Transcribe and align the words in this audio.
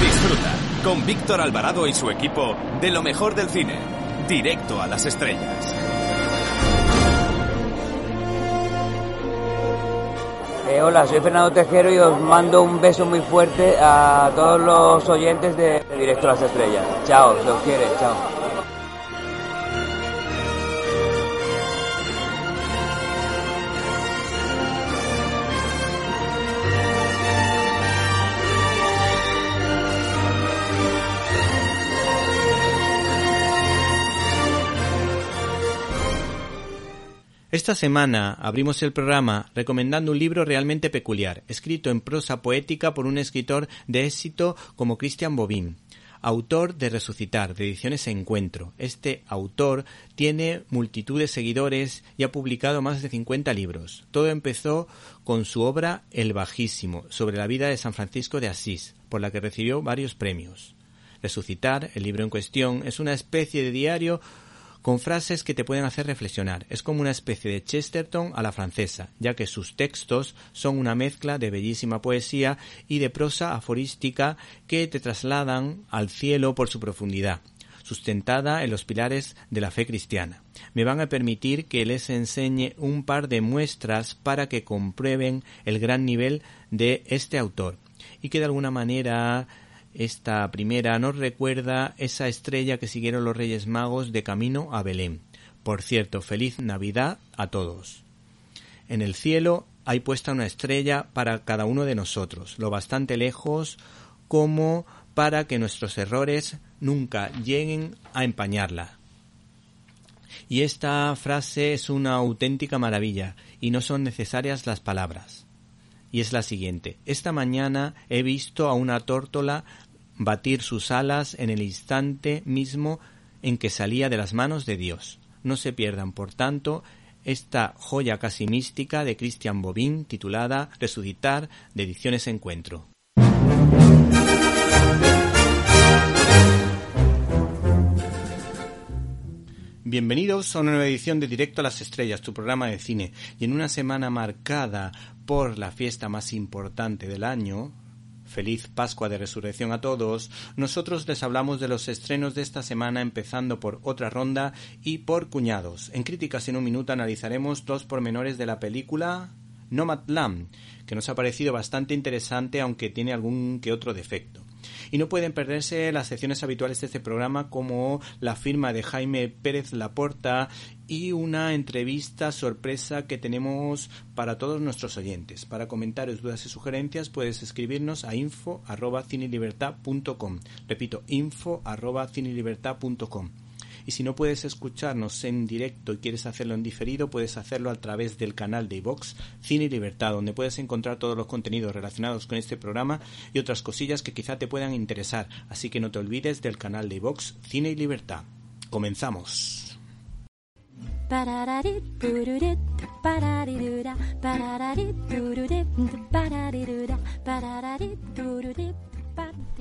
Disfruta 0.00 0.54
con 0.82 1.04
Víctor 1.04 1.42
Alvarado 1.42 1.86
y 1.86 1.92
su 1.92 2.10
equipo 2.10 2.56
de 2.80 2.90
lo 2.90 3.02
mejor 3.02 3.34
del 3.34 3.50
cine. 3.50 3.78
Directo 4.26 4.80
a 4.80 4.86
las 4.86 5.04
estrellas. 5.04 5.74
Eh, 10.70 10.80
hola, 10.80 11.06
soy 11.06 11.20
Fernando 11.20 11.52
Tejero 11.52 11.92
y 11.92 11.98
os 11.98 12.18
mando 12.20 12.62
un 12.62 12.80
beso 12.80 13.04
muy 13.04 13.20
fuerte 13.20 13.76
a 13.78 14.30
todos 14.34 14.60
los 14.60 15.08
oyentes 15.08 15.56
de, 15.56 15.84
Directo 15.98 16.28
a 16.28 16.32
las 16.32 16.42
Estrellas. 16.42 16.84
Chao, 17.04 17.34
se 17.42 17.50
os 17.50 17.60
quiere, 17.62 17.84
chao. 17.98 18.39
Esta 37.70 37.86
semana 37.86 38.32
abrimos 38.32 38.82
el 38.82 38.92
programa 38.92 39.48
recomendando 39.54 40.10
un 40.10 40.18
libro 40.18 40.44
realmente 40.44 40.90
peculiar, 40.90 41.44
escrito 41.46 41.88
en 41.90 42.00
prosa 42.00 42.42
poética 42.42 42.94
por 42.94 43.06
un 43.06 43.16
escritor 43.16 43.68
de 43.86 44.06
éxito 44.06 44.56
como 44.74 44.98
Christian 44.98 45.36
Bobin, 45.36 45.76
autor 46.20 46.74
de 46.74 46.88
Resucitar, 46.90 47.54
de 47.54 47.68
Ediciones 47.68 48.08
Encuentro. 48.08 48.72
Este 48.76 49.22
autor 49.28 49.84
tiene 50.16 50.64
multitud 50.70 51.20
de 51.20 51.28
seguidores 51.28 52.02
y 52.16 52.24
ha 52.24 52.32
publicado 52.32 52.82
más 52.82 53.02
de 53.02 53.08
50 53.08 53.54
libros. 53.54 54.04
Todo 54.10 54.26
empezó 54.30 54.88
con 55.22 55.44
su 55.44 55.62
obra 55.62 56.02
El 56.10 56.32
Bajísimo, 56.32 57.04
sobre 57.08 57.36
la 57.36 57.46
vida 57.46 57.68
de 57.68 57.76
San 57.76 57.94
Francisco 57.94 58.40
de 58.40 58.48
Asís, 58.48 58.96
por 59.08 59.20
la 59.20 59.30
que 59.30 59.38
recibió 59.38 59.80
varios 59.80 60.16
premios. 60.16 60.74
Resucitar, 61.22 61.92
el 61.94 62.02
libro 62.02 62.24
en 62.24 62.30
cuestión, 62.30 62.82
es 62.84 62.98
una 62.98 63.12
especie 63.12 63.62
de 63.62 63.70
diario 63.70 64.20
con 64.82 64.98
frases 64.98 65.44
que 65.44 65.54
te 65.54 65.64
pueden 65.64 65.84
hacer 65.84 66.06
reflexionar. 66.06 66.66
Es 66.68 66.82
como 66.82 67.00
una 67.00 67.10
especie 67.10 67.50
de 67.50 67.62
Chesterton 67.64 68.32
a 68.34 68.42
la 68.42 68.52
francesa, 68.52 69.10
ya 69.18 69.34
que 69.34 69.46
sus 69.46 69.76
textos 69.76 70.34
son 70.52 70.78
una 70.78 70.94
mezcla 70.94 71.38
de 71.38 71.50
bellísima 71.50 72.02
poesía 72.02 72.58
y 72.88 72.98
de 72.98 73.10
prosa 73.10 73.54
aforística 73.54 74.36
que 74.66 74.86
te 74.86 75.00
trasladan 75.00 75.84
al 75.90 76.08
cielo 76.10 76.54
por 76.54 76.68
su 76.68 76.80
profundidad 76.80 77.40
sustentada 77.82 78.62
en 78.62 78.70
los 78.70 78.84
pilares 78.84 79.34
de 79.50 79.60
la 79.60 79.72
fe 79.72 79.84
cristiana. 79.84 80.44
Me 80.74 80.84
van 80.84 81.00
a 81.00 81.08
permitir 81.08 81.64
que 81.64 81.84
les 81.84 82.08
enseñe 82.08 82.74
un 82.76 83.02
par 83.02 83.28
de 83.28 83.40
muestras 83.40 84.14
para 84.14 84.48
que 84.48 84.62
comprueben 84.62 85.42
el 85.64 85.80
gran 85.80 86.04
nivel 86.04 86.42
de 86.70 87.02
este 87.06 87.36
autor 87.36 87.78
y 88.22 88.28
que 88.28 88.38
de 88.38 88.44
alguna 88.44 88.70
manera 88.70 89.48
esta 89.94 90.48
primera 90.50 90.98
nos 90.98 91.16
recuerda 91.16 91.94
esa 91.98 92.28
estrella 92.28 92.78
que 92.78 92.86
siguieron 92.86 93.24
los 93.24 93.36
Reyes 93.36 93.66
Magos 93.66 94.12
de 94.12 94.22
camino 94.22 94.68
a 94.72 94.82
Belén. 94.82 95.20
Por 95.62 95.82
cierto, 95.82 96.22
feliz 96.22 96.58
Navidad 96.58 97.18
a 97.36 97.48
todos. 97.48 98.02
En 98.88 99.02
el 99.02 99.14
cielo 99.14 99.66
hay 99.84 100.00
puesta 100.00 100.32
una 100.32 100.46
estrella 100.46 101.08
para 101.12 101.44
cada 101.44 101.64
uno 101.64 101.84
de 101.84 101.94
nosotros, 101.94 102.58
lo 102.58 102.70
bastante 102.70 103.16
lejos 103.16 103.78
como 104.28 104.86
para 105.14 105.44
que 105.44 105.58
nuestros 105.58 105.98
errores 105.98 106.58
nunca 106.80 107.32
lleguen 107.42 107.96
a 108.14 108.24
empañarla. 108.24 108.98
Y 110.48 110.62
esta 110.62 111.14
frase 111.16 111.74
es 111.74 111.90
una 111.90 112.14
auténtica 112.14 112.78
maravilla, 112.78 113.34
y 113.60 113.70
no 113.70 113.80
son 113.80 114.04
necesarias 114.04 114.66
las 114.66 114.80
palabras 114.80 115.46
y 116.12 116.20
es 116.20 116.32
la 116.32 116.42
siguiente. 116.42 116.98
Esta 117.06 117.32
mañana 117.32 117.94
he 118.08 118.22
visto 118.22 118.68
a 118.68 118.74
una 118.74 119.00
tórtola 119.00 119.64
batir 120.16 120.62
sus 120.62 120.90
alas 120.90 121.34
en 121.38 121.50
el 121.50 121.62
instante 121.62 122.42
mismo 122.44 123.00
en 123.42 123.58
que 123.58 123.70
salía 123.70 124.08
de 124.08 124.16
las 124.16 124.34
manos 124.34 124.66
de 124.66 124.76
Dios. 124.76 125.18
No 125.42 125.56
se 125.56 125.72
pierdan, 125.72 126.12
por 126.12 126.34
tanto, 126.34 126.82
esta 127.24 127.74
joya 127.76 128.18
casi 128.18 128.46
mística 128.46 129.04
de 129.04 129.16
Christian 129.16 129.62
Bobin 129.62 130.04
titulada 130.04 130.70
Resucitar 130.78 131.48
de 131.74 131.84
Ediciones 131.84 132.26
Encuentro. 132.26 132.86
Bienvenidos 139.90 140.54
a 140.54 140.60
una 140.60 140.70
nueva 140.70 140.86
edición 140.86 141.18
de 141.18 141.26
Directo 141.26 141.62
a 141.62 141.64
las 141.64 141.80
Estrellas, 141.80 142.20
tu 142.20 142.32
programa 142.32 142.68
de 142.68 142.78
cine. 142.78 143.12
Y 143.40 143.44
en 143.44 143.52
una 143.52 143.68
semana 143.68 144.08
marcada 144.08 144.92
por 145.26 145.58
la 145.58 145.72
fiesta 145.72 146.08
más 146.08 146.32
importante 146.32 147.08
del 147.08 147.24
año, 147.24 147.72
Feliz 148.24 148.68
Pascua 148.68 149.08
de 149.08 149.18
Resurrección 149.18 149.72
a 149.72 149.80
todos, 149.80 150.30
nosotros 150.54 151.08
les 151.08 151.24
hablamos 151.24 151.58
de 151.58 151.66
los 151.66 151.88
estrenos 151.88 152.36
de 152.36 152.42
esta 152.42 152.62
semana 152.62 153.00
empezando 153.00 153.58
por 153.58 153.80
otra 153.82 154.10
ronda 154.10 154.52
y 154.80 154.98
por 154.98 155.28
cuñados. 155.28 155.90
En 155.92 156.04
Críticas 156.04 156.48
en 156.48 156.54
un 156.54 156.62
minuto 156.62 156.92
analizaremos 156.92 157.64
dos 157.64 157.82
pormenores 157.82 158.38
de 158.38 158.46
la 158.46 158.60
película 158.60 159.34
Nomadland, 159.70 160.50
que 160.86 160.94
nos 160.94 161.08
ha 161.08 161.16
parecido 161.16 161.52
bastante 161.52 161.94
interesante 161.94 162.60
aunque 162.60 162.90
tiene 162.90 163.12
algún 163.12 163.58
que 163.60 163.72
otro 163.72 163.92
defecto. 163.92 164.44
Y 164.90 164.98
no 164.98 165.08
pueden 165.08 165.32
perderse 165.32 165.92
las 165.92 166.08
secciones 166.08 166.42
habituales 166.42 166.80
de 166.80 166.86
este 166.86 167.00
programa 167.00 167.50
como 167.50 168.00
la 168.20 168.36
firma 168.36 168.72
de 168.72 168.82
Jaime 168.82 169.28
Pérez 169.28 169.72
Laporta 169.72 170.48
y 170.86 171.12
una 171.12 171.54
entrevista 171.54 172.32
sorpresa 172.32 173.06
que 173.06 173.16
tenemos 173.16 173.90
para 174.14 174.38
todos 174.38 174.60
nuestros 174.60 174.96
oyentes. 174.96 175.46
Para 175.46 175.68
comentarios, 175.68 176.20
dudas 176.20 176.44
y 176.46 176.48
sugerencias 176.48 177.10
puedes 177.10 177.42
escribirnos 177.42 178.04
a 178.04 178.14
info 178.14 178.62
arroba 178.66 179.04
Repito, 180.68 181.04
info 181.06 181.62
arroba 181.64 182.08
y 183.86 183.92
si 183.92 184.02
no 184.02 184.14
puedes 184.14 184.44
escucharnos 184.44 185.24
en 185.24 185.46
directo 185.46 185.92
y 185.92 185.98
quieres 185.98 186.26
hacerlo 186.26 186.54
en 186.54 186.62
diferido, 186.62 187.10
puedes 187.10 187.36
hacerlo 187.36 187.70
a 187.70 187.74
través 187.74 188.18
del 188.18 188.34
canal 188.34 188.68
de 188.68 188.76
iVox 188.76 189.16
Cine 189.40 189.64
y 189.64 189.68
Libertad, 189.68 190.12
donde 190.12 190.32
puedes 190.32 190.58
encontrar 190.58 190.98
todos 190.98 191.16
los 191.16 191.26
contenidos 191.26 191.74
relacionados 191.74 192.26
con 192.26 192.38
este 192.38 192.56
programa 192.56 193.00
y 193.32 193.38
otras 193.38 193.62
cosillas 193.62 194.02
que 194.02 194.12
quizá 194.12 194.38
te 194.38 194.48
puedan 194.48 194.74
interesar. 194.74 195.28
Así 195.48 195.70
que 195.70 195.80
no 195.80 195.90
te 195.90 195.98
olvides 195.98 196.42
del 196.42 196.58
canal 196.58 196.88
de 196.88 196.96
iVox 196.96 197.36
Cine 197.42 197.70
y 197.70 197.76
Libertad. 197.76 198.24
Comenzamos. 198.70 199.78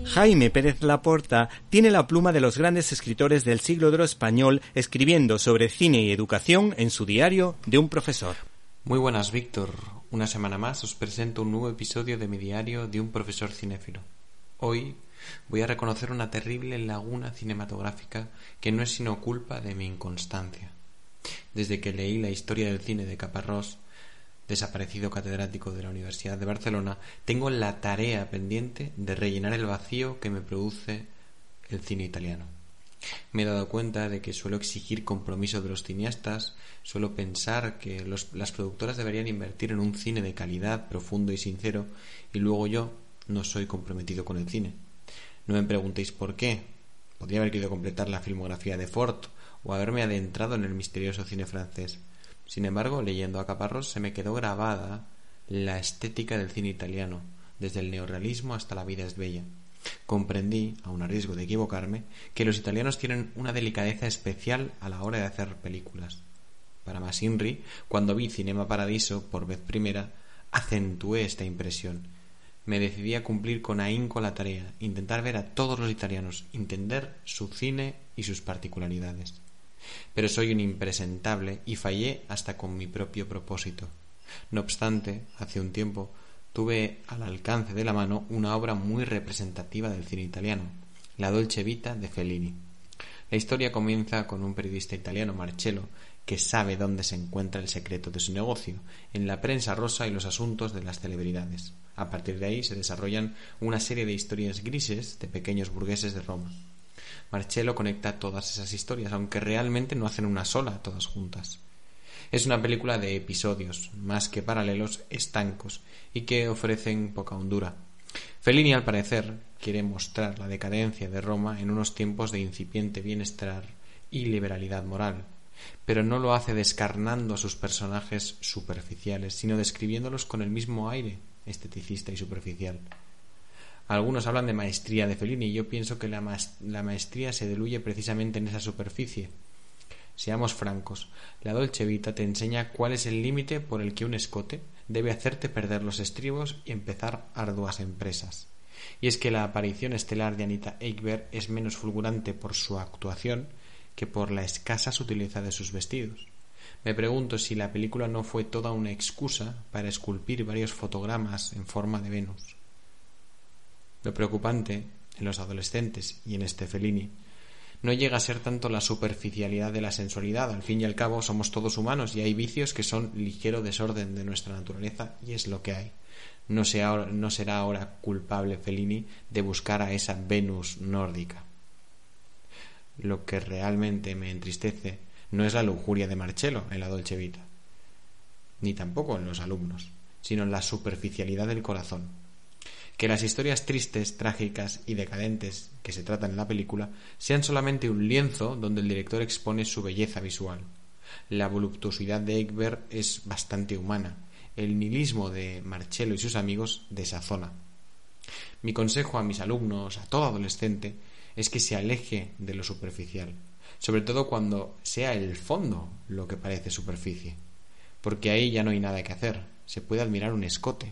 Jaime 0.05 0.49
Pérez 0.49 0.81
Laporta 0.81 1.49
tiene 1.69 1.91
la 1.91 2.07
pluma 2.07 2.31
de 2.31 2.39
los 2.39 2.57
grandes 2.57 2.91
escritores 2.91 3.43
del 3.43 3.59
siglo 3.59 3.89
de 3.89 3.95
oro 3.95 4.03
español 4.03 4.61
escribiendo 4.73 5.37
sobre 5.39 5.69
cine 5.69 6.01
y 6.01 6.11
educación 6.11 6.73
en 6.77 6.89
su 6.89 7.05
diario 7.05 7.55
de 7.65 7.77
un 7.77 7.89
profesor. 7.89 8.35
Muy 8.85 8.97
buenas, 8.97 9.31
Víctor. 9.31 9.71
Una 10.11 10.25
semana 10.25 10.57
más 10.57 10.83
os 10.83 10.95
presento 10.95 11.43
un 11.43 11.51
nuevo 11.51 11.69
episodio 11.69 12.17
de 12.17 12.27
mi 12.27 12.37
diario 12.37 12.87
de 12.87 12.99
un 12.99 13.11
profesor 13.11 13.51
cinéfilo. 13.51 13.99
Hoy 14.57 14.95
voy 15.47 15.61
a 15.61 15.67
reconocer 15.67 16.11
una 16.11 16.31
terrible 16.31 16.79
laguna 16.79 17.31
cinematográfica 17.31 18.29
que 18.59 18.71
no 18.71 18.81
es 18.81 18.91
sino 18.91 19.21
culpa 19.21 19.61
de 19.61 19.75
mi 19.75 19.85
inconstancia. 19.85 20.71
Desde 21.53 21.79
que 21.79 21.93
leí 21.93 22.17
la 22.17 22.29
historia 22.29 22.67
del 22.67 22.79
cine 22.79 23.05
de 23.05 23.17
Caparrós, 23.17 23.77
desaparecido 24.49 25.11
catedrático 25.11 25.71
de 25.71 25.83
la 25.83 25.91
Universidad 25.91 26.37
de 26.37 26.45
Barcelona, 26.45 26.97
tengo 27.23 27.49
la 27.49 27.79
tarea 27.79 28.29
pendiente 28.29 28.91
de 28.97 29.15
rellenar 29.15 29.53
el 29.53 29.65
vacío 29.65 30.19
que 30.19 30.31
me 30.31 30.41
produce 30.41 31.05
el 31.69 31.79
cine 31.81 32.03
italiano. 32.03 32.45
Me 33.31 33.43
he 33.43 33.45
dado 33.45 33.69
cuenta 33.69 34.09
de 34.09 34.21
que 34.21 34.33
suelo 34.33 34.57
exigir 34.57 35.05
compromiso 35.05 35.61
de 35.61 35.69
los 35.69 35.83
cineastas, 35.83 36.55
suelo 36.83 37.15
pensar 37.15 37.77
que 37.77 38.03
las 38.05 38.51
productoras 38.51 38.97
deberían 38.97 39.27
invertir 39.27 39.71
en 39.71 39.79
un 39.79 39.95
cine 39.95 40.21
de 40.21 40.33
calidad, 40.33 40.89
profundo 40.89 41.31
y 41.31 41.37
sincero, 41.37 41.85
y 42.33 42.39
luego 42.39 42.67
yo 42.67 42.91
no 43.27 43.43
soy 43.43 43.67
comprometido 43.67 44.25
con 44.25 44.37
el 44.37 44.49
cine. 44.49 44.73
No 45.47 45.53
me 45.53 45.63
preguntéis 45.63 46.11
por 46.11 46.35
qué. 46.35 46.61
Podría 47.19 47.39
haber 47.39 47.51
querido 47.51 47.69
completar 47.69 48.09
la 48.09 48.21
filmografía 48.21 48.77
de 48.77 48.87
Ford 48.87 49.25
o 49.63 49.73
haberme 49.73 50.01
adentrado 50.01 50.55
en 50.55 50.63
el 50.63 50.73
misterioso 50.73 51.23
cine 51.23 51.45
francés. 51.45 51.99
Sin 52.49 52.65
embargo, 52.65 53.03
leyendo 53.03 53.39
a 53.39 53.45
Caparrós 53.45 53.91
se 53.91 53.99
me 53.99 54.11
quedó 54.11 54.33
grabada 54.33 55.05
la 55.47 55.77
estética 55.77 56.35
del 56.35 56.49
cine 56.49 56.69
italiano, 56.69 57.21
desde 57.59 57.79
el 57.79 57.91
neorrealismo 57.91 58.55
hasta 58.55 58.73
la 58.73 58.83
vida 58.83 59.05
es 59.05 59.17
bella. 59.17 59.43
Comprendí, 60.07 60.73
aun 60.81 61.03
a 61.03 61.07
riesgo 61.07 61.35
de 61.35 61.43
equivocarme, 61.43 62.05
que 62.33 62.45
los 62.45 62.57
italianos 62.57 62.97
tienen 62.97 63.31
una 63.35 63.53
delicadeza 63.53 64.07
especial 64.07 64.71
a 64.79 64.89
la 64.89 65.03
hora 65.03 65.19
de 65.19 65.25
hacer 65.25 65.57
películas. 65.57 66.23
Para 66.83 66.99
más 66.99 67.21
Inri, 67.21 67.63
cuando 67.87 68.15
vi 68.15 68.31
Cinema 68.31 68.67
Paradiso 68.67 69.29
por 69.29 69.45
vez 69.45 69.59
primera, 69.59 70.11
acentué 70.49 71.25
esta 71.25 71.45
impresión. 71.45 72.07
Me 72.65 72.79
decidí 72.79 73.13
a 73.13 73.23
cumplir 73.23 73.61
con 73.61 73.79
ahínco 73.79 74.21
la 74.21 74.33
tarea, 74.33 74.73
intentar 74.79 75.21
ver 75.21 75.37
a 75.37 75.53
todos 75.53 75.77
los 75.77 75.91
italianos, 75.91 76.45
entender 76.51 77.13
su 77.25 77.47
cine 77.49 77.93
y 78.15 78.23
sus 78.23 78.41
particularidades 78.41 79.39
pero 80.13 80.29
soy 80.29 80.51
un 80.51 80.59
impresentable 80.59 81.59
y 81.65 81.75
fallé 81.75 82.23
hasta 82.27 82.57
con 82.57 82.77
mi 82.77 82.87
propio 82.87 83.27
propósito. 83.27 83.87
No 84.51 84.61
obstante, 84.61 85.23
hace 85.37 85.59
un 85.59 85.71
tiempo 85.71 86.11
tuve 86.53 86.99
al 87.07 87.23
alcance 87.23 87.73
de 87.73 87.83
la 87.83 87.93
mano 87.93 88.25
una 88.29 88.55
obra 88.55 88.73
muy 88.73 89.05
representativa 89.05 89.89
del 89.89 90.05
cine 90.05 90.23
italiano, 90.23 90.63
La 91.17 91.31
Dolce 91.31 91.63
Vita 91.63 91.95
de 91.95 92.07
Fellini. 92.07 92.53
La 93.31 93.37
historia 93.37 93.71
comienza 93.71 94.25
con 94.25 94.43
un 94.43 94.55
periodista 94.55 94.95
italiano, 94.95 95.33
Marcello, 95.33 95.87
que 96.25 96.37
sabe 96.37 96.77
dónde 96.77 97.03
se 97.03 97.15
encuentra 97.15 97.61
el 97.61 97.67
secreto 97.67 98.11
de 98.11 98.19
su 98.19 98.33
negocio, 98.33 98.75
en 99.13 99.25
la 99.25 99.41
prensa 99.41 99.75
rosa 99.75 100.07
y 100.07 100.11
los 100.11 100.25
asuntos 100.25 100.73
de 100.73 100.83
las 100.83 100.99
celebridades. 100.99 101.73
A 101.95 102.09
partir 102.09 102.39
de 102.39 102.45
ahí 102.45 102.63
se 102.63 102.75
desarrollan 102.75 103.35
una 103.59 103.79
serie 103.79 104.05
de 104.05 104.13
historias 104.13 104.63
grises 104.63 105.19
de 105.19 105.27
pequeños 105.27 105.69
burgueses 105.69 106.13
de 106.13 106.21
Roma. 106.21 106.51
Marcello 107.31 107.75
conecta 107.75 108.19
todas 108.19 108.51
esas 108.51 108.73
historias, 108.73 109.13
aunque 109.13 109.39
realmente 109.39 109.95
no 109.95 110.05
hacen 110.05 110.25
una 110.25 110.45
sola 110.45 110.81
todas 110.81 111.05
juntas. 111.05 111.59
Es 112.31 112.45
una 112.45 112.61
película 112.61 112.97
de 112.97 113.15
episodios, 113.15 113.91
más 113.95 114.29
que 114.29 114.41
paralelos, 114.41 115.03
estancos, 115.09 115.81
y 116.13 116.21
que 116.21 116.47
ofrecen 116.47 117.13
poca 117.13 117.35
hondura. 117.35 117.75
Fellini, 118.41 118.73
al 118.73 118.83
parecer, 118.83 119.35
quiere 119.59 119.83
mostrar 119.83 120.39
la 120.39 120.47
decadencia 120.47 121.09
de 121.09 121.21
Roma 121.21 121.59
en 121.59 121.71
unos 121.71 121.95
tiempos 121.95 122.31
de 122.31 122.39
incipiente 122.39 123.01
bienestar 123.01 123.63
y 124.11 124.25
liberalidad 124.25 124.83
moral, 124.83 125.25
pero 125.85 126.03
no 126.03 126.19
lo 126.19 126.33
hace 126.33 126.53
descarnando 126.53 127.33
a 127.33 127.37
sus 127.37 127.55
personajes 127.55 128.37
superficiales, 128.39 129.35
sino 129.35 129.57
describiéndolos 129.57 130.25
con 130.25 130.41
el 130.41 130.49
mismo 130.49 130.89
aire 130.89 131.19
esteticista 131.45 132.11
y 132.11 132.17
superficial. 132.17 132.79
Algunos 133.89 134.27
hablan 134.27 134.45
de 134.45 134.53
maestría 134.53 135.07
de 135.07 135.15
Fellini 135.15 135.47
y 135.47 135.53
yo 135.53 135.67
pienso 135.67 135.97
que 135.97 136.07
la, 136.07 136.21
maestría 136.21 137.33
se 137.33 137.49
diluye 137.49 137.79
precisamente 137.79 138.37
en 138.37 138.47
esa 138.47 138.59
superficie. 138.59 139.31
Seamos 140.15 140.53
francos, 140.53 141.09
la 141.41 141.53
Dolce 141.53 141.85
Vita 141.85 142.13
te 142.13 142.21
enseña 142.21 142.69
cuál 142.69 142.93
es 142.93 143.07
el 143.07 143.23
límite 143.23 143.59
por 143.61 143.81
el 143.81 143.95
que 143.95 144.05
un 144.05 144.13
escote 144.13 144.61
debe 144.87 145.09
hacerte 145.09 145.49
perder 145.49 145.81
los 145.81 145.99
estribos 145.99 146.57
y 146.65 146.71
empezar 146.71 147.29
arduas 147.33 147.79
empresas. 147.79 148.47
Y 149.01 149.07
es 149.07 149.17
que 149.17 149.31
la 149.31 149.43
aparición 149.43 149.93
estelar 149.93 150.37
de 150.37 150.43
Anita 150.43 150.77
Ekberg 150.79 151.27
es 151.31 151.49
menos 151.49 151.75
fulgurante 151.75 152.35
por 152.35 152.53
su 152.53 152.77
actuación 152.77 153.47
que 153.95 154.05
por 154.05 154.29
la 154.29 154.43
escasa 154.43 154.91
sutileza 154.91 155.41
de 155.41 155.51
sus 155.51 155.71
vestidos. 155.71 156.27
Me 156.85 156.93
pregunto 156.93 157.39
si 157.39 157.55
la 157.55 157.73
película 157.73 158.07
no 158.07 158.23
fue 158.23 158.43
toda 158.43 158.71
una 158.71 158.91
excusa 158.91 159.63
para 159.71 159.89
esculpir 159.89 160.43
varios 160.43 160.73
fotogramas 160.73 161.53
en 161.53 161.65
forma 161.65 161.99
de 162.01 162.11
Venus. 162.11 162.58
Lo 164.03 164.13
preocupante 164.13 164.85
en 165.17 165.25
los 165.25 165.39
adolescentes 165.39 166.21
y 166.25 166.35
en 166.35 166.41
este 166.41 166.67
Fellini 166.67 167.09
no 167.81 167.93
llega 167.93 168.17
a 168.17 168.21
ser 168.21 168.39
tanto 168.39 168.69
la 168.69 168.81
superficialidad 168.81 169.71
de 169.71 169.81
la 169.81 169.91
sensualidad. 169.91 170.51
Al 170.51 170.63
fin 170.63 170.81
y 170.81 170.85
al 170.85 170.95
cabo 170.95 171.21
somos 171.21 171.51
todos 171.51 171.77
humanos 171.77 172.15
y 172.15 172.21
hay 172.21 172.33
vicios 172.33 172.73
que 172.73 172.83
son 172.83 173.11
ligero 173.15 173.61
desorden 173.61 174.15
de 174.15 174.25
nuestra 174.25 174.53
naturaleza 174.53 175.15
y 175.25 175.33
es 175.33 175.47
lo 175.47 175.61
que 175.61 175.73
hay. 175.73 175.91
No, 176.49 176.63
no 177.05 177.31
será 177.31 177.57
ahora 177.57 177.97
culpable 178.01 178.57
Fellini 178.57 179.05
de 179.29 179.41
buscar 179.41 179.81
a 179.81 179.93
esa 179.93 180.15
Venus 180.15 180.79
nórdica. 180.81 181.43
Lo 182.97 183.25
que 183.25 183.39
realmente 183.39 184.15
me 184.15 184.31
entristece 184.31 184.99
no 185.31 185.45
es 185.45 185.53
la 185.53 185.63
lujuria 185.63 186.07
de 186.07 186.15
Marcello 186.15 186.63
en 186.71 186.79
la 186.81 186.89
Dolce 186.89 187.15
Vita, 187.15 187.45
ni 188.61 188.73
tampoco 188.73 189.17
en 189.17 189.25
los 189.25 189.39
alumnos, 189.39 189.89
sino 190.21 190.43
en 190.43 190.51
la 190.51 190.61
superficialidad 190.61 191.47
del 191.47 191.61
corazón 191.61 192.18
que 192.99 193.07
las 193.07 193.23
historias 193.23 193.65
tristes, 193.65 194.17
trágicas 194.17 194.81
y 194.85 194.95
decadentes 194.95 195.71
que 195.83 195.93
se 195.93 196.03
tratan 196.03 196.31
en 196.31 196.35
la 196.35 196.49
película 196.49 196.89
sean 197.17 197.43
solamente 197.43 197.89
un 197.89 198.09
lienzo 198.09 198.57
donde 198.57 198.81
el 198.81 198.89
director 198.89 199.21
expone 199.21 199.63
su 199.63 199.81
belleza 199.81 200.19
visual. 200.19 200.59
La 201.29 201.47
voluptuosidad 201.47 202.19
de 202.19 202.41
Egbert 202.41 202.93
es 202.93 203.21
bastante 203.23 203.77
humana. 203.77 204.17
El 204.57 204.77
nihilismo 204.77 205.29
de 205.29 205.61
Marcello 205.63 206.13
y 206.13 206.17
sus 206.17 206.35
amigos 206.35 206.87
desazona. 206.89 207.53
Mi 208.63 208.73
consejo 208.73 209.17
a 209.17 209.23
mis 209.23 209.39
alumnos, 209.39 209.97
a 209.97 210.05
todo 210.07 210.25
adolescente, 210.25 210.95
es 211.37 211.49
que 211.49 211.61
se 211.61 211.77
aleje 211.77 212.31
de 212.37 212.53
lo 212.53 212.65
superficial, 212.65 213.33
sobre 213.77 214.01
todo 214.01 214.27
cuando 214.27 214.75
sea 214.83 215.13
el 215.13 215.37
fondo 215.37 215.89
lo 216.09 216.27
que 216.27 216.35
parece 216.35 216.69
superficie, 216.69 217.37
porque 218.01 218.29
ahí 218.29 218.51
ya 218.51 218.63
no 218.63 218.71
hay 218.71 218.81
nada 218.81 219.01
que 219.03 219.13
hacer, 219.13 219.41
se 219.65 219.79
puede 219.79 220.01
admirar 220.01 220.33
un 220.33 220.43
escote, 220.43 220.91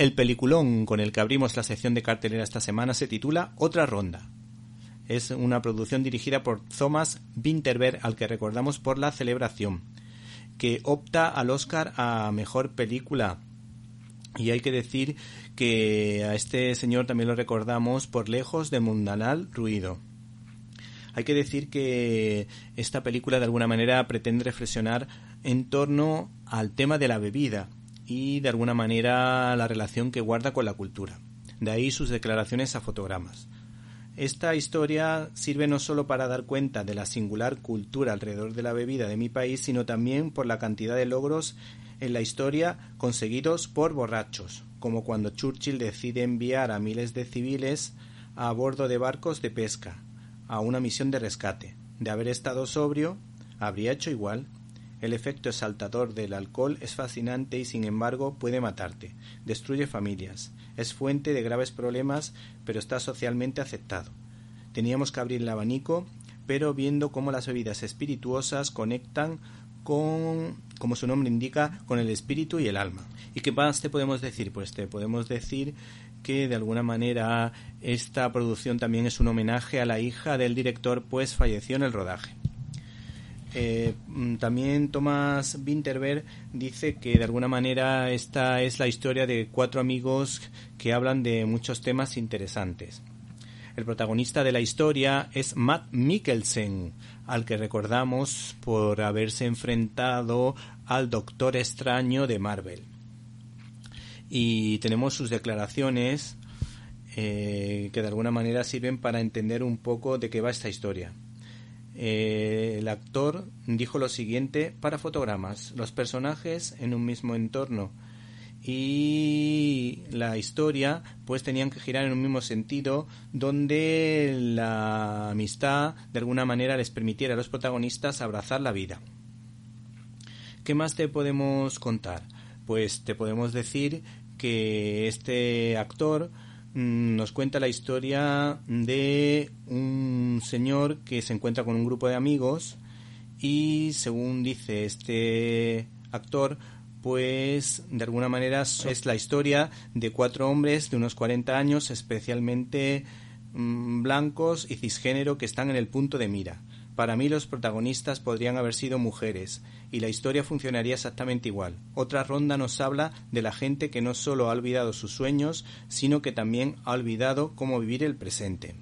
El 0.00 0.14
peliculón 0.14 0.86
con 0.86 0.98
el 0.98 1.12
que 1.12 1.20
abrimos 1.20 1.58
la 1.58 1.62
sección 1.62 1.92
de 1.92 2.02
cartelera 2.02 2.42
esta 2.42 2.62
semana 2.62 2.94
se 2.94 3.06
titula 3.06 3.52
Otra 3.56 3.84
Ronda. 3.84 4.30
Es 5.08 5.30
una 5.30 5.60
producción 5.60 6.02
dirigida 6.02 6.42
por 6.42 6.66
Thomas 6.70 7.20
Winterberg, 7.36 7.98
al 8.00 8.16
que 8.16 8.26
recordamos 8.26 8.78
por 8.78 8.98
La 8.98 9.12
Celebración, 9.12 9.82
que 10.56 10.80
opta 10.84 11.28
al 11.28 11.50
Oscar 11.50 11.92
a 11.98 12.32
Mejor 12.32 12.70
Película. 12.70 13.40
Y 14.38 14.52
hay 14.52 14.60
que 14.60 14.72
decir 14.72 15.16
que 15.54 16.24
a 16.24 16.34
este 16.34 16.74
señor 16.76 17.04
también 17.04 17.28
lo 17.28 17.36
recordamos 17.36 18.06
por 18.06 18.30
Lejos 18.30 18.70
de 18.70 18.80
Mundanal 18.80 19.50
Ruido. 19.52 19.98
Hay 21.12 21.24
que 21.24 21.34
decir 21.34 21.68
que 21.68 22.48
esta 22.74 23.02
película 23.02 23.38
de 23.38 23.44
alguna 23.44 23.66
manera 23.66 24.08
pretende 24.08 24.44
reflexionar 24.44 25.08
en 25.42 25.68
torno 25.68 26.30
al 26.46 26.70
tema 26.70 26.96
de 26.96 27.08
la 27.08 27.18
bebida, 27.18 27.68
y 28.10 28.40
de 28.40 28.48
alguna 28.48 28.74
manera 28.74 29.54
la 29.54 29.68
relación 29.68 30.10
que 30.10 30.20
guarda 30.20 30.52
con 30.52 30.64
la 30.64 30.74
cultura. 30.74 31.20
De 31.60 31.70
ahí 31.70 31.92
sus 31.92 32.08
declaraciones 32.08 32.74
a 32.74 32.80
fotogramas. 32.80 33.46
Esta 34.16 34.56
historia 34.56 35.30
sirve 35.34 35.68
no 35.68 35.78
solo 35.78 36.08
para 36.08 36.26
dar 36.26 36.42
cuenta 36.42 36.82
de 36.82 36.94
la 36.94 37.06
singular 37.06 37.58
cultura 37.62 38.12
alrededor 38.12 38.52
de 38.52 38.64
la 38.64 38.72
bebida 38.72 39.06
de 39.06 39.16
mi 39.16 39.28
país, 39.28 39.60
sino 39.60 39.86
también 39.86 40.32
por 40.32 40.46
la 40.46 40.58
cantidad 40.58 40.96
de 40.96 41.06
logros 41.06 41.54
en 42.00 42.12
la 42.12 42.20
historia 42.20 42.94
conseguidos 42.98 43.68
por 43.68 43.92
borrachos, 43.92 44.64
como 44.80 45.04
cuando 45.04 45.30
Churchill 45.30 45.78
decide 45.78 46.24
enviar 46.24 46.72
a 46.72 46.80
miles 46.80 47.14
de 47.14 47.24
civiles 47.24 47.94
a 48.34 48.50
bordo 48.50 48.88
de 48.88 48.98
barcos 48.98 49.40
de 49.40 49.52
pesca, 49.52 50.02
a 50.48 50.58
una 50.58 50.80
misión 50.80 51.12
de 51.12 51.20
rescate. 51.20 51.76
De 52.00 52.10
haber 52.10 52.26
estado 52.26 52.66
sobrio, 52.66 53.18
habría 53.60 53.92
hecho 53.92 54.10
igual. 54.10 54.46
El 55.00 55.12
efecto 55.12 55.48
exaltador 55.48 56.14
del 56.14 56.34
alcohol 56.34 56.76
es 56.80 56.94
fascinante 56.94 57.58
y 57.58 57.64
sin 57.64 57.84
embargo 57.84 58.34
puede 58.38 58.60
matarte, 58.60 59.14
destruye 59.46 59.86
familias, 59.86 60.52
es 60.76 60.92
fuente 60.92 61.32
de 61.32 61.42
graves 61.42 61.70
problemas, 61.70 62.34
pero 62.64 62.78
está 62.78 63.00
socialmente 63.00 63.60
aceptado. 63.60 64.10
Teníamos 64.72 65.10
que 65.10 65.20
abrir 65.20 65.40
el 65.40 65.48
abanico, 65.48 66.06
pero 66.46 66.74
viendo 66.74 67.12
cómo 67.12 67.32
las 67.32 67.46
bebidas 67.46 67.82
espirituosas 67.82 68.70
conectan 68.70 69.40
con, 69.84 70.56
como 70.78 70.96
su 70.96 71.06
nombre 71.06 71.28
indica, 71.28 71.80
con 71.86 71.98
el 71.98 72.10
espíritu 72.10 72.58
y 72.58 72.68
el 72.68 72.76
alma. 72.76 73.02
¿Y 73.34 73.40
qué 73.40 73.52
más 73.52 73.80
te 73.80 73.90
podemos 73.90 74.20
decir? 74.20 74.52
Pues 74.52 74.72
te 74.72 74.86
podemos 74.86 75.28
decir 75.28 75.74
que 76.22 76.48
de 76.48 76.54
alguna 76.54 76.82
manera 76.82 77.52
esta 77.80 78.30
producción 78.32 78.78
también 78.78 79.06
es 79.06 79.20
un 79.20 79.28
homenaje 79.28 79.80
a 79.80 79.86
la 79.86 80.00
hija 80.00 80.36
del 80.36 80.54
director, 80.54 81.02
pues 81.02 81.34
falleció 81.34 81.76
en 81.76 81.84
el 81.84 81.92
rodaje. 81.92 82.34
Eh, 83.54 83.94
mm, 84.06 84.36
también 84.36 84.90
Thomas 84.90 85.58
Winterberg 85.66 86.24
dice 86.52 86.94
que 86.96 87.18
de 87.18 87.24
alguna 87.24 87.48
manera 87.48 88.10
esta 88.12 88.62
es 88.62 88.78
la 88.78 88.86
historia 88.86 89.26
de 89.26 89.48
cuatro 89.50 89.80
amigos 89.80 90.40
que 90.78 90.92
hablan 90.92 91.22
de 91.22 91.46
muchos 91.46 91.80
temas 91.80 92.16
interesantes. 92.16 93.02
El 93.76 93.84
protagonista 93.84 94.44
de 94.44 94.52
la 94.52 94.60
historia 94.60 95.30
es 95.32 95.56
Matt 95.56 95.90
Mikkelsen, 95.90 96.92
al 97.26 97.44
que 97.44 97.56
recordamos 97.56 98.56
por 98.60 99.00
haberse 99.00 99.46
enfrentado 99.46 100.54
al 100.86 101.08
Doctor 101.08 101.56
Extraño 101.56 102.26
de 102.26 102.38
Marvel. 102.38 102.82
Y 104.28 104.78
tenemos 104.78 105.14
sus 105.14 105.30
declaraciones 105.30 106.36
eh, 107.16 107.90
que 107.92 108.02
de 108.02 108.08
alguna 108.08 108.30
manera 108.30 108.64
sirven 108.64 108.98
para 108.98 109.20
entender 109.20 109.62
un 109.62 109.78
poco 109.78 110.18
de 110.18 110.30
qué 110.30 110.40
va 110.40 110.50
esta 110.50 110.68
historia. 110.68 111.12
Eh, 111.94 112.76
el 112.78 112.88
actor 112.88 113.48
dijo 113.66 113.98
lo 113.98 114.08
siguiente 114.08 114.74
para 114.78 114.98
fotogramas, 114.98 115.72
los 115.76 115.92
personajes 115.92 116.76
en 116.78 116.94
un 116.94 117.04
mismo 117.04 117.34
entorno 117.34 117.92
y 118.62 120.02
la 120.10 120.36
historia 120.36 121.02
pues 121.24 121.42
tenían 121.42 121.70
que 121.70 121.80
girar 121.80 122.04
en 122.04 122.12
un 122.12 122.22
mismo 122.22 122.42
sentido 122.42 123.06
donde 123.32 124.36
la 124.38 125.30
amistad 125.30 125.94
de 126.12 126.18
alguna 126.18 126.44
manera 126.44 126.76
les 126.76 126.90
permitiera 126.90 127.34
a 127.34 127.36
los 127.36 127.48
protagonistas 127.48 128.20
abrazar 128.20 128.60
la 128.60 128.72
vida. 128.72 129.00
¿Qué 130.64 130.74
más 130.74 130.94
te 130.94 131.08
podemos 131.08 131.78
contar? 131.78 132.22
Pues 132.66 133.02
te 133.02 133.14
podemos 133.14 133.52
decir 133.52 134.02
que 134.36 135.08
este 135.08 135.78
actor 135.78 136.30
nos 136.74 137.32
cuenta 137.32 137.60
la 137.60 137.68
historia 137.68 138.60
de 138.66 139.50
un 139.66 140.40
señor 140.44 140.98
que 140.98 141.22
se 141.22 141.32
encuentra 141.32 141.64
con 141.64 141.76
un 141.76 141.84
grupo 141.84 142.08
de 142.08 142.14
amigos 142.14 142.78
y 143.38 143.92
según 143.94 144.42
dice 144.42 144.84
este 144.84 145.88
actor, 146.12 146.58
pues 147.02 147.82
de 147.90 148.04
alguna 148.04 148.28
manera 148.28 148.62
es 148.62 149.06
la 149.06 149.14
historia 149.14 149.70
de 149.94 150.12
cuatro 150.12 150.48
hombres 150.50 150.90
de 150.90 150.96
unos 150.96 151.14
40 151.14 151.56
años, 151.56 151.90
especialmente 151.90 153.04
mm, 153.52 154.02
blancos 154.02 154.70
y 154.70 154.76
cisgénero, 154.76 155.38
que 155.38 155.46
están 155.46 155.70
en 155.70 155.76
el 155.76 155.88
punto 155.88 156.18
de 156.18 156.28
mira. 156.28 156.60
Para 157.00 157.16
mí 157.16 157.30
los 157.30 157.46
protagonistas 157.46 158.20
podrían 158.20 158.58
haber 158.58 158.74
sido 158.74 158.98
mujeres, 158.98 159.62
y 159.90 160.00
la 160.00 160.10
historia 160.10 160.44
funcionaría 160.44 160.92
exactamente 160.92 161.48
igual. 161.48 161.76
Otra 161.94 162.24
ronda 162.24 162.58
nos 162.58 162.78
habla 162.82 163.12
de 163.32 163.40
la 163.40 163.52
gente 163.52 163.88
que 163.88 164.02
no 164.02 164.12
solo 164.12 164.50
ha 164.50 164.52
olvidado 164.52 164.92
sus 164.92 165.10
sueños, 165.10 165.64
sino 165.88 166.20
que 166.20 166.30
también 166.30 166.76
ha 166.84 166.92
olvidado 166.92 167.56
cómo 167.56 167.80
vivir 167.80 168.04
el 168.04 168.16
presente. 168.16 168.74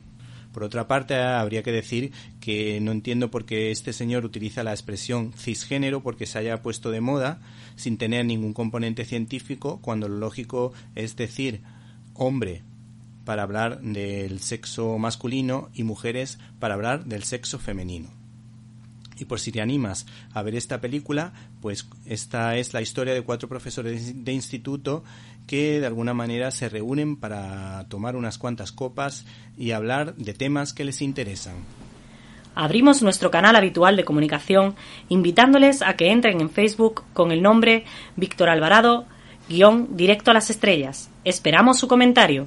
Por 0.52 0.64
otra 0.64 0.88
parte, 0.88 1.14
habría 1.14 1.62
que 1.62 1.70
decir 1.70 2.10
que 2.40 2.80
no 2.80 2.90
entiendo 2.90 3.30
por 3.30 3.44
qué 3.44 3.70
este 3.70 3.92
señor 3.92 4.25
utiliza 4.25 4.64
la 4.64 4.72
expresión 4.72 5.32
cisgénero 5.34 6.02
porque 6.02 6.26
se 6.26 6.40
haya 6.40 6.60
puesto 6.60 6.90
de 6.90 7.00
moda 7.00 7.40
sin 7.76 7.98
tener 7.98 8.26
ningún 8.26 8.52
componente 8.52 9.04
científico, 9.04 9.78
cuando 9.80 10.08
lo 10.08 10.16
lógico 10.16 10.72
es 10.96 11.14
decir 11.14 11.60
hombre 12.14 12.64
para 13.28 13.42
hablar 13.42 13.82
del 13.82 14.40
sexo 14.40 14.97
masculino 14.97 15.68
y 15.75 15.82
mujeres 15.82 16.38
para 16.58 16.73
hablar 16.73 17.04
del 17.04 17.25
sexo 17.25 17.58
femenino. 17.58 18.08
Y 19.18 19.26
por 19.26 19.38
si 19.38 19.52
te 19.52 19.61
animas 19.61 20.06
a 20.32 20.40
ver 20.40 20.54
esta 20.54 20.80
película, 20.80 21.35
pues 21.61 21.90
esta 22.06 22.56
es 22.56 22.73
la 22.73 22.80
historia 22.80 23.12
de 23.12 23.20
cuatro 23.20 23.47
profesores 23.47 24.25
de 24.25 24.32
instituto 24.32 25.04
que 25.47 25.78
de 25.78 25.87
alguna 25.87 26.14
manera 26.14 26.50
se 26.50 26.70
reúnen 26.70 27.16
para 27.16 27.85
tomar 27.90 28.16
unas 28.16 28.38
cuantas 28.38 28.73
copas 28.73 29.26
y 29.58 29.73
hablar 29.73 30.14
de 30.14 30.32
temas 30.32 30.73
que 30.73 30.87
les 30.87 31.02
interesan. 31.02 31.56
Abrimos 32.54 33.02
nuestro 33.02 33.30
canal 33.30 33.56
habitual 33.56 33.94
de 33.97 34.06
comunicación 34.06 34.75
invitándoles 35.11 35.82
a 35.82 35.97
que 35.97 36.12
entren 36.12 36.40
en 36.40 36.49
Facebook 36.49 37.04
con 37.12 37.30
el 37.30 37.42
nombre 37.42 37.85
Víctor 38.16 38.49
Alvarado, 38.49 39.04
guion 39.50 39.99
directo 39.99 40.30
a 40.30 40.35
las 40.35 40.49
estrellas. 40.49 41.11
Esperamos 41.25 41.78
su 41.78 41.88
comentario. 41.88 42.47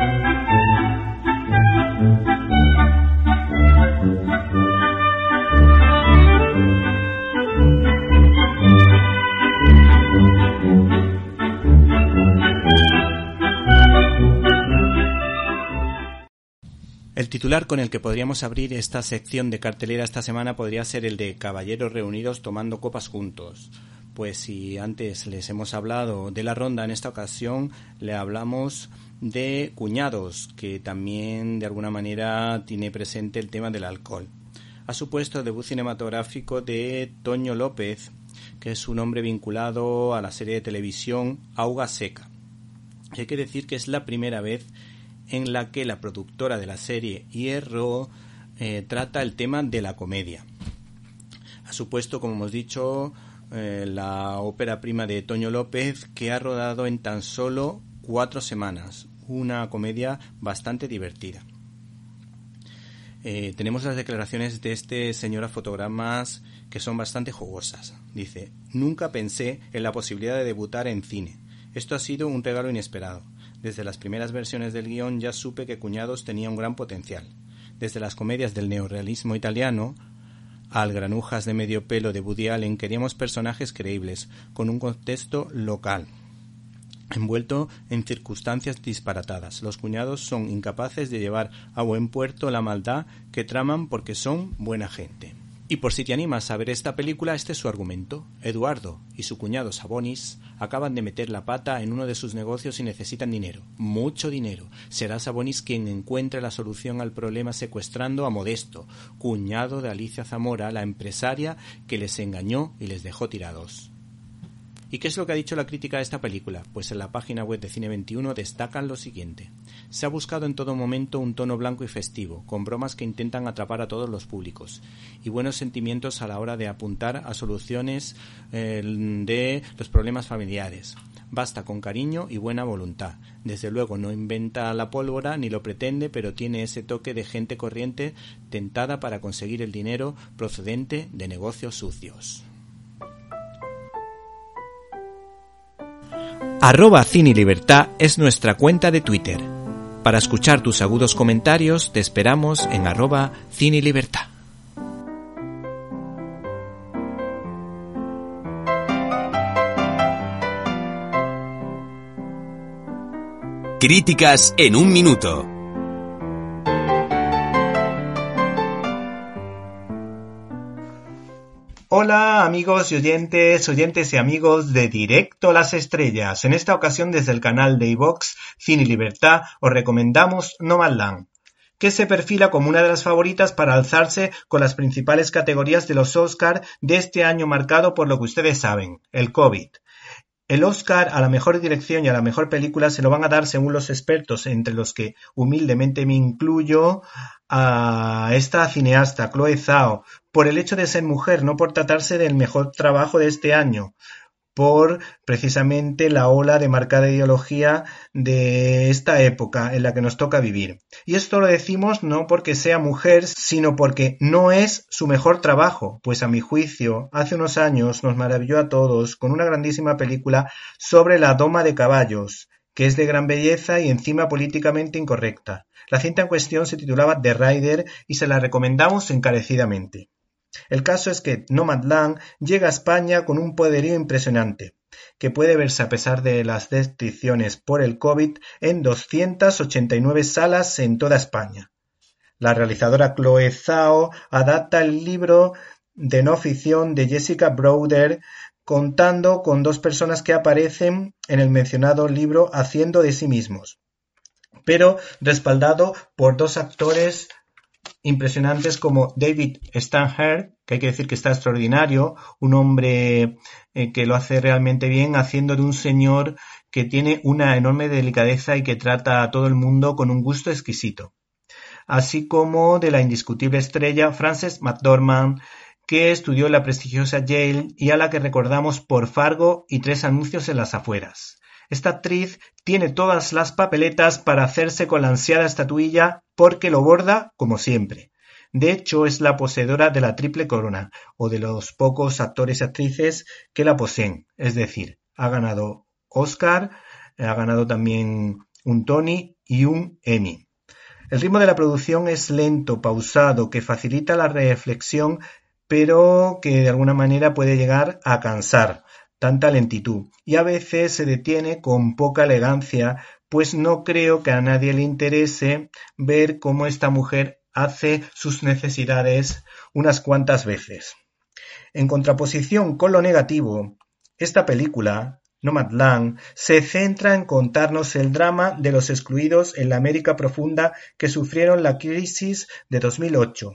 El 17.21 17.29
titular 17.29 17.67
con 17.67 17.79
el 17.79 17.91
que 17.91 17.99
podríamos 17.99 18.41
abrir 18.41 18.73
esta 18.73 19.03
sección 19.03 19.51
de 19.51 19.59
cartelera 19.59 20.03
esta 20.03 20.23
semana 20.23 20.55
podría 20.55 20.83
ser 20.83 21.05
el 21.05 21.17
de 21.17 21.35
Caballeros 21.35 21.93
reunidos 21.93 22.41
tomando 22.41 22.81
copas 22.81 23.09
juntos 23.09 23.69
pues 24.15 24.39
si 24.39 24.79
antes 24.79 25.27
les 25.27 25.47
hemos 25.51 25.75
hablado 25.75 26.31
de 26.31 26.41
la 26.41 26.55
ronda, 26.55 26.83
en 26.83 26.89
esta 26.89 27.09
ocasión 27.09 27.69
le 27.99 28.15
hablamos 28.15 28.89
de 29.19 29.71
Cuñados, 29.75 30.49
que 30.55 30.79
también 30.79 31.59
de 31.59 31.67
alguna 31.67 31.91
manera 31.91 32.63
tiene 32.65 32.89
presente 32.89 33.39
el 33.39 33.51
tema 33.51 33.69
del 33.69 33.83
alcohol. 33.83 34.27
Ha 34.87 34.93
supuesto 34.95 35.37
el 35.37 35.45
debut 35.45 35.63
cinematográfico 35.63 36.61
de 36.61 37.13
Toño 37.21 37.53
López, 37.53 38.09
que 38.59 38.71
es 38.71 38.87
un 38.87 38.97
hombre 38.97 39.21
vinculado 39.21 40.15
a 40.15 40.23
la 40.23 40.31
serie 40.31 40.55
de 40.55 40.61
televisión 40.61 41.37
Auga 41.53 41.87
Seca. 41.87 42.31
hay 43.15 43.27
que 43.27 43.37
decir 43.37 43.67
que 43.67 43.75
es 43.75 43.87
la 43.87 44.05
primera 44.05 44.41
vez 44.41 44.65
en 45.31 45.53
la 45.53 45.71
que 45.71 45.85
la 45.85 45.99
productora 45.99 46.59
de 46.59 46.65
la 46.65 46.77
serie 46.77 47.25
Hierro 47.31 48.09
eh, 48.59 48.85
trata 48.87 49.21
el 49.21 49.35
tema 49.35 49.63
de 49.63 49.81
la 49.81 49.95
comedia. 49.95 50.45
Ha 51.65 51.73
supuesto, 51.73 52.19
como 52.19 52.33
hemos 52.33 52.51
dicho, 52.51 53.13
eh, 53.51 53.85
la 53.87 54.39
ópera 54.39 54.81
prima 54.81 55.07
de 55.07 55.21
Toño 55.21 55.49
López, 55.49 56.09
que 56.13 56.31
ha 56.31 56.39
rodado 56.39 56.85
en 56.85 56.99
tan 56.99 57.21
solo 57.21 57.81
cuatro 58.01 58.41
semanas. 58.41 59.07
Una 59.27 59.69
comedia 59.69 60.19
bastante 60.41 60.89
divertida. 60.89 61.43
Eh, 63.23 63.53
tenemos 63.55 63.83
las 63.85 63.95
declaraciones 63.95 64.61
de 64.61 64.73
este 64.73 65.13
señor 65.13 65.43
a 65.45 65.49
fotogramas 65.49 66.43
que 66.69 66.79
son 66.79 66.97
bastante 66.97 67.31
jugosas. 67.31 67.93
Dice, 68.13 68.51
nunca 68.73 69.11
pensé 69.11 69.61
en 69.71 69.83
la 69.83 69.91
posibilidad 69.91 70.35
de 70.35 70.43
debutar 70.43 70.87
en 70.87 71.03
cine. 71.03 71.37
Esto 71.73 71.95
ha 71.95 71.99
sido 71.99 72.27
un 72.27 72.43
regalo 72.43 72.69
inesperado. 72.69 73.23
Desde 73.61 73.83
las 73.83 73.97
primeras 73.97 74.31
versiones 74.31 74.73
del 74.73 74.87
guion 74.87 75.19
ya 75.19 75.33
supe 75.33 75.65
que 75.65 75.79
Cuñados 75.79 76.23
tenía 76.23 76.49
un 76.49 76.55
gran 76.55 76.75
potencial. 76.75 77.27
Desde 77.79 77.99
las 77.99 78.15
comedias 78.15 78.53
del 78.53 78.69
neorrealismo 78.69 79.35
italiano 79.35 79.95
al 80.71 80.93
granujas 80.93 81.43
de 81.43 81.53
medio 81.53 81.85
pelo 81.85 82.13
de 82.13 82.21
Woody 82.21 82.47
Allen 82.47 82.77
queríamos 82.77 83.13
personajes 83.13 83.73
creíbles, 83.73 84.29
con 84.53 84.69
un 84.69 84.79
contexto 84.79 85.49
local, 85.53 86.07
envuelto 87.13 87.67
en 87.89 88.05
circunstancias 88.05 88.81
disparatadas. 88.81 89.63
Los 89.63 89.77
cuñados 89.77 90.21
son 90.21 90.49
incapaces 90.49 91.09
de 91.09 91.19
llevar 91.19 91.51
a 91.73 91.81
buen 91.81 92.07
puerto 92.07 92.49
la 92.51 92.61
maldad 92.61 93.05
que 93.33 93.43
traman 93.43 93.89
porque 93.89 94.15
son 94.15 94.55
buena 94.57 94.87
gente. 94.87 95.40
Y 95.71 95.77
por 95.77 95.93
si 95.93 96.03
te 96.03 96.11
animas 96.11 96.51
a 96.51 96.57
ver 96.57 96.69
esta 96.69 96.97
película, 96.97 97.33
este 97.33 97.53
es 97.53 97.57
su 97.57 97.69
argumento. 97.69 98.27
Eduardo 98.41 98.99
y 99.15 99.23
su 99.23 99.37
cuñado 99.37 99.71
Sabonis 99.71 100.37
acaban 100.59 100.95
de 100.95 101.01
meter 101.01 101.29
la 101.29 101.45
pata 101.45 101.81
en 101.81 101.93
uno 101.93 102.05
de 102.05 102.13
sus 102.13 102.35
negocios 102.35 102.81
y 102.81 102.83
necesitan 102.83 103.31
dinero. 103.31 103.61
Mucho 103.77 104.29
dinero. 104.29 104.69
Será 104.89 105.17
Sabonis 105.17 105.61
quien 105.61 105.87
encuentre 105.87 106.41
la 106.41 106.51
solución 106.51 106.99
al 106.99 107.13
problema 107.13 107.53
secuestrando 107.53 108.25
a 108.25 108.29
Modesto, 108.29 108.85
cuñado 109.17 109.81
de 109.81 109.87
Alicia 109.87 110.25
Zamora, 110.25 110.73
la 110.73 110.81
empresaria 110.81 111.55
que 111.87 111.97
les 111.97 112.19
engañó 112.19 112.75
y 112.77 112.87
les 112.87 113.01
dejó 113.01 113.29
tirados. 113.29 113.90
¿Y 114.93 114.99
qué 114.99 115.07
es 115.07 115.15
lo 115.15 115.25
que 115.25 115.31
ha 115.31 115.35
dicho 115.35 115.55
la 115.55 115.65
crítica 115.65 115.97
de 115.97 116.03
esta 116.03 116.19
película? 116.19 116.63
Pues 116.73 116.91
en 116.91 116.97
la 116.97 117.13
página 117.13 117.45
web 117.45 117.61
de 117.61 117.69
Cine 117.69 117.87
21 117.87 118.33
destacan 118.33 118.89
lo 118.89 118.97
siguiente. 118.97 119.49
Se 119.89 120.05
ha 120.05 120.09
buscado 120.09 120.45
en 120.45 120.53
todo 120.53 120.75
momento 120.75 121.19
un 121.19 121.33
tono 121.33 121.57
blanco 121.57 121.85
y 121.85 121.87
festivo, 121.87 122.43
con 122.45 122.65
bromas 122.65 122.97
que 122.97 123.05
intentan 123.05 123.47
atrapar 123.47 123.79
a 123.81 123.87
todos 123.87 124.09
los 124.09 124.25
públicos, 124.25 124.81
y 125.23 125.29
buenos 125.29 125.55
sentimientos 125.55 126.21
a 126.21 126.27
la 126.27 126.39
hora 126.39 126.57
de 126.57 126.67
apuntar 126.67 127.23
a 127.25 127.33
soluciones 127.33 128.17
eh, 128.51 128.81
de 128.83 129.63
los 129.77 129.87
problemas 129.87 130.27
familiares. 130.27 130.97
Basta 131.29 131.63
con 131.63 131.79
cariño 131.79 132.27
y 132.29 132.35
buena 132.35 132.65
voluntad. 132.65 133.13
Desde 133.45 133.71
luego 133.71 133.97
no 133.97 134.11
inventa 134.11 134.73
la 134.73 134.89
pólvora 134.89 135.37
ni 135.37 135.49
lo 135.49 135.63
pretende, 135.63 136.09
pero 136.09 136.33
tiene 136.33 136.63
ese 136.63 136.83
toque 136.83 137.13
de 137.13 137.23
gente 137.23 137.55
corriente 137.55 138.13
tentada 138.49 138.99
para 138.99 139.21
conseguir 139.21 139.61
el 139.61 139.71
dinero 139.71 140.17
procedente 140.35 141.07
de 141.13 141.29
negocios 141.29 141.75
sucios. 141.75 142.43
Arroba 146.63 147.03
Cine 147.03 147.33
Libertad 147.33 147.87
es 147.97 148.19
nuestra 148.19 148.53
cuenta 148.53 148.91
de 148.91 149.01
Twitter. 149.01 149.41
Para 150.03 150.19
escuchar 150.19 150.61
tus 150.61 150.83
agudos 150.83 151.15
comentarios 151.15 151.91
te 151.91 151.99
esperamos 151.99 152.69
en 152.71 152.85
arroba 152.85 153.31
Cine 153.51 153.81
Libertad. 153.81 154.27
Críticas 163.79 164.53
en 164.55 164.75
un 164.75 164.93
minuto. 164.93 165.50
Hola 171.93 172.45
amigos 172.45 172.89
y 172.93 172.95
oyentes, 172.95 173.67
oyentes 173.67 174.13
y 174.13 174.17
amigos 174.17 174.71
de 174.71 174.87
Directo 174.87 175.51
las 175.51 175.73
Estrellas. 175.73 176.45
En 176.45 176.53
esta 176.53 176.73
ocasión 176.73 177.11
desde 177.11 177.33
el 177.33 177.41
canal 177.41 177.79
de 177.79 177.87
iVox 177.87 178.37
Cine 178.57 178.85
Libertad 178.85 179.41
os 179.59 179.71
recomendamos 179.71 180.55
Nomadland, 180.59 181.27
que 181.79 181.91
se 181.91 182.07
perfila 182.07 182.49
como 182.49 182.69
una 182.69 182.81
de 182.81 182.87
las 182.87 183.03
favoritas 183.03 183.51
para 183.51 183.73
alzarse 183.73 184.31
con 184.47 184.61
las 184.61 184.73
principales 184.73 185.31
categorías 185.31 185.89
de 185.89 185.95
los 185.95 186.15
Oscar 186.15 186.61
de 186.79 186.95
este 186.95 187.25
año 187.25 187.45
marcado 187.45 187.93
por 187.93 188.07
lo 188.07 188.19
que 188.19 188.23
ustedes 188.23 188.59
saben, 188.59 189.01
el 189.11 189.33
COVID. 189.33 189.67
El 190.51 190.65
Oscar 190.65 191.07
a 191.13 191.21
la 191.21 191.29
mejor 191.29 191.61
dirección 191.61 192.03
y 192.03 192.09
a 192.09 192.11
la 192.11 192.21
mejor 192.21 192.49
película 192.49 192.89
se 192.89 193.01
lo 193.01 193.09
van 193.09 193.23
a 193.23 193.29
dar 193.29 193.47
según 193.47 193.71
los 193.71 193.89
expertos, 193.89 194.47
entre 194.47 194.73
los 194.73 194.93
que 194.93 195.15
humildemente 195.33 196.05
me 196.05 196.15
incluyo, 196.15 197.03
a 197.47 198.31
esta 198.33 198.67
cineasta, 198.67 199.31
Chloe 199.31 199.55
Zhao, 199.55 200.03
por 200.29 200.49
el 200.49 200.57
hecho 200.57 200.75
de 200.75 200.87
ser 200.87 201.03
mujer, 201.03 201.45
no 201.45 201.55
por 201.55 201.71
tratarse 201.71 202.17
del 202.17 202.35
mejor 202.35 202.73
trabajo 202.73 203.17
de 203.17 203.27
este 203.27 203.53
año 203.53 203.93
por 204.53 204.99
precisamente 205.25 206.09
la 206.09 206.27
ola 206.27 206.59
de 206.59 206.69
marcada 206.69 207.09
ideología 207.09 207.85
de 208.13 208.89
esta 208.89 209.21
época 209.21 209.73
en 209.75 209.83
la 209.83 209.93
que 209.93 210.01
nos 210.01 210.17
toca 210.17 210.39
vivir. 210.39 210.79
Y 211.05 211.15
esto 211.15 211.39
lo 211.39 211.47
decimos 211.47 212.03
no 212.03 212.27
porque 212.27 212.55
sea 212.55 212.79
mujer, 212.79 213.25
sino 213.27 213.75
porque 213.75 214.17
no 214.19 214.51
es 214.51 214.85
su 214.89 215.07
mejor 215.07 215.41
trabajo, 215.41 215.99
pues 216.03 216.23
a 216.23 216.27
mi 216.27 216.39
juicio, 216.39 217.09
hace 217.11 217.35
unos 217.35 217.57
años 217.57 218.03
nos 218.03 218.15
maravilló 218.15 218.59
a 218.59 218.69
todos 218.69 219.15
con 219.15 219.31
una 219.31 219.45
grandísima 219.45 219.97
película 219.97 220.51
sobre 220.77 221.19
la 221.19 221.33
doma 221.35 221.63
de 221.63 221.75
caballos, 221.75 222.49
que 222.73 222.85
es 222.85 222.95
de 222.95 223.05
gran 223.05 223.27
belleza 223.27 223.79
y 223.79 223.89
encima 223.89 224.27
políticamente 224.27 224.99
incorrecta. 224.99 225.65
La 225.89 225.99
cinta 225.99 226.21
en 226.21 226.27
cuestión 226.27 226.65
se 226.65 226.77
titulaba 226.77 227.21
The 227.21 227.33
Rider 227.33 227.85
y 228.07 228.15
se 228.15 228.27
la 228.27 228.39
recomendamos 228.39 229.11
encarecidamente. 229.11 230.09
El 230.69 230.83
caso 230.83 231.11
es 231.11 231.21
que 231.21 231.45
Nomadland 231.49 232.19
llega 232.39 232.67
a 232.67 232.71
España 232.71 233.25
con 233.25 233.37
un 233.37 233.55
poderío 233.55 233.95
impresionante, 233.95 234.75
que 235.17 235.31
puede 235.31 235.55
verse 235.55 235.83
a 235.83 235.89
pesar 235.89 236.21
de 236.23 236.43
las 236.43 236.69
restricciones 236.69 237.57
por 237.57 237.81
el 237.81 237.97
COVID 237.97 238.37
en 238.59 238.81
289 238.81 240.23
salas 240.23 240.79
en 240.79 240.97
toda 240.97 241.15
España. 241.15 241.71
La 242.39 242.53
realizadora 242.53 243.13
Chloe 243.15 243.51
Zhao 243.51 244.11
adapta 244.29 244.81
el 244.81 245.05
libro 245.05 245.53
de 245.93 246.23
no 246.23 246.37
ficción 246.37 246.95
de 246.95 247.07
Jessica 247.07 247.49
Browder 247.49 248.21
contando 248.63 249.41
con 249.43 249.63
dos 249.63 249.79
personas 249.79 250.23
que 250.23 250.33
aparecen 250.33 251.13
en 251.27 251.39
el 251.39 251.49
mencionado 251.49 252.07
libro 252.07 252.49
haciendo 252.53 253.01
de 253.01 253.11
sí 253.11 253.27
mismos, 253.27 253.79
pero 254.65 254.97
respaldado 255.19 255.93
por 256.15 256.37
dos 256.37 256.57
actores 256.57 257.29
impresionantes 258.03 258.77
como 258.77 259.13
David 259.15 259.57
Stanher, 259.73 260.55
que 260.65 260.75
hay 260.75 260.79
que 260.79 260.87
decir 260.87 261.07
que 261.07 261.15
está 261.15 261.29
extraordinario, 261.29 262.15
un 262.39 262.53
hombre 262.53 263.37
eh, 263.73 263.91
que 263.93 264.05
lo 264.05 264.15
hace 264.15 264.41
realmente 264.41 264.87
bien, 264.87 265.15
haciendo 265.15 265.55
de 265.55 265.61
un 265.61 265.73
señor 265.73 266.35
que 266.71 266.83
tiene 266.85 267.21
una 267.23 267.57
enorme 267.57 267.89
delicadeza 267.89 268.55
y 268.57 268.63
que 268.63 268.75
trata 268.75 269.21
a 269.21 269.31
todo 269.31 269.47
el 269.47 269.55
mundo 269.55 269.95
con 269.95 270.09
un 270.09 270.23
gusto 270.23 270.49
exquisito. 270.49 271.13
Así 271.85 272.27
como 272.27 272.79
de 272.79 272.91
la 272.91 273.01
indiscutible 273.01 273.57
estrella 273.57 274.11
Frances 274.13 274.61
McDormand, 274.61 275.41
que 275.85 276.11
estudió 276.11 276.45
en 276.45 276.53
la 276.53 276.63
prestigiosa 276.63 277.19
Yale 277.19 277.67
y 277.75 277.91
a 277.91 277.97
la 277.97 278.09
que 278.09 278.19
recordamos 278.19 278.79
por 278.79 279.07
Fargo 279.07 279.65
y 279.67 279.79
tres 279.79 280.05
anuncios 280.05 280.47
en 280.47 280.57
las 280.57 280.73
afueras. 280.73 281.41
Esta 281.71 281.89
actriz 281.89 282.41
tiene 282.65 282.89
todas 282.89 283.31
las 283.31 283.53
papeletas 283.53 284.19
para 284.19 284.43
hacerse 284.43 284.87
con 284.87 285.01
la 285.01 285.07
ansiada 285.07 285.45
estatuilla 285.45 286.21
porque 286.35 286.69
lo 286.69 286.83
borda 286.83 287.31
como 287.37 287.57
siempre. 287.57 288.11
De 288.51 288.73
hecho, 288.73 289.05
es 289.05 289.21
la 289.21 289.37
poseedora 289.37 289.89
de 289.89 290.01
la 290.01 290.17
triple 290.17 290.47
corona, 290.47 290.91
o 291.15 291.29
de 291.29 291.39
los 291.39 291.71
pocos 291.71 292.19
actores 292.19 292.59
y 292.59 292.65
actrices 292.65 293.25
que 293.53 293.63
la 293.63 293.77
poseen. 293.77 294.27
Es 294.35 294.53
decir, 294.53 294.99
ha 295.15 295.29
ganado 295.29 295.87
Oscar, 296.09 296.71
ha 297.17 297.33
ganado 297.35 297.65
también 297.65 298.39
un 298.65 298.83
Tony 298.83 299.37
y 299.45 299.63
un 299.63 299.97
Emmy. 300.03 300.49
El 301.09 301.21
ritmo 301.21 301.39
de 301.39 301.45
la 301.45 301.55
producción 301.55 302.09
es 302.09 302.29
lento, 302.29 302.81
pausado, 302.81 303.49
que 303.49 303.61
facilita 303.61 304.17
la 304.17 304.27
reflexión, 304.27 305.19
pero 305.67 306.39
que 306.41 306.63
de 306.63 306.69
alguna 306.69 306.93
manera 306.93 307.33
puede 307.33 307.55
llegar 307.55 308.01
a 308.03 308.19
cansar 308.19 308.83
tanta 309.21 309.51
lentitud, 309.51 310.07
y 310.25 310.37
a 310.37 310.41
veces 310.41 310.93
se 310.93 311.05
detiene 311.05 311.61
con 311.61 311.95
poca 311.95 312.23
elegancia, 312.23 313.05
pues 313.29 313.53
no 313.53 313.83
creo 313.83 314.23
que 314.23 314.31
a 314.31 314.41
nadie 314.41 314.73
le 314.73 314.81
interese 314.81 315.69
ver 315.95 316.39
cómo 316.39 316.65
esta 316.65 316.89
mujer 316.89 317.39
hace 317.53 318.03
sus 318.15 318.41
necesidades 318.41 319.43
unas 319.75 320.01
cuantas 320.01 320.43
veces. 320.43 320.95
En 321.71 321.87
contraposición 321.87 322.77
con 322.77 322.93
lo 322.93 323.03
negativo, 323.03 323.77
esta 324.17 324.47
película, 324.47 325.21
Nomadland, 325.43 326.19
se 326.33 326.63
centra 326.63 327.13
en 327.13 327.25
contarnos 327.25 327.95
el 327.95 328.11
drama 328.11 328.55
de 328.57 328.71
los 328.71 328.89
excluidos 328.89 329.55
en 329.55 329.69
la 329.69 329.75
América 329.75 330.15
profunda 330.15 330.73
que 330.97 331.09
sufrieron 331.09 331.61
la 331.61 331.77
crisis 331.77 332.47
de 332.69 332.79
2008 332.79 333.53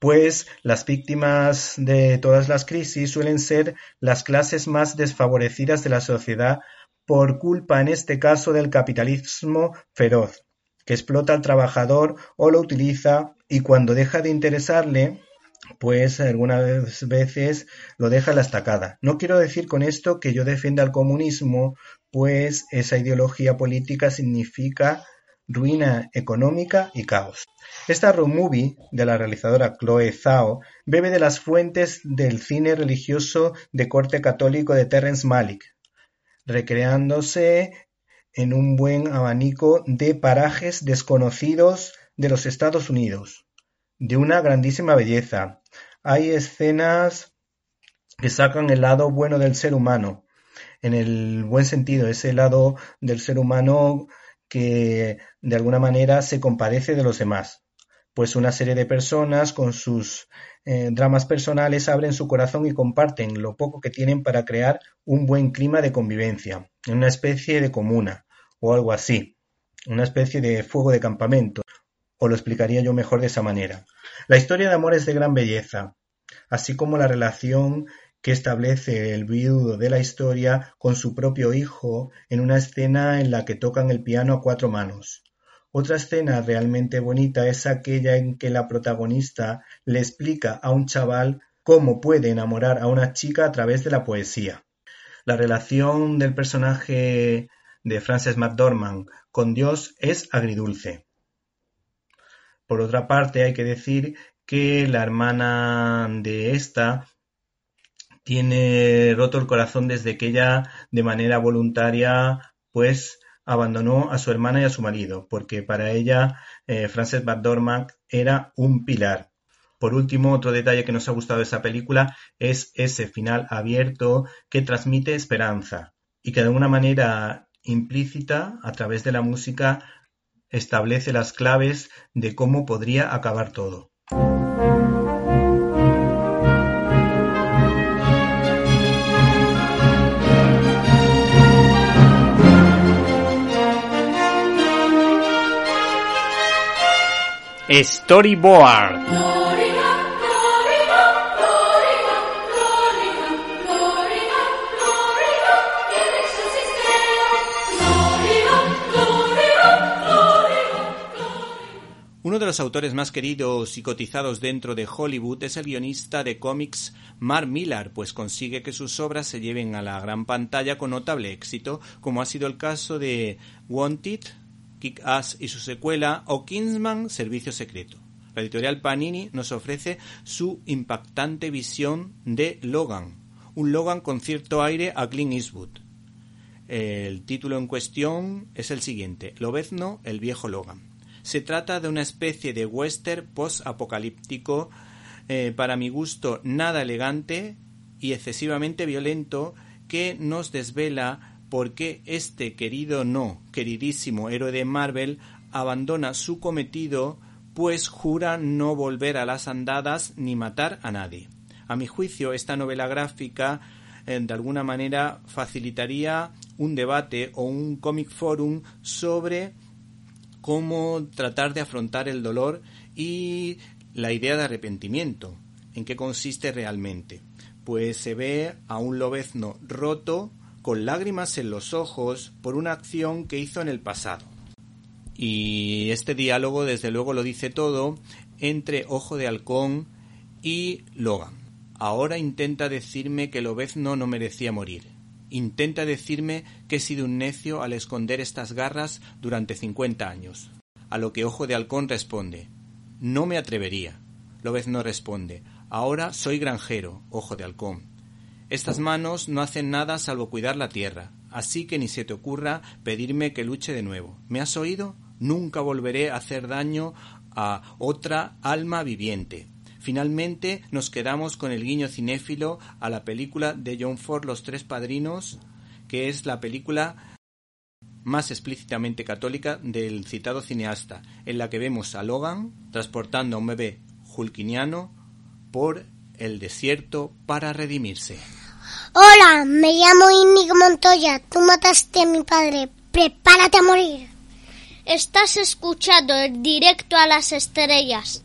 pues 0.00 0.46
las 0.62 0.84
víctimas 0.86 1.74
de 1.76 2.18
todas 2.18 2.48
las 2.48 2.64
crisis 2.64 3.10
suelen 3.10 3.38
ser 3.38 3.76
las 4.00 4.24
clases 4.24 4.66
más 4.66 4.96
desfavorecidas 4.96 5.84
de 5.84 5.90
la 5.90 6.00
sociedad 6.00 6.60
por 7.06 7.38
culpa 7.38 7.80
en 7.80 7.88
este 7.88 8.18
caso 8.18 8.52
del 8.52 8.70
capitalismo 8.70 9.76
feroz, 9.94 10.44
que 10.86 10.94
explota 10.94 11.34
al 11.34 11.42
trabajador 11.42 12.16
o 12.36 12.50
lo 12.50 12.60
utiliza 12.60 13.34
y 13.48 13.60
cuando 13.60 13.94
deja 13.94 14.22
de 14.22 14.30
interesarle, 14.30 15.20
pues 15.78 16.18
algunas 16.18 17.06
veces 17.06 17.66
lo 17.98 18.08
deja 18.08 18.30
a 18.30 18.34
la 18.34 18.40
estacada. 18.40 18.98
No 19.02 19.18
quiero 19.18 19.38
decir 19.38 19.66
con 19.66 19.82
esto 19.82 20.18
que 20.18 20.32
yo 20.32 20.44
defienda 20.44 20.82
el 20.82 20.92
comunismo, 20.92 21.76
pues 22.10 22.64
esa 22.70 22.96
ideología 22.96 23.58
política 23.58 24.10
significa 24.10 25.04
ruina 25.50 26.10
económica 26.12 26.90
y 26.94 27.04
caos. 27.04 27.46
Esta 27.88 28.12
road 28.12 28.28
movie 28.28 28.76
de 28.92 29.04
la 29.04 29.18
realizadora 29.18 29.76
Chloe 29.76 30.12
Zhao 30.12 30.60
bebe 30.86 31.10
de 31.10 31.18
las 31.18 31.40
fuentes 31.40 32.00
del 32.04 32.40
cine 32.40 32.76
religioso 32.76 33.54
de 33.72 33.88
corte 33.88 34.20
católico 34.20 34.74
de 34.74 34.86
Terrence 34.86 35.26
Malick, 35.26 35.64
recreándose 36.46 37.88
en 38.32 38.54
un 38.54 38.76
buen 38.76 39.08
abanico 39.08 39.82
de 39.86 40.14
parajes 40.14 40.84
desconocidos 40.84 41.94
de 42.16 42.28
los 42.28 42.46
Estados 42.46 42.88
Unidos, 42.88 43.46
de 43.98 44.16
una 44.16 44.40
grandísima 44.40 44.94
belleza. 44.94 45.62
Hay 46.04 46.30
escenas 46.30 47.34
que 48.18 48.30
sacan 48.30 48.70
el 48.70 48.82
lado 48.82 49.10
bueno 49.10 49.38
del 49.40 49.56
ser 49.56 49.74
humano, 49.74 50.24
en 50.82 50.94
el 50.94 51.44
buen 51.44 51.64
sentido, 51.64 52.06
ese 52.06 52.32
lado 52.32 52.76
del 53.00 53.18
ser 53.20 53.38
humano 53.38 54.06
que 54.50 55.18
de 55.40 55.56
alguna 55.56 55.78
manera 55.78 56.20
se 56.20 56.40
compadece 56.40 56.94
de 56.94 57.04
los 57.04 57.18
demás, 57.18 57.64
pues 58.12 58.36
una 58.36 58.52
serie 58.52 58.74
de 58.74 58.84
personas 58.84 59.52
con 59.52 59.72
sus 59.72 60.28
eh, 60.64 60.90
dramas 60.92 61.24
personales 61.24 61.88
abren 61.88 62.12
su 62.12 62.26
corazón 62.26 62.66
y 62.66 62.72
comparten 62.72 63.40
lo 63.40 63.56
poco 63.56 63.80
que 63.80 63.90
tienen 63.90 64.22
para 64.22 64.44
crear 64.44 64.80
un 65.04 65.24
buen 65.24 65.52
clima 65.52 65.80
de 65.80 65.92
convivencia, 65.92 66.68
una 66.88 67.06
especie 67.06 67.60
de 67.60 67.70
comuna 67.70 68.26
o 68.58 68.74
algo 68.74 68.92
así, 68.92 69.38
una 69.86 70.02
especie 70.02 70.40
de 70.40 70.64
fuego 70.64 70.90
de 70.90 71.00
campamento, 71.00 71.62
o 72.18 72.28
lo 72.28 72.34
explicaría 72.34 72.82
yo 72.82 72.92
mejor 72.92 73.20
de 73.20 73.28
esa 73.28 73.42
manera. 73.42 73.86
La 74.26 74.36
historia 74.36 74.68
de 74.68 74.74
amor 74.74 74.94
es 74.94 75.06
de 75.06 75.14
gran 75.14 75.32
belleza, 75.32 75.94
así 76.50 76.76
como 76.76 76.98
la 76.98 77.06
relación 77.06 77.86
que 78.22 78.32
establece 78.32 79.14
el 79.14 79.24
viudo 79.24 79.76
de 79.76 79.90
la 79.90 79.98
historia 79.98 80.74
con 80.78 80.96
su 80.96 81.14
propio 81.14 81.54
hijo 81.54 82.10
en 82.28 82.40
una 82.40 82.58
escena 82.58 83.20
en 83.20 83.30
la 83.30 83.44
que 83.44 83.54
tocan 83.54 83.90
el 83.90 84.02
piano 84.02 84.34
a 84.34 84.40
cuatro 84.42 84.68
manos. 84.68 85.24
Otra 85.72 85.96
escena 85.96 86.42
realmente 86.42 87.00
bonita 87.00 87.46
es 87.46 87.66
aquella 87.66 88.16
en 88.16 88.36
que 88.36 88.50
la 88.50 88.66
protagonista 88.66 89.64
le 89.84 90.00
explica 90.00 90.54
a 90.54 90.70
un 90.70 90.86
chaval 90.86 91.40
cómo 91.62 92.00
puede 92.00 92.30
enamorar 92.30 92.78
a 92.78 92.88
una 92.88 93.12
chica 93.12 93.44
a 93.44 93.52
través 93.52 93.84
de 93.84 93.90
la 93.90 94.04
poesía. 94.04 94.64
La 95.24 95.36
relación 95.36 96.18
del 96.18 96.34
personaje 96.34 97.48
de 97.84 98.00
Frances 98.00 98.36
McDormand 98.36 99.08
con 99.30 99.54
Dios 99.54 99.94
es 99.98 100.28
agridulce. 100.32 101.06
Por 102.66 102.80
otra 102.80 103.06
parte, 103.06 103.44
hay 103.44 103.52
que 103.52 103.64
decir 103.64 104.16
que 104.46 104.88
la 104.88 105.02
hermana 105.02 106.08
de 106.10 106.52
esta 106.52 107.06
tiene 108.22 109.14
roto 109.16 109.38
el 109.38 109.46
corazón 109.46 109.88
desde 109.88 110.16
que 110.16 110.28
ella 110.28 110.70
de 110.90 111.02
manera 111.02 111.38
voluntaria 111.38 112.54
pues 112.72 113.18
abandonó 113.44 114.10
a 114.12 114.18
su 114.18 114.30
hermana 114.30 114.60
y 114.60 114.64
a 114.64 114.70
su 114.70 114.82
marido, 114.82 115.26
porque 115.28 115.62
para 115.62 115.90
ella 115.90 116.38
eh, 116.66 116.88
Frances 116.88 117.24
McDormand 117.24 117.88
era 118.08 118.52
un 118.56 118.84
pilar. 118.84 119.30
Por 119.78 119.94
último, 119.94 120.32
otro 120.32 120.52
detalle 120.52 120.84
que 120.84 120.92
nos 120.92 121.08
ha 121.08 121.12
gustado 121.12 121.38
de 121.38 121.44
esa 121.44 121.62
película 121.62 122.16
es 122.38 122.70
ese 122.74 123.08
final 123.08 123.46
abierto 123.48 124.26
que 124.50 124.62
transmite 124.62 125.14
esperanza 125.14 125.94
y 126.22 126.32
que 126.32 126.40
de 126.40 126.46
alguna 126.46 126.68
manera 126.68 127.48
implícita, 127.62 128.58
a 128.62 128.72
través 128.72 129.04
de 129.04 129.12
la 129.12 129.22
música, 129.22 129.84
establece 130.50 131.12
las 131.12 131.32
claves 131.32 131.90
de 132.12 132.34
cómo 132.34 132.66
podría 132.66 133.14
acabar 133.14 133.52
todo. 133.52 133.89
Storyboard. 147.72 148.98
Uno 162.22 162.38
de 162.38 162.46
los 162.46 162.58
autores 162.58 162.92
más 162.92 163.12
queridos 163.12 163.78
y 163.78 163.82
cotizados 163.82 164.40
dentro 164.40 164.74
de 164.74 164.86
Hollywood 164.86 165.42
es 165.44 165.56
el 165.56 165.64
guionista 165.64 166.24
de 166.24 166.40
cómics 166.40 166.92
Mark 167.20 167.46
Millar, 167.46 167.92
pues 167.92 168.12
consigue 168.12 168.62
que 168.62 168.72
sus 168.72 168.98
obras 168.98 169.28
se 169.28 169.40
lleven 169.40 169.76
a 169.76 169.82
la 169.82 170.00
gran 170.00 170.26
pantalla 170.26 170.76
con 170.76 170.90
notable 170.90 171.32
éxito, 171.32 171.80
como 172.00 172.20
ha 172.20 172.26
sido 172.26 172.48
el 172.48 172.56
caso 172.56 172.98
de 172.98 173.38
Wanted, 173.68 174.20
Kick-Ass 174.80 175.36
y 175.38 175.48
su 175.48 175.60
secuela, 175.60 176.24
o 176.26 176.44
Kingsman 176.44 177.10
Servicio 177.10 177.52
Secreto. 177.52 177.98
La 178.34 178.42
editorial 178.42 178.80
Panini 178.80 179.28
nos 179.32 179.52
ofrece 179.52 179.98
su 180.24 180.60
impactante 180.66 181.50
visión 181.50 182.14
de 182.24 182.58
Logan, 182.62 183.16
un 183.54 183.72
Logan 183.72 184.00
con 184.00 184.20
cierto 184.20 184.62
aire 184.62 184.92
a 184.96 185.08
Clint 185.08 185.32
Eastwood. 185.32 185.80
El 186.68 187.24
título 187.24 187.58
en 187.58 187.66
cuestión 187.66 188.48
es 188.54 188.70
el 188.70 188.80
siguiente, 188.80 189.34
Lobezno, 189.38 190.00
el 190.04 190.20
viejo 190.20 190.48
Logan. 190.48 190.80
Se 191.22 191.40
trata 191.40 191.80
de 191.80 191.88
una 191.88 192.00
especie 192.00 192.52
de 192.52 192.64
western 192.64 193.26
post-apocalíptico, 193.34 194.70
eh, 195.28 195.52
para 195.54 195.76
mi 195.76 195.88
gusto 195.88 196.40
nada 196.44 196.82
elegante 196.82 197.56
y 197.98 198.12
excesivamente 198.12 198.86
violento, 198.86 199.54
que 199.88 200.16
nos 200.18 200.52
desvela 200.52 201.39
por 201.50 201.74
qué 201.74 202.00
este 202.06 202.54
querido 202.54 203.04
no, 203.04 203.42
queridísimo 203.52 204.30
héroe 204.30 204.52
de 204.52 204.64
Marvel 204.64 205.18
abandona 205.50 206.14
su 206.14 206.38
cometido, 206.38 207.18
pues 207.54 207.88
jura 207.88 208.38
no 208.38 208.76
volver 208.76 209.16
a 209.16 209.26
las 209.26 209.48
andadas 209.48 210.14
ni 210.16 210.36
matar 210.36 210.78
a 210.82 210.92
nadie. 210.92 211.28
A 211.66 211.76
mi 211.76 211.86
juicio, 211.86 212.32
esta 212.32 212.56
novela 212.56 212.86
gráfica 212.86 213.60
eh, 214.06 214.18
de 214.22 214.32
alguna 214.32 214.62
manera 214.62 215.20
facilitaría 215.26 216.30
un 216.56 216.74
debate 216.74 217.32
o 217.34 217.42
un 217.42 217.76
comic 217.76 218.08
forum 218.08 218.62
sobre 218.80 219.54
cómo 220.40 221.08
tratar 221.14 221.52
de 221.52 221.60
afrontar 221.60 222.08
el 222.08 222.22
dolor 222.22 222.62
y 222.94 223.58
la 223.92 224.12
idea 224.12 224.36
de 224.36 224.44
arrepentimiento. 224.44 225.36
¿En 225.74 225.84
qué 225.84 225.96
consiste 225.96 226.52
realmente? 226.52 227.22
Pues 227.64 227.96
se 227.96 228.14
ve 228.14 228.54
a 228.68 228.78
un 228.78 228.98
lobezno 228.98 229.58
roto 229.60 230.32
con 230.62 230.84
lágrimas 230.84 231.38
en 231.38 231.50
los 231.50 231.74
ojos 231.74 232.32
por 232.42 232.56
una 232.56 232.72
acción 232.72 233.26
que 233.26 233.38
hizo 233.38 233.60
en 233.60 233.68
el 233.68 233.80
pasado. 233.80 234.26
Y 235.16 235.90
este 235.90 236.14
diálogo 236.14 236.64
desde 236.64 236.90
luego 236.90 237.12
lo 237.12 237.22
dice 237.22 237.50
todo 237.50 237.98
entre 238.38 238.84
Ojo 238.88 239.16
de 239.16 239.26
Halcón 239.26 239.88
y 240.42 240.84
Logan. 240.94 241.34
Ahora 241.78 242.18
intenta 242.18 242.68
decirme 242.68 243.30
que 243.30 243.42
Lobezno 243.42 243.96
no 243.96 244.06
merecía 244.06 244.52
morir. 244.52 244.84
Intenta 245.30 245.84
decirme 245.84 246.44
que 246.68 246.76
he 246.76 246.80
sido 246.80 247.04
un 247.04 247.18
necio 247.18 247.62
al 247.62 247.72
esconder 247.72 248.20
estas 248.20 248.52
garras 248.52 249.00
durante 249.20 249.54
cincuenta 249.54 250.10
años. 250.10 250.50
A 250.88 250.98
lo 250.98 251.12
que 251.12 251.24
Ojo 251.24 251.46
de 251.46 251.54
Halcón 251.54 251.88
responde 251.88 252.48
No 252.98 253.26
me 253.26 253.38
atrevería. 253.38 254.00
Lobezno 254.42 254.82
responde 254.82 255.42
Ahora 255.68 256.12
soy 256.12 256.38
granjero, 256.38 257.02
Ojo 257.10 257.36
de 257.36 257.44
Halcón. 257.44 257.89
Estas 258.50 258.80
manos 258.80 259.28
no 259.28 259.42
hacen 259.42 259.70
nada 259.70 259.96
salvo 260.00 260.28
cuidar 260.28 260.56
la 260.56 260.68
tierra, 260.68 261.12
así 261.30 261.66
que 261.68 261.78
ni 261.78 261.86
se 261.86 262.04
te 262.04 262.12
ocurra 262.12 262.62
pedirme 262.82 263.32
que 263.32 263.44
luche 263.44 263.72
de 263.72 263.84
nuevo. 263.84 264.18
¿Me 264.28 264.40
has 264.40 264.56
oído? 264.56 264.96
Nunca 265.20 265.60
volveré 265.60 266.10
a 266.10 266.16
hacer 266.16 266.48
daño 266.48 266.92
a 267.30 267.76
otra 267.78 268.38
alma 268.42 268.82
viviente. 268.82 269.46
Finalmente 269.78 270.64
nos 270.72 270.90
quedamos 270.90 271.36
con 271.36 271.52
el 271.52 271.62
guiño 271.62 271.86
cinéfilo 271.86 272.58
a 272.80 272.90
la 272.90 273.04
película 273.04 273.52
de 273.52 273.78
John 273.80 273.98
Ford 273.98 274.24
Los 274.24 274.42
Tres 274.42 274.64
Padrinos, 274.64 275.38
que 275.86 276.08
es 276.08 276.26
la 276.26 276.40
película 276.40 277.16
más 278.02 278.32
explícitamente 278.32 279.04
católica 279.04 279.60
del 279.62 280.06
citado 280.06 280.42
cineasta, 280.42 281.02
en 281.24 281.38
la 281.38 281.50
que 281.50 281.60
vemos 281.60 281.94
a 281.94 282.02
Logan 282.02 282.52
transportando 282.72 283.36
a 283.36 283.38
un 283.38 283.46
bebé 283.46 283.78
julquiniano 284.02 284.92
por 285.52 285.86
el 286.18 286.40
desierto 286.40 287.14
para 287.26 287.52
redimirse. 287.52 288.18
Hola, 288.92 289.44
me 289.44 289.72
llamo 289.72 290.10
Inigo 290.10 290.54
Montoya. 290.56 291.20
Tú 291.28 291.40
mataste 291.40 292.02
a 292.02 292.06
mi 292.06 292.22
padre. 292.24 292.68
Prepárate 292.90 293.58
a 293.58 293.62
morir. 293.62 294.08
Estás 294.84 295.36
escuchando 295.36 296.14
el 296.14 296.42
directo 296.42 296.96
a 296.96 297.06
las 297.06 297.32
estrellas 297.32 298.22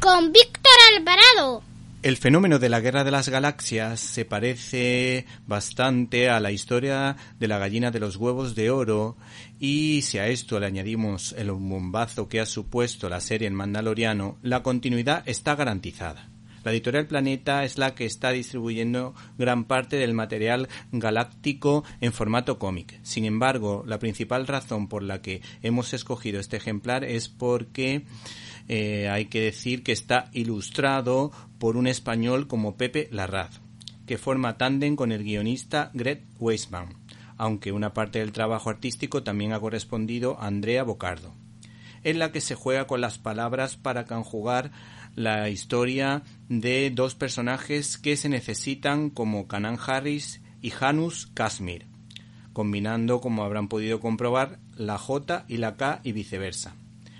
con 0.00 0.32
Víctor 0.32 0.72
Alvarado. 0.96 1.62
El 2.02 2.18
fenómeno 2.18 2.58
de 2.58 2.68
la 2.68 2.80
Guerra 2.80 3.02
de 3.02 3.10
las 3.10 3.30
Galaxias 3.30 3.98
se 3.98 4.26
parece 4.26 5.24
bastante 5.46 6.28
a 6.28 6.38
la 6.38 6.52
historia 6.52 7.16
de 7.38 7.48
la 7.48 7.58
gallina 7.58 7.90
de 7.90 8.00
los 8.00 8.16
huevos 8.16 8.54
de 8.54 8.70
oro 8.70 9.16
y 9.58 10.02
si 10.02 10.18
a 10.18 10.28
esto 10.28 10.60
le 10.60 10.66
añadimos 10.66 11.34
el 11.38 11.50
bombazo 11.50 12.28
que 12.28 12.40
ha 12.40 12.46
supuesto 12.46 13.08
la 13.08 13.22
serie 13.22 13.48
en 13.48 13.54
Mandaloriano, 13.54 14.36
la 14.42 14.62
continuidad 14.62 15.22
está 15.26 15.56
garantizada. 15.56 16.28
La 16.64 16.72
editorial 16.72 17.06
Planeta 17.06 17.62
es 17.64 17.76
la 17.76 17.94
que 17.94 18.06
está 18.06 18.30
distribuyendo 18.30 19.14
gran 19.36 19.64
parte 19.64 19.96
del 19.96 20.14
material 20.14 20.68
galáctico 20.92 21.84
en 22.00 22.12
formato 22.14 22.58
cómic. 22.58 22.98
Sin 23.02 23.26
embargo, 23.26 23.84
la 23.86 23.98
principal 23.98 24.46
razón 24.46 24.88
por 24.88 25.02
la 25.02 25.20
que 25.20 25.42
hemos 25.62 25.92
escogido 25.92 26.40
este 26.40 26.56
ejemplar 26.56 27.04
es 27.04 27.28
porque 27.28 28.04
eh, 28.68 29.10
hay 29.10 29.26
que 29.26 29.42
decir 29.42 29.82
que 29.82 29.92
está 29.92 30.30
ilustrado 30.32 31.32
por 31.58 31.76
un 31.76 31.86
español 31.86 32.46
como 32.46 32.76
Pepe 32.78 33.08
Larraz, 33.10 33.60
que 34.06 34.16
forma 34.16 34.56
tándem 34.56 34.96
con 34.96 35.12
el 35.12 35.22
guionista 35.22 35.90
Greg 35.92 36.22
Weisman, 36.38 36.94
aunque 37.36 37.72
una 37.72 37.92
parte 37.92 38.20
del 38.20 38.32
trabajo 38.32 38.70
artístico 38.70 39.22
también 39.22 39.52
ha 39.52 39.60
correspondido 39.60 40.40
a 40.40 40.46
Andrea 40.46 40.82
Bocardo, 40.82 41.34
en 42.04 42.18
la 42.18 42.32
que 42.32 42.40
se 42.40 42.54
juega 42.54 42.86
con 42.86 43.02
las 43.02 43.18
palabras 43.18 43.76
para 43.76 44.06
conjugar 44.06 44.70
la 45.14 45.48
historia 45.48 46.22
de 46.48 46.90
dos 46.90 47.14
personajes 47.14 47.98
que 47.98 48.16
se 48.16 48.28
necesitan 48.28 49.10
como 49.10 49.46
Canan 49.46 49.78
Harris 49.84 50.40
y 50.60 50.70
Janus 50.70 51.26
Kashmir, 51.34 51.86
combinando, 52.52 53.20
como 53.20 53.44
habrán 53.44 53.68
podido 53.68 54.00
comprobar, 54.00 54.58
la 54.76 54.98
J 54.98 55.44
y 55.48 55.58
la 55.58 55.76
K 55.76 56.00
y 56.04 56.12
viceversa. 56.12 56.74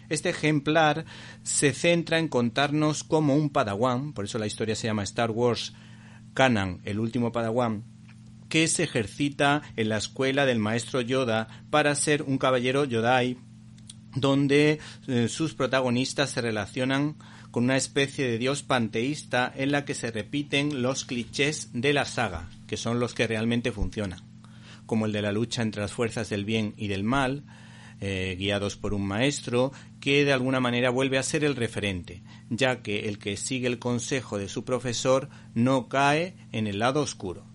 Este 0.09 0.31
ejemplar 0.31 1.05
se 1.43 1.73
centra 1.73 2.19
en 2.19 2.29
contarnos 2.29 3.05
cómo 3.05 3.35
un 3.37 3.51
padawan, 3.51 4.13
por 4.13 4.27
eso 4.27 4.39
la 4.39 4.47
historia 4.47 4.77
se 4.77 4.87
llama 4.87 5.03
Star 5.03 5.31
Wars 5.31 5.73
Canan, 6.35 6.81
el 6.85 6.99
último 6.99 7.33
padawan, 7.33 7.85
que 8.49 8.69
se 8.69 8.85
ejercita 8.85 9.63
en 9.77 9.89
la 9.89 9.97
escuela 9.97 10.47
del 10.47 10.59
maestro 10.59 11.01
Yoda 11.01 11.49
para 11.71 11.95
ser 11.95 12.23
un 12.23 12.39
caballero 12.39 12.85
Yodai, 12.85 13.39
donde 14.15 14.79
eh, 15.09 15.29
sus 15.29 15.55
protagonistas 15.55 16.31
se 16.31 16.41
relacionan 16.41 17.17
con 17.55 17.63
una 17.63 17.77
especie 17.77 18.27
de 18.27 18.37
dios 18.37 18.65
panteísta 18.65 19.53
en 19.55 19.71
la 19.71 19.85
que 19.85 19.95
se 19.95 20.11
repiten 20.11 20.83
los 20.83 21.05
clichés 21.05 21.71
de 21.73 21.93
la 21.93 22.05
saga, 22.05 22.51
que 22.67 22.77
son 22.77 22.99
los 22.99 23.15
que 23.15 23.29
realmente 23.29 23.71
funcionan, 23.71 24.19
como 24.87 25.07
el 25.07 25.13
de 25.13 25.23
la 25.23 25.31
lucha 25.31 25.63
entre 25.63 25.81
las 25.81 25.93
fuerzas 25.93 26.29
del 26.29 26.45
bien 26.45 26.75
y 26.77 26.89
del 26.89 27.05
mal, 27.05 27.45
eh, 28.01 28.35
guiados 28.37 28.77
por 28.77 28.93
un 28.93 29.07
maestro 29.07 29.71
que 30.01 30.25
de 30.25 30.33
alguna 30.33 30.59
manera 30.59 30.91
vuelve 30.91 31.17
a 31.17 31.23
ser 31.23 31.45
el 31.45 31.55
referente, 31.55 32.25
ya 32.51 32.83
que 32.83 33.09
el 33.09 33.21
que 33.21 33.37
sigue 33.37 33.69
el 33.69 33.79
consejo 33.79 34.37
de 34.37 34.49
su 34.49 34.65
profesor 34.65 35.29
no 35.55 35.89
cae 35.89 36.35
en 36.51 36.67
el 36.67 36.81
lado 36.81 37.03
oscuro. 37.03 37.47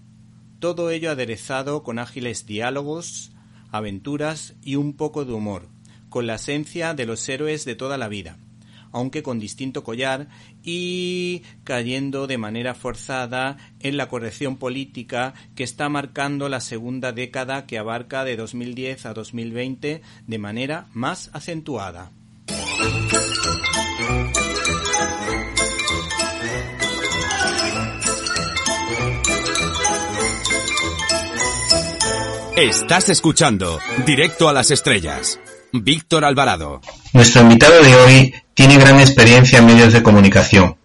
Todo 0.59 0.91
ello 0.91 1.11
aderezado 1.11 1.83
con 1.83 1.99
ágiles 1.99 2.45
diálogos, 2.45 3.33
aventuras 3.69 4.55
y 4.63 4.77
un 4.77 4.93
poco 4.93 5.25
de 5.25 5.33
humor, 5.33 5.67
con 6.07 6.25
la 6.25 6.35
esencia 6.35 6.93
de 6.93 7.05
los 7.05 7.27
héroes 7.27 7.65
de 7.65 7.75
toda 7.75 7.97
la 7.97 8.07
vida, 8.07 8.39
aunque 8.91 9.23
con 9.23 9.39
distinto 9.39 9.83
collar, 9.83 10.27
y 10.63 11.43
cayendo 11.63 12.27
de 12.27 12.37
manera 12.37 12.73
forzada 12.73 13.57
en 13.79 13.97
la 13.97 14.07
corrección 14.07 14.57
política 14.57 15.33
que 15.55 15.63
está 15.63 15.89
marcando 15.89 16.49
la 16.49 16.61
segunda 16.61 17.11
década 17.11 17.65
que 17.65 17.77
abarca 17.77 18.23
de 18.23 18.35
2010 18.35 19.05
a 19.05 19.13
2020 19.13 20.01
de 20.27 20.37
manera 20.37 20.87
más 20.93 21.29
acentuada. 21.33 22.11
Estás 32.59 33.07
escuchando 33.07 33.79
Directo 34.05 34.49
a 34.49 34.53
las 34.53 34.69
Estrellas. 34.69 35.39
Víctor 35.71 36.25
Alvarado. 36.25 36.81
Nuestro 37.13 37.43
invitado 37.43 37.81
de 37.81 37.95
hoy 37.95 38.33
tiene 38.59 38.75
gran 38.75 38.99
experiencia 38.99 39.59
en 39.59 39.67
medios 39.67 39.93
de 39.93 40.03
comunicación. 40.03 40.75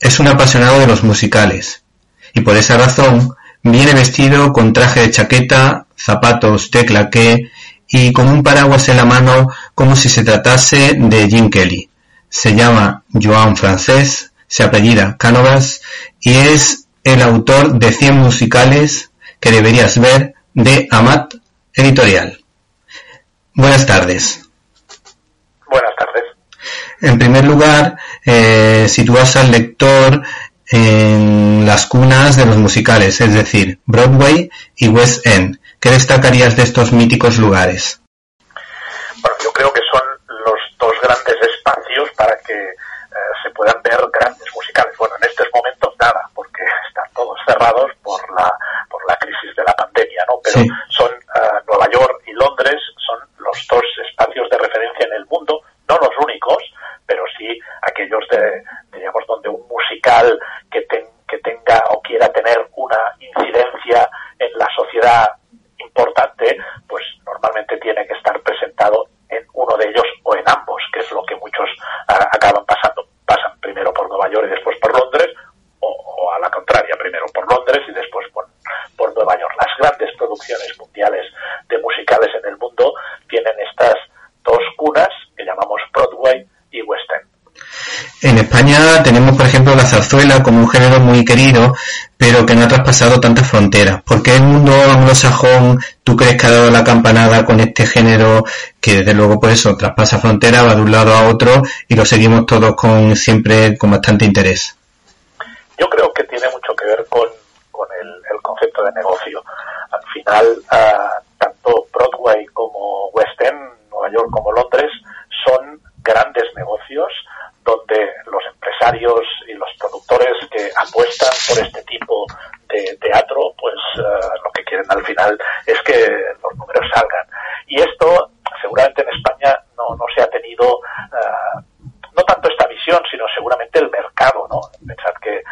Es 0.00 0.18
un 0.20 0.28
apasionado 0.28 0.78
de 0.78 0.86
los 0.86 1.04
musicales 1.04 1.84
y 2.32 2.40
por 2.40 2.56
esa 2.56 2.78
razón 2.78 3.34
viene 3.62 3.92
vestido 3.92 4.54
con 4.54 4.72
traje 4.72 5.00
de 5.00 5.10
chaqueta, 5.10 5.84
zapatos 5.94 6.70
de 6.70 6.86
claqué 6.86 7.50
y 7.86 8.10
con 8.14 8.26
un 8.26 8.42
paraguas 8.42 8.88
en 8.88 8.96
la 8.96 9.04
mano 9.04 9.48
como 9.74 9.94
si 9.96 10.08
se 10.08 10.24
tratase 10.24 10.94
de 10.96 11.28
Jim 11.28 11.50
Kelly. 11.50 11.90
Se 12.30 12.54
llama 12.54 13.04
Joan 13.12 13.54
Francés, 13.54 14.32
se 14.48 14.62
apellida 14.62 15.18
Cánovas 15.18 15.82
y 16.20 16.32
es 16.32 16.86
el 17.04 17.20
autor 17.20 17.78
de 17.78 17.92
100 17.92 18.16
musicales 18.16 19.10
que 19.40 19.50
deberías 19.50 19.98
ver 19.98 20.36
de 20.54 20.88
Amat 20.90 21.34
Editorial. 21.74 22.42
Buenas 23.52 23.84
tardes. 23.84 24.48
Buenas 25.68 25.90
tardes. 25.98 26.01
En 27.02 27.18
primer 27.18 27.44
lugar, 27.44 27.96
eh, 28.24 28.86
sitúas 28.88 29.34
al 29.34 29.50
lector 29.50 30.22
en 30.70 31.66
las 31.66 31.86
cunas 31.86 32.36
de 32.36 32.46
los 32.46 32.56
musicales, 32.56 33.20
es 33.20 33.34
decir, 33.34 33.80
Broadway 33.86 34.48
y 34.76 34.86
West 34.86 35.26
End. 35.26 35.58
¿Qué 35.80 35.90
destacarías 35.90 36.54
de 36.54 36.62
estos 36.62 36.92
míticos 36.92 37.38
lugares? 37.38 38.00
Bueno, 39.20 39.36
yo 39.42 39.52
creo 39.52 39.72
que 39.72 39.80
son 39.90 40.00
los 40.46 40.60
dos 40.78 40.92
grandes 41.02 41.36
espacios 41.42 42.08
para 42.16 42.36
que 42.46 42.54
eh, 42.54 43.32
se 43.42 43.50
puedan 43.50 43.82
ver 43.82 43.98
grandes 44.20 44.46
musicales. 44.54 44.94
Bueno, 44.96 45.14
en 45.20 45.28
estos 45.28 45.48
momentos 45.52 45.92
nada, 46.00 46.22
porque 46.32 46.62
están 46.88 47.10
todos 47.16 47.36
cerrados 47.48 47.90
por 48.00 48.20
la 48.38 48.46
por 48.88 49.04
la 49.08 49.16
crisis 49.16 49.56
de 49.56 49.64
la 49.64 49.74
pandemia, 49.74 50.22
¿no? 50.28 50.38
Pero 50.44 50.64
son 50.88 51.10
uh, 51.10 51.58
Nueva 51.66 51.90
York 51.90 52.22
y 52.28 52.32
Londres 52.32 52.78
son 53.04 53.18
los 53.38 53.58
dos 53.68 53.82
espacios 54.06 54.48
de 54.50 54.58
referencia 54.58 55.06
en 55.06 55.14
el 55.14 55.26
mundo, 55.26 55.60
no 55.88 55.98
los 55.98 56.14
únicos, 56.22 56.62
pero 57.12 57.24
sí 57.36 57.58
aquellos 57.82 58.26
de, 58.30 58.64
digamos, 58.96 59.22
donde 59.28 59.50
un 59.50 59.68
musical 59.68 60.38
que, 60.70 60.80
ten, 60.82 61.04
que 61.28 61.38
tenga 61.40 61.84
o 61.90 62.00
quiera 62.00 62.26
tener 62.32 62.56
una 62.74 62.96
incidencia 63.20 64.08
en 64.38 64.50
la 64.56 64.66
sociedad 64.74 65.28
importante, 65.76 66.56
pues 66.88 67.04
normalmente 67.26 67.76
tiene 67.78 68.06
que 68.06 68.14
estar 68.14 68.40
presentado 68.40 69.08
en 69.28 69.44
uno 69.52 69.76
de 69.76 69.88
ellos 69.90 70.06
o 70.22 70.34
en 70.34 70.42
ambos, 70.46 70.82
que 70.94 71.00
es 71.00 71.12
lo 71.12 71.22
que 71.26 71.36
muchos 71.36 71.68
uh, 72.08 72.24
acaban 72.32 72.64
pasando. 72.64 73.06
Pasan 73.26 73.60
primero 73.60 73.92
por 73.92 74.08
Nueva 74.08 74.30
York 74.30 74.46
y 74.46 74.50
después 74.50 74.78
por 74.80 74.98
Londres, 74.98 75.28
o, 75.80 75.88
o, 75.88 76.32
a 76.32 76.38
la 76.38 76.50
contraria, 76.50 76.96
primero 76.96 77.26
por 77.34 77.44
Londres 77.52 77.82
y 77.88 77.92
después 77.92 78.26
por, 78.32 78.46
por 78.96 79.14
Nueva 79.14 79.38
York. 79.38 79.52
Las 79.60 79.76
grandes 79.76 80.16
producciones 80.16 80.78
mundiales 80.78 81.26
de 81.68 81.76
musicales 81.76 82.30
en 82.42 82.52
el 82.52 82.56
mundo 82.56 82.94
tienen 83.28 83.54
estas 83.60 83.96
dos 84.44 84.62
cunas 84.78 85.10
que 85.36 85.44
llamamos 85.44 85.80
Broadway 85.92 86.46
y 86.70 86.82
West. 86.82 87.01
En 88.22 88.38
España 88.38 89.02
tenemos, 89.02 89.36
por 89.36 89.46
ejemplo, 89.46 89.74
la 89.74 89.84
zarzuela 89.84 90.42
como 90.42 90.60
un 90.60 90.68
género 90.68 91.00
muy 91.00 91.24
querido, 91.24 91.74
pero 92.16 92.46
que 92.46 92.54
no 92.54 92.64
ha 92.64 92.68
traspasado 92.68 93.18
tantas 93.18 93.48
fronteras. 93.48 94.00
¿Por 94.02 94.22
qué 94.22 94.36
el 94.36 94.42
mundo 94.42 94.72
anglosajón 94.72 95.80
tú 96.04 96.14
crees 96.14 96.40
que 96.40 96.46
ha 96.46 96.50
dado 96.50 96.70
la 96.70 96.84
campanada 96.84 97.44
con 97.44 97.58
este 97.58 97.84
género 97.84 98.44
que 98.80 98.98
desde 98.98 99.14
luego 99.14 99.40
pues 99.40 99.54
eso 99.54 99.76
traspasa 99.76 100.20
fronteras, 100.20 100.64
va 100.64 100.76
de 100.76 100.82
un 100.82 100.92
lado 100.92 101.12
a 101.12 101.28
otro 101.28 101.62
y 101.88 101.96
lo 101.96 102.04
seguimos 102.04 102.46
todos 102.46 102.76
con 102.76 103.16
siempre 103.16 103.76
con 103.76 103.90
bastante 103.90 104.24
interés? 104.24 104.76
Yo 105.78 105.88
creo 105.88 106.12
que 106.12 106.22
tiene 106.24 106.48
mucho 106.50 106.76
que 106.76 106.86
ver 106.86 107.04
con, 107.08 107.28
con 107.72 107.88
el, 108.00 108.08
el, 108.08 108.40
concepto 108.40 108.84
de 108.84 108.92
negocio. 108.92 109.42
Al 109.90 110.00
final, 110.12 110.46
uh, 110.70 111.24
tanto 111.38 111.88
Broadway 111.92 112.46
como 112.52 113.08
West 113.08 113.40
End, 113.40 113.90
Nueva 113.90 114.12
York 114.12 114.28
como 114.30 114.52
Londres, 114.52 114.92
son 115.44 115.80
grandes 116.04 116.44
negocios 116.54 117.08
donde 117.64 118.10
los 118.26 118.42
empresarios 118.52 119.20
y 119.46 119.54
los 119.54 119.68
productores 119.78 120.34
que 120.50 120.70
apuestan 120.76 121.30
por 121.48 121.64
este 121.64 121.82
tipo 121.84 122.26
de 122.68 122.96
teatro, 123.00 123.54
pues 123.58 123.74
uh, 123.98 124.44
lo 124.44 124.50
que 124.52 124.64
quieren 124.64 124.86
al 124.88 125.04
final 125.04 125.38
es 125.66 125.80
que 125.82 125.94
los 126.42 126.54
números 126.56 126.90
salgan. 126.94 127.26
Y 127.66 127.80
esto 127.80 128.30
seguramente 128.60 129.02
en 129.02 129.08
España 129.16 129.58
no, 129.76 129.94
no 129.96 130.04
se 130.14 130.22
ha 130.22 130.30
tenido 130.30 130.78
uh, 130.78 131.60
no 132.16 132.22
tanto 132.24 132.48
esta 132.48 132.66
visión, 132.66 133.00
sino 133.10 133.24
seguramente 133.34 133.78
el 133.78 133.90
mercado, 133.90 134.46
¿no? 134.50 134.60
Pensad 134.86 135.14
que 135.22 135.36
eh, 135.36 135.42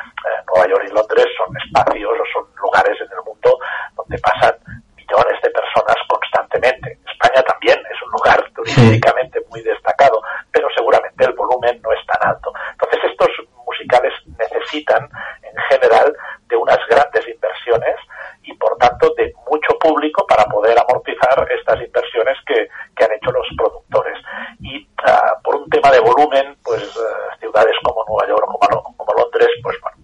Nueva 0.48 0.68
York 0.68 0.84
y 0.88 0.92
Londres 0.92 1.26
son 1.36 1.56
espacios 1.56 2.12
o 2.12 2.24
son 2.32 2.44
lugares 2.60 2.96
en 3.00 3.08
el 3.10 3.24
mundo 3.24 3.58
donde 3.96 4.18
pasan 4.18 4.54
millones 4.96 5.40
de 5.42 5.50
personas 5.50 5.96
constantemente. 6.08 6.98
España 7.10 7.42
también 7.42 7.78
es 7.78 8.02
un 8.02 8.12
lugar 8.12 8.44
turísticamente 8.54 9.40
muy 9.48 9.62
destacado, 9.62 10.22
pero 10.52 10.68
seguramente 10.76 10.99
el 11.22 11.32
volumen 11.32 11.80
no 11.82 11.92
es 11.92 12.06
tan 12.06 12.28
alto. 12.28 12.52
Entonces 12.72 13.10
estos 13.10 13.28
musicales 13.66 14.12
necesitan, 14.38 15.08
en 15.42 15.56
general, 15.68 16.14
de 16.48 16.56
unas 16.56 16.78
grandes 16.88 17.26
inversiones 17.28 17.96
y 18.42 18.54
por 18.54 18.76
tanto 18.78 19.12
de 19.14 19.32
mucho 19.48 19.78
público 19.78 20.26
para 20.26 20.44
poder 20.44 20.76
amortizar 20.78 21.46
estas 21.50 21.80
inversiones 21.80 22.36
que, 22.46 22.68
que 22.96 23.04
han 23.04 23.12
hecho 23.12 23.30
los 23.30 23.46
productores. 23.56 24.18
Y 24.60 24.82
uh, 24.82 25.42
por 25.42 25.56
un 25.56 25.68
tema 25.70 25.90
de 25.90 26.00
volumen, 26.00 26.56
pues 26.64 26.82
uh, 26.96 27.38
ciudades 27.38 27.76
como 27.84 28.04
Nueva 28.08 28.28
York 28.28 28.46
como, 28.46 28.94
como, 28.96 29.14
Londres, 29.14 29.48
pues 29.62 29.76
bueno, 29.80 29.96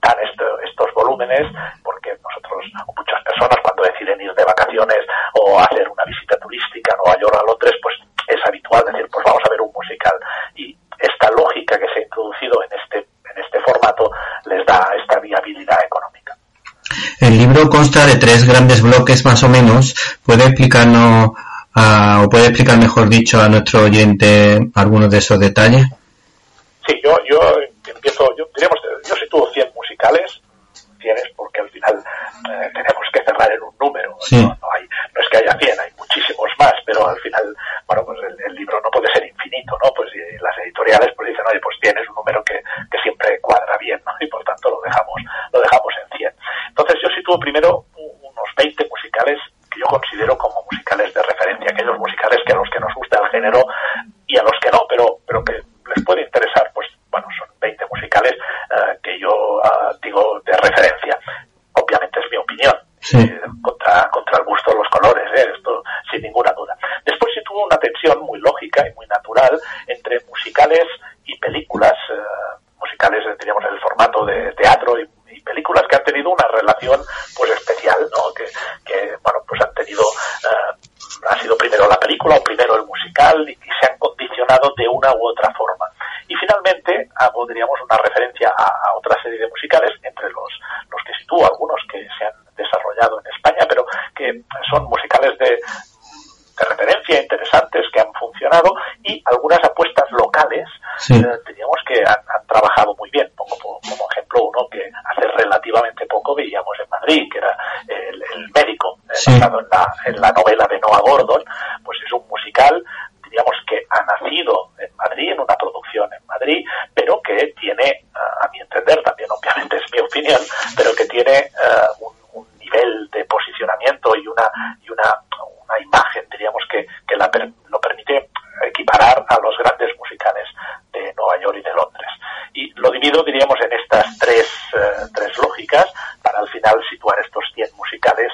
dan 0.00 0.16
esto, 0.20 0.60
estos 0.60 0.92
volúmenes 0.94 1.46
porque 1.82 2.10
nosotros, 2.22 2.64
o 2.86 2.92
muchas 2.96 3.22
personas 3.24 3.56
cuando 3.62 3.82
deciden 3.84 4.20
ir 4.20 4.34
de 4.34 4.44
vacaciones 4.44 4.98
o 5.34 5.58
hacer 5.60 5.88
una 5.88 6.04
visita 6.04 6.36
turística 6.38 6.94
a 6.94 6.96
Nueva 6.96 7.20
York 7.20 7.34
o 7.34 7.40
a 7.40 7.46
Londres, 7.46 7.74
pues 7.82 7.96
es 8.28 8.46
habitual 8.46 8.84
decir, 8.86 9.08
pues 9.10 9.24
vamos 9.24 9.42
a 9.44 9.50
ver 9.50 9.60
un 9.60 9.72
musical. 9.72 10.18
Y 10.54 10.76
esta 10.98 11.30
lógica 11.30 11.78
que 11.78 11.86
se 11.94 12.00
ha 12.00 12.02
introducido 12.02 12.62
en 12.62 12.78
este, 12.78 12.98
en 12.98 13.42
este 13.42 13.60
formato 13.60 14.10
les 14.46 14.64
da 14.66 14.94
esta 15.00 15.18
viabilidad 15.20 15.78
económica. 15.84 16.36
El 17.32 17.38
libro 17.38 17.70
consta 17.70 18.04
de 18.04 18.16
tres 18.16 18.44
grandes 18.44 18.82
bloques 18.82 19.24
más 19.24 19.42
o 19.42 19.48
menos. 19.48 19.96
¿Puede 20.22 20.44
explicarnos, 20.44 21.30
uh, 21.74 22.20
o 22.22 22.28
puede 22.28 22.48
explicar 22.48 22.76
mejor 22.76 23.08
dicho 23.08 23.40
a 23.40 23.48
nuestro 23.48 23.84
oyente 23.84 24.60
algunos 24.74 25.08
de 25.08 25.16
esos 25.16 25.40
detalles? 25.40 25.86
Sí, 26.86 27.00
yo, 27.02 27.16
yo 27.24 27.40
empiezo, 27.88 28.28
yo, 28.36 28.44
diríamos, 28.54 28.78
yo 29.08 29.16
sitúo 29.16 29.50
100 29.50 29.66
musicales, 29.74 30.42
100 31.00 31.16
es 31.16 31.32
porque 31.34 31.60
al 31.60 31.70
final 31.70 32.04
eh, 32.52 32.68
tenemos 32.74 33.06
que 33.10 33.24
cerrar 33.24 33.50
en 33.50 33.62
un 33.62 33.74
número. 33.80 34.14
Sí. 34.20 34.36
¿no? 34.36 34.48
No, 34.48 34.68
hay, 34.76 34.84
no 35.14 35.20
es 35.22 35.28
que 35.30 35.38
haya 35.38 35.56
100, 35.56 35.80
hay 35.80 35.90
muchísimos 35.96 36.50
más, 36.58 36.74
pero 36.84 37.08
al 37.08 37.18
final, 37.20 37.56
bueno, 37.88 38.04
pues 38.04 38.18
el, 38.28 38.36
el 38.44 38.54
libro 38.56 38.78
no 38.84 38.90
puede 38.90 39.10
ser 39.10 39.24
infinito, 39.24 39.72
¿no? 39.82 39.90
Pues 39.96 40.10
y 40.12 40.36
las 40.36 40.58
editoriales 40.58 41.08
pues 41.16 41.30
dicen, 41.30 41.46
oye, 41.48 41.60
pues 41.64 41.78
tienes 41.80 42.06
un 42.10 42.14
número 42.16 42.44
que, 42.44 42.60
que 42.92 42.98
siempre 43.00 43.40
cuadra 43.40 43.78
bien, 43.78 43.98
¿no? 44.04 44.12
Y 44.20 44.28
por 44.28 44.44
tanto 44.44 44.68
lo 44.68 44.82
dejamos, 44.84 45.16
lo 45.50 45.60
dejamos 45.62 45.94
en 45.96 46.18
100. 46.18 46.32
Primero 47.38 47.86
unos 47.96 48.48
20 48.56 48.88
musicales 48.88 49.38
que 49.70 49.80
yo 49.80 49.86
considero 49.86 50.36
como 50.36 50.64
musicales 50.70 51.12
de 51.14 51.22
referencia, 51.22 51.70
aquellos 51.70 51.98
musicales 51.98 52.40
que 52.46 52.52
a 52.52 52.56
los 52.56 52.68
que 52.70 52.80
nos 52.80 52.94
gusta 52.94 53.20
el 53.24 53.30
género 53.30 53.64
y 54.26 54.36
a 54.38 54.42
los 54.42 54.58
que 54.60 54.70
no, 54.70 54.80
pero, 54.88 55.18
pero 55.26 55.44
que 55.44 55.54
les 55.94 56.04
puede 56.04 56.22
interesar, 56.22 56.70
pues 56.74 56.88
bueno, 57.10 57.26
son 57.38 57.48
20 57.60 57.84
musicales 57.90 58.34
uh, 58.70 59.00
que 59.02 59.18
yo 59.20 59.30
uh, 59.30 59.94
digo 60.02 60.40
de 60.44 60.52
referencia. 60.52 61.18
Obviamente 61.74 62.20
es 62.20 62.30
mi 62.30 62.36
opinión, 62.38 62.74
sí. 63.00 63.18
eh, 63.18 63.40
contra, 63.62 64.08
contra 64.10 64.38
el 64.38 64.44
gusto 64.44 64.70
de 64.70 64.76
los 64.78 64.88
colores, 64.88 65.28
¿eh? 65.36 65.52
esto 65.56 65.82
sin 66.10 66.22
ninguna 66.22 66.52
duda. 66.52 66.76
Después 67.04 67.32
sí 67.34 67.42
tuvo 67.44 67.64
una 67.66 67.78
tensión 67.78 68.20
muy 68.22 68.38
lógica 68.40 68.86
y 68.86 68.94
muy 68.94 69.06
natural 69.06 69.60
entre 69.86 70.18
musicales 70.28 70.86
y 71.24 71.38
películas, 71.38 71.94
uh, 72.10 72.80
musicales, 72.80 73.24
diríamos, 73.38 73.64
en 73.64 73.74
el 73.74 73.80
formato 73.80 74.24
de 74.24 74.52
teatro 74.52 74.98
y, 74.98 75.08
y, 75.30 75.40
películas 75.40 75.84
que 75.88 75.96
han 75.96 76.04
tenido 76.04 76.30
una 76.30 76.46
relación 76.48 77.00
pues 77.36 77.50
especial, 77.50 78.00
¿no? 78.10 78.32
Que, 78.34 78.44
que 78.84 79.16
bueno, 79.22 79.40
pues 79.46 79.60
han 79.60 79.74
tenido, 79.74 80.02
ha 81.28 81.38
sido 81.40 81.56
primero 81.56 81.88
la 81.88 81.96
película 81.96 82.36
o 82.36 82.42
primero 82.42 82.76
el 82.76 82.86
musical 82.86 83.48
y, 83.48 83.52
y 83.52 83.70
se 83.80 83.90
han 83.90 83.98
condicionado 83.98 84.72
de 84.76 84.88
una 84.88 85.12
u 85.14 85.28
otra 85.28 85.52
forma. 85.54 85.86
Y 86.28 86.34
finalmente 86.36 87.08
hago, 87.16 87.46
diríamos, 87.46 87.78
una 87.82 87.98
referencia 87.98 88.48
a, 88.56 88.64
a, 88.64 88.96
otra 88.96 89.20
serie 89.22 89.38
de 89.38 89.48
musicales, 89.48 89.90
entre 90.02 90.28
los, 90.30 90.50
los 90.90 91.02
que 91.04 91.12
sitúo, 91.20 91.44
algunos 91.44 91.80
que 91.90 92.06
se 92.18 92.24
han 92.24 92.32
desarrollado 92.56 93.20
en 93.20 93.26
España, 93.34 93.66
pero 93.68 93.84
que 94.14 94.42
son 94.70 94.84
musicales 94.84 95.36
de, 95.38 95.50
de 95.50 96.64
referencia 96.70 97.22
interesantes 97.22 97.84
que 97.92 98.00
han 98.00 98.12
funcionado 98.14 98.74
y 99.02 99.22
algunas 99.26 99.62
apuestas 99.64 100.10
locales, 100.12 100.68
sí. 100.98 101.14
eh, 101.14 101.38
teníamos 101.44 101.78
que 101.86 102.00
han, 102.00 102.22
han, 102.28 102.46
trabajado 102.46 102.94
muy 102.96 103.10
bien. 103.10 103.30
Pongo 103.36 103.56
como, 103.58 103.80
como, 103.80 104.10
ejemplo 104.12 104.44
uno 104.44 104.68
que 104.70 104.90
hace 105.04 105.26
relativamente 105.36 106.06
poco 106.06 106.34
veíamos 106.34 106.78
en 106.82 106.88
Madrid, 106.88 107.28
que 107.30 107.38
era 107.38 107.56
el, 107.88 108.22
el 108.22 108.50
médico, 108.54 108.98
eh, 109.04 109.14
sí. 109.14 109.32
basado 109.32 109.60
en 109.60 109.68
la, 109.70 109.94
en 110.06 110.20
la 110.20 110.32
novela 110.32 110.66
de 110.66 110.78
Noah 110.80 111.00
Gordon, 111.00 111.44
pues 111.84 111.98
es 112.04 112.12
un 112.12 112.26
musical 112.28 112.82
digamos 113.32 113.56
que 113.66 113.80
ha 113.88 114.04
nacido 114.04 114.70
en 114.78 114.94
Madrid, 114.96 115.32
en 115.32 115.40
una 115.40 115.56
producción 115.56 116.08
en 116.12 116.24
Madrid, 116.26 116.64
pero 116.94 117.20
que 117.22 117.54
tiene, 117.58 118.04
uh, 118.14 118.44
a 118.44 118.48
mi 118.52 118.60
entender, 118.60 119.02
también 119.02 119.28
obviamente 119.32 119.76
es 119.76 119.90
mi 119.90 120.00
opinión, 120.00 120.40
pero 120.76 120.94
que 120.94 121.06
tiene 121.06 121.50
uh, 121.56 122.06
un, 122.06 122.14
un, 122.34 122.58
nivel 122.58 123.08
de 123.10 123.24
posicionamiento 123.24 124.14
y 124.16 124.26
una, 124.28 124.50
y 124.82 124.90
una, 124.90 125.16
una 125.64 125.80
imagen, 125.80 126.28
diríamos, 126.30 126.62
que, 126.70 126.86
que 127.08 127.16
la, 127.16 127.30
lo 127.68 127.80
permite 127.80 128.28
equiparar 128.68 129.24
a 129.26 129.40
los 129.40 129.56
grandes 129.58 129.96
musicales 129.98 130.46
de 130.92 131.12
Nueva 131.16 131.40
York 131.40 131.56
y 131.58 131.62
de 131.62 131.72
Londres. 131.72 132.08
Y 132.52 132.70
lo 132.80 132.90
divido, 132.90 133.24
diríamos, 133.24 133.58
en 133.64 133.72
estas 133.72 134.18
tres, 134.18 134.46
uh, 134.74 135.08
tres 135.14 135.36
lógicas 135.38 135.86
para 136.22 136.38
al 136.38 136.48
final 136.48 136.76
situar 136.90 137.18
estos 137.20 137.44
100 137.54 137.76
musicales 137.76 138.30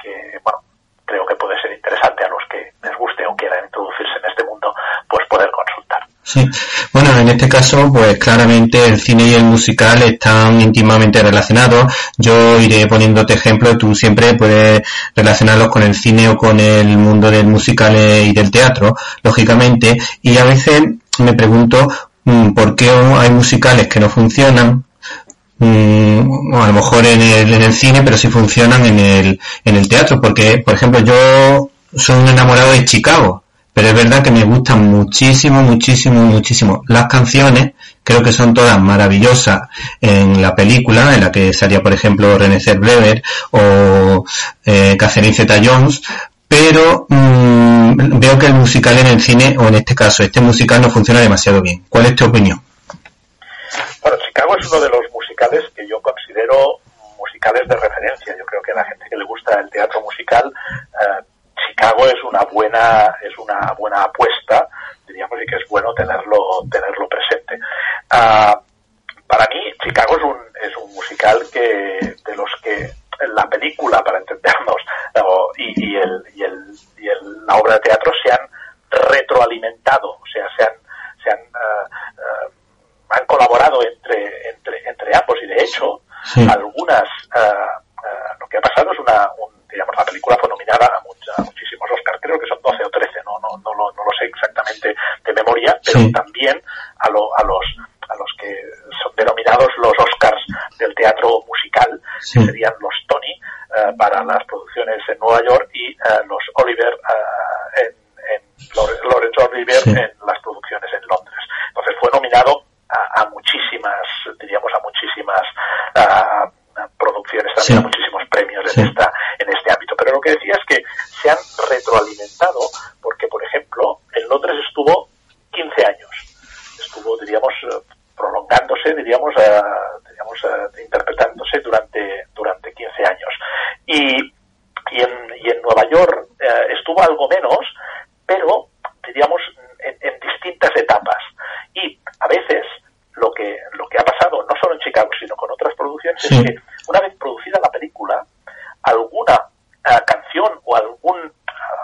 que, 0.00 0.38
bueno, 0.44 0.60
creo 1.06 1.24
que 1.24 1.36
puede 1.36 1.58
ser 1.62 1.72
interesante 1.72 2.24
a 2.24 2.28
los 2.28 2.42
que 2.50 2.72
les 2.82 2.98
guste 2.98 3.24
o 3.26 3.36
quieran 3.36 3.64
introducirse 3.64 4.18
en 4.22 4.30
este 4.30 4.44
mundo, 4.44 4.74
pues 5.08 5.26
poder 5.28 5.50
consultar. 5.50 6.02
Sí, 6.22 6.44
bueno, 6.92 7.10
en 7.20 7.28
este 7.28 7.48
caso, 7.66 7.92
pues 7.92 8.16
claramente 8.18 8.86
el 8.86 9.00
cine 9.00 9.26
y 9.28 9.34
el 9.34 9.44
musical 9.44 10.00
están 10.02 10.60
íntimamente 10.60 11.20
relacionados. 11.20 11.92
Yo 12.16 12.60
iré 12.60 12.86
poniéndote 12.86 13.34
ejemplos, 13.34 13.76
tú 13.76 13.92
siempre 13.92 14.34
puedes 14.34 14.82
relacionarlos 15.16 15.68
con 15.68 15.82
el 15.82 15.94
cine 15.94 16.28
o 16.28 16.36
con 16.36 16.60
el 16.60 16.96
mundo 16.96 17.28
del 17.28 17.46
musical 17.48 17.96
y 17.96 18.32
del 18.32 18.52
teatro, 18.52 18.94
lógicamente, 19.22 19.98
y 20.22 20.36
a 20.36 20.44
veces 20.44 20.82
me 21.18 21.32
pregunto 21.32 21.88
mm, 22.24 22.52
por 22.52 22.76
qué 22.76 22.88
hay 22.88 23.30
musicales 23.30 23.88
que 23.88 23.98
no 23.98 24.08
funcionan, 24.08 24.84
mm, 25.58 26.54
a 26.54 26.66
lo 26.68 26.72
mejor 26.72 27.04
en 27.04 27.20
el, 27.20 27.52
en 27.52 27.62
el 27.62 27.72
cine, 27.72 28.02
pero 28.04 28.16
sí 28.16 28.28
funcionan 28.28 28.86
en 28.86 28.98
el, 29.00 29.40
en 29.64 29.76
el 29.76 29.88
teatro, 29.88 30.20
porque, 30.20 30.62
por 30.64 30.74
ejemplo, 30.74 31.00
yo 31.00 31.70
soy 31.96 32.16
un 32.20 32.28
enamorado 32.28 32.72
de 32.72 32.84
Chicago, 32.84 33.42
pero 33.76 33.88
es 33.88 33.94
verdad 33.94 34.22
que 34.22 34.30
me 34.30 34.42
gustan 34.42 34.90
muchísimo, 34.90 35.60
muchísimo, 35.60 36.22
muchísimo 36.22 36.82
las 36.88 37.08
canciones, 37.08 37.74
creo 38.02 38.22
que 38.22 38.32
son 38.32 38.54
todas 38.54 38.80
maravillosas 38.80 39.68
en 40.00 40.40
la 40.40 40.56
película, 40.56 41.14
en 41.14 41.20
la 41.20 41.30
que 41.30 41.52
salía, 41.52 41.82
por 41.82 41.92
ejemplo, 41.92 42.38
René 42.38 42.58
Zellweger 42.58 43.22
o 43.50 44.24
eh, 44.64 44.96
Catherine 44.98 45.34
Zeta-Jones, 45.34 46.00
pero 46.48 47.04
mmm, 47.10 48.18
veo 48.18 48.38
que 48.38 48.46
el 48.46 48.54
musical 48.54 48.96
en 48.96 49.08
el 49.08 49.20
cine, 49.20 49.54
o 49.58 49.68
en 49.68 49.74
este 49.74 49.94
caso, 49.94 50.22
este 50.22 50.40
musical 50.40 50.80
no 50.80 50.88
funciona 50.88 51.20
demasiado 51.20 51.60
bien. 51.60 51.84
¿Cuál 51.90 52.06
es 52.06 52.16
tu 52.16 52.24
opinión? 52.24 52.58
Bueno, 54.00 54.16
Chicago 54.26 54.56
es 54.56 54.66
uno 54.72 54.80
de 54.80 54.88
los 54.88 55.02
musicales 55.12 55.64
que 55.76 55.86
yo 55.86 56.00
considero 56.00 56.80
musicales 57.18 57.68
de 57.68 57.74
referencia. 57.74 58.34
Yo 58.38 58.44
creo 58.46 58.62
que 58.62 58.72
a 58.72 58.76
la 58.76 58.84
gente 58.84 59.04
que 59.10 59.18
le 59.18 59.24
gusta 59.26 59.60
el 59.60 59.68
teatro 59.68 60.00
musical, 60.00 60.50
eh, 60.94 61.24
Chicago 61.76 62.06
es 62.06 62.24
una 62.24 62.42
buena 62.44 63.14
es 63.20 63.36
una 63.38 63.74
buena 63.78 64.02
apuesta, 64.04 64.66
diríamos, 65.06 65.38
y 65.42 65.46
que 65.46 65.56
es 65.56 65.68
bueno 65.68 65.92
tenerlo 65.94 66.38
tenerlo 66.70 67.06
presente. 67.08 67.58
Uh, 68.12 68.56
para 69.26 69.44
mí, 69.52 69.72
Chicago 69.82 70.16
es 70.16 70.22
un 70.22 70.38
es 70.62 70.76
un 70.76 70.94
musical 70.94 71.38
que 71.52 71.60
de 72.24 72.36
los 72.36 72.50
que 72.62 72.90
la 73.34 73.46
película, 73.48 74.02
para 74.02 74.18
entendernos, 74.18 74.76
y, 75.58 75.90
y, 75.90 75.96
el, 75.96 76.24
y, 76.34 76.42
el, 76.42 76.64
y 76.98 77.08
el, 77.08 77.46
la 77.46 77.56
obra 77.56 77.74
de 77.74 77.80
teatro 77.80 78.12
se 78.22 78.32
han 78.32 78.48
retroalimentado, 78.90 80.10
o 80.10 80.26
sea, 80.32 80.46
se 80.56 80.64
han, 80.64 80.74
se 81.22 81.30
han, 81.30 81.40
uh, 81.40 82.50
han 83.10 83.26
colaborado 83.26 83.82
entre, 83.82 84.50
entre, 84.50 84.88
entre 84.88 85.16
ambos 85.16 85.36
y 85.42 85.46
de 85.46 85.62
hecho, 85.62 86.00
sí. 86.24 86.46
algunas, 86.50 87.04
uh, 87.34 88.38
lo 88.40 88.46
que 88.48 88.58
ha 88.58 88.62
pasado 88.62 88.92
es 88.92 88.98
una, 88.98 89.28
un, 89.38 89.55
digamos, 89.76 89.94
la 89.94 90.08
película 90.08 90.36
fue 90.40 90.48
nominada 90.48 90.88
a, 90.88 91.00
mucha, 91.04 91.32
a, 91.36 91.44
muchísimos 91.44 91.84
Oscars, 91.92 92.18
creo 92.22 92.40
que 92.40 92.48
son 92.48 92.60
12 92.64 92.80
o 92.82 92.90
13, 92.90 93.12
no, 93.28 93.36
no, 93.44 93.60
no, 93.60 93.74
lo, 93.76 93.92
no 93.92 94.02
lo 94.08 94.12
sé 94.18 94.24
exactamente 94.24 94.88
de 94.88 95.32
memoria, 95.36 95.76
pero 95.84 96.00
sí. 96.00 96.12
también 96.12 96.56
a, 96.98 97.10
lo, 97.10 97.28
a 97.36 97.44
los 97.44 97.64
a 98.08 98.14
los 98.16 98.30
que 98.38 98.54
son 99.02 99.12
denominados 99.16 99.68
los 99.78 99.92
Oscars 99.98 100.40
del 100.78 100.94
teatro 100.94 101.42
musical, 101.44 102.00
sí. 102.20 102.38
que 102.38 102.46
serían 102.46 102.72
los 102.80 102.94
Tony 103.08 103.34
uh, 103.34 103.96
para 103.98 104.24
las 104.24 104.44
producciones 104.46 105.02
en 105.08 105.18
Nueva 105.18 105.42
York 105.44 105.68
y 105.74 105.92
uh, 105.92 106.24
los 106.24 106.42
Oliver 106.54 106.94
uh, 106.94 107.80
en, 107.82 107.92
en 108.32 108.40
Lawrence 109.10 109.42
Oliver 109.42 109.82
sí. 109.82 109.90
en 109.90 110.10
las 110.24 110.38
producciones 110.40 110.88
en 110.94 111.02
Londres. 111.10 111.42
Entonces 111.68 111.96
fue 112.00 112.08
nominado 112.14 112.64
a, 112.88 113.20
a 113.20 113.28
muchísimas, 113.28 114.06
diríamos 114.40 114.72
a 114.72 114.80
muchísimas 114.80 115.44
producciones, 116.98 117.54
también 117.54 117.78
sí. 117.78 117.84
muchísimos 117.84 118.22
premios 118.30 118.76
en 118.76 118.86
esta 118.88 119.12
en 119.38 119.48
este 119.48 119.72
ámbito. 119.72 119.94
Pero 119.96 120.12
lo 120.12 120.20
que 120.20 120.30
decía 120.30 120.54
es 120.54 120.64
que 120.66 120.82
se 121.22 121.30
han 121.30 121.38
retroalimentado 121.68 122.60
porque, 123.00 123.26
por 123.28 123.42
ejemplo, 123.44 124.00
en 124.14 124.28
Londres 124.28 124.56
estuvo 124.66 125.08
15 125.52 125.86
años. 125.86 126.10
Estuvo, 126.78 127.16
diríamos, 127.18 127.52
prolongándose, 128.16 128.94
diríamos, 128.94 129.34
uh, 129.36 130.08
diríamos 130.08 130.44
uh, 130.44 130.80
interpretándose 130.80 131.60
durante, 131.60 132.24
durante 132.34 132.72
15 132.72 133.04
años. 133.04 133.32
Y, 133.86 134.32
y, 134.90 135.02
en, 135.02 135.10
y 135.42 135.50
en 135.50 135.62
Nueva 135.62 135.88
York 135.90 136.28
estuvo 136.70 137.02
algo 137.02 137.28
menos, 137.28 137.58
pero, 138.24 138.68
diríamos, 139.06 139.40
en, 139.80 139.96
en, 140.00 140.20
distintas 140.20 140.70
etapas. 140.76 141.22
Y 141.74 141.98
a 142.20 142.28
veces 142.28 142.64
lo 143.14 143.30
que, 143.32 143.58
lo 143.72 143.88
que 143.88 143.98
ha 143.98 144.04
pasado, 144.04 144.44
no 144.48 144.54
solo 144.60 144.74
en 144.74 144.80
Chicago, 144.80 145.10
sino 145.18 145.36
con 145.36 145.50
otras 145.50 145.74
producciones, 145.74 146.22
sí. 146.22 146.36
es 146.36 146.42
que 146.44 146.56
una 146.88 147.00
vez 147.00 147.14
producida 147.16 147.60
la 147.62 147.70
película, 147.70 148.24
alguna 148.82 149.40
canción 150.04 150.60
o 150.64 150.76
algún, 150.76 151.32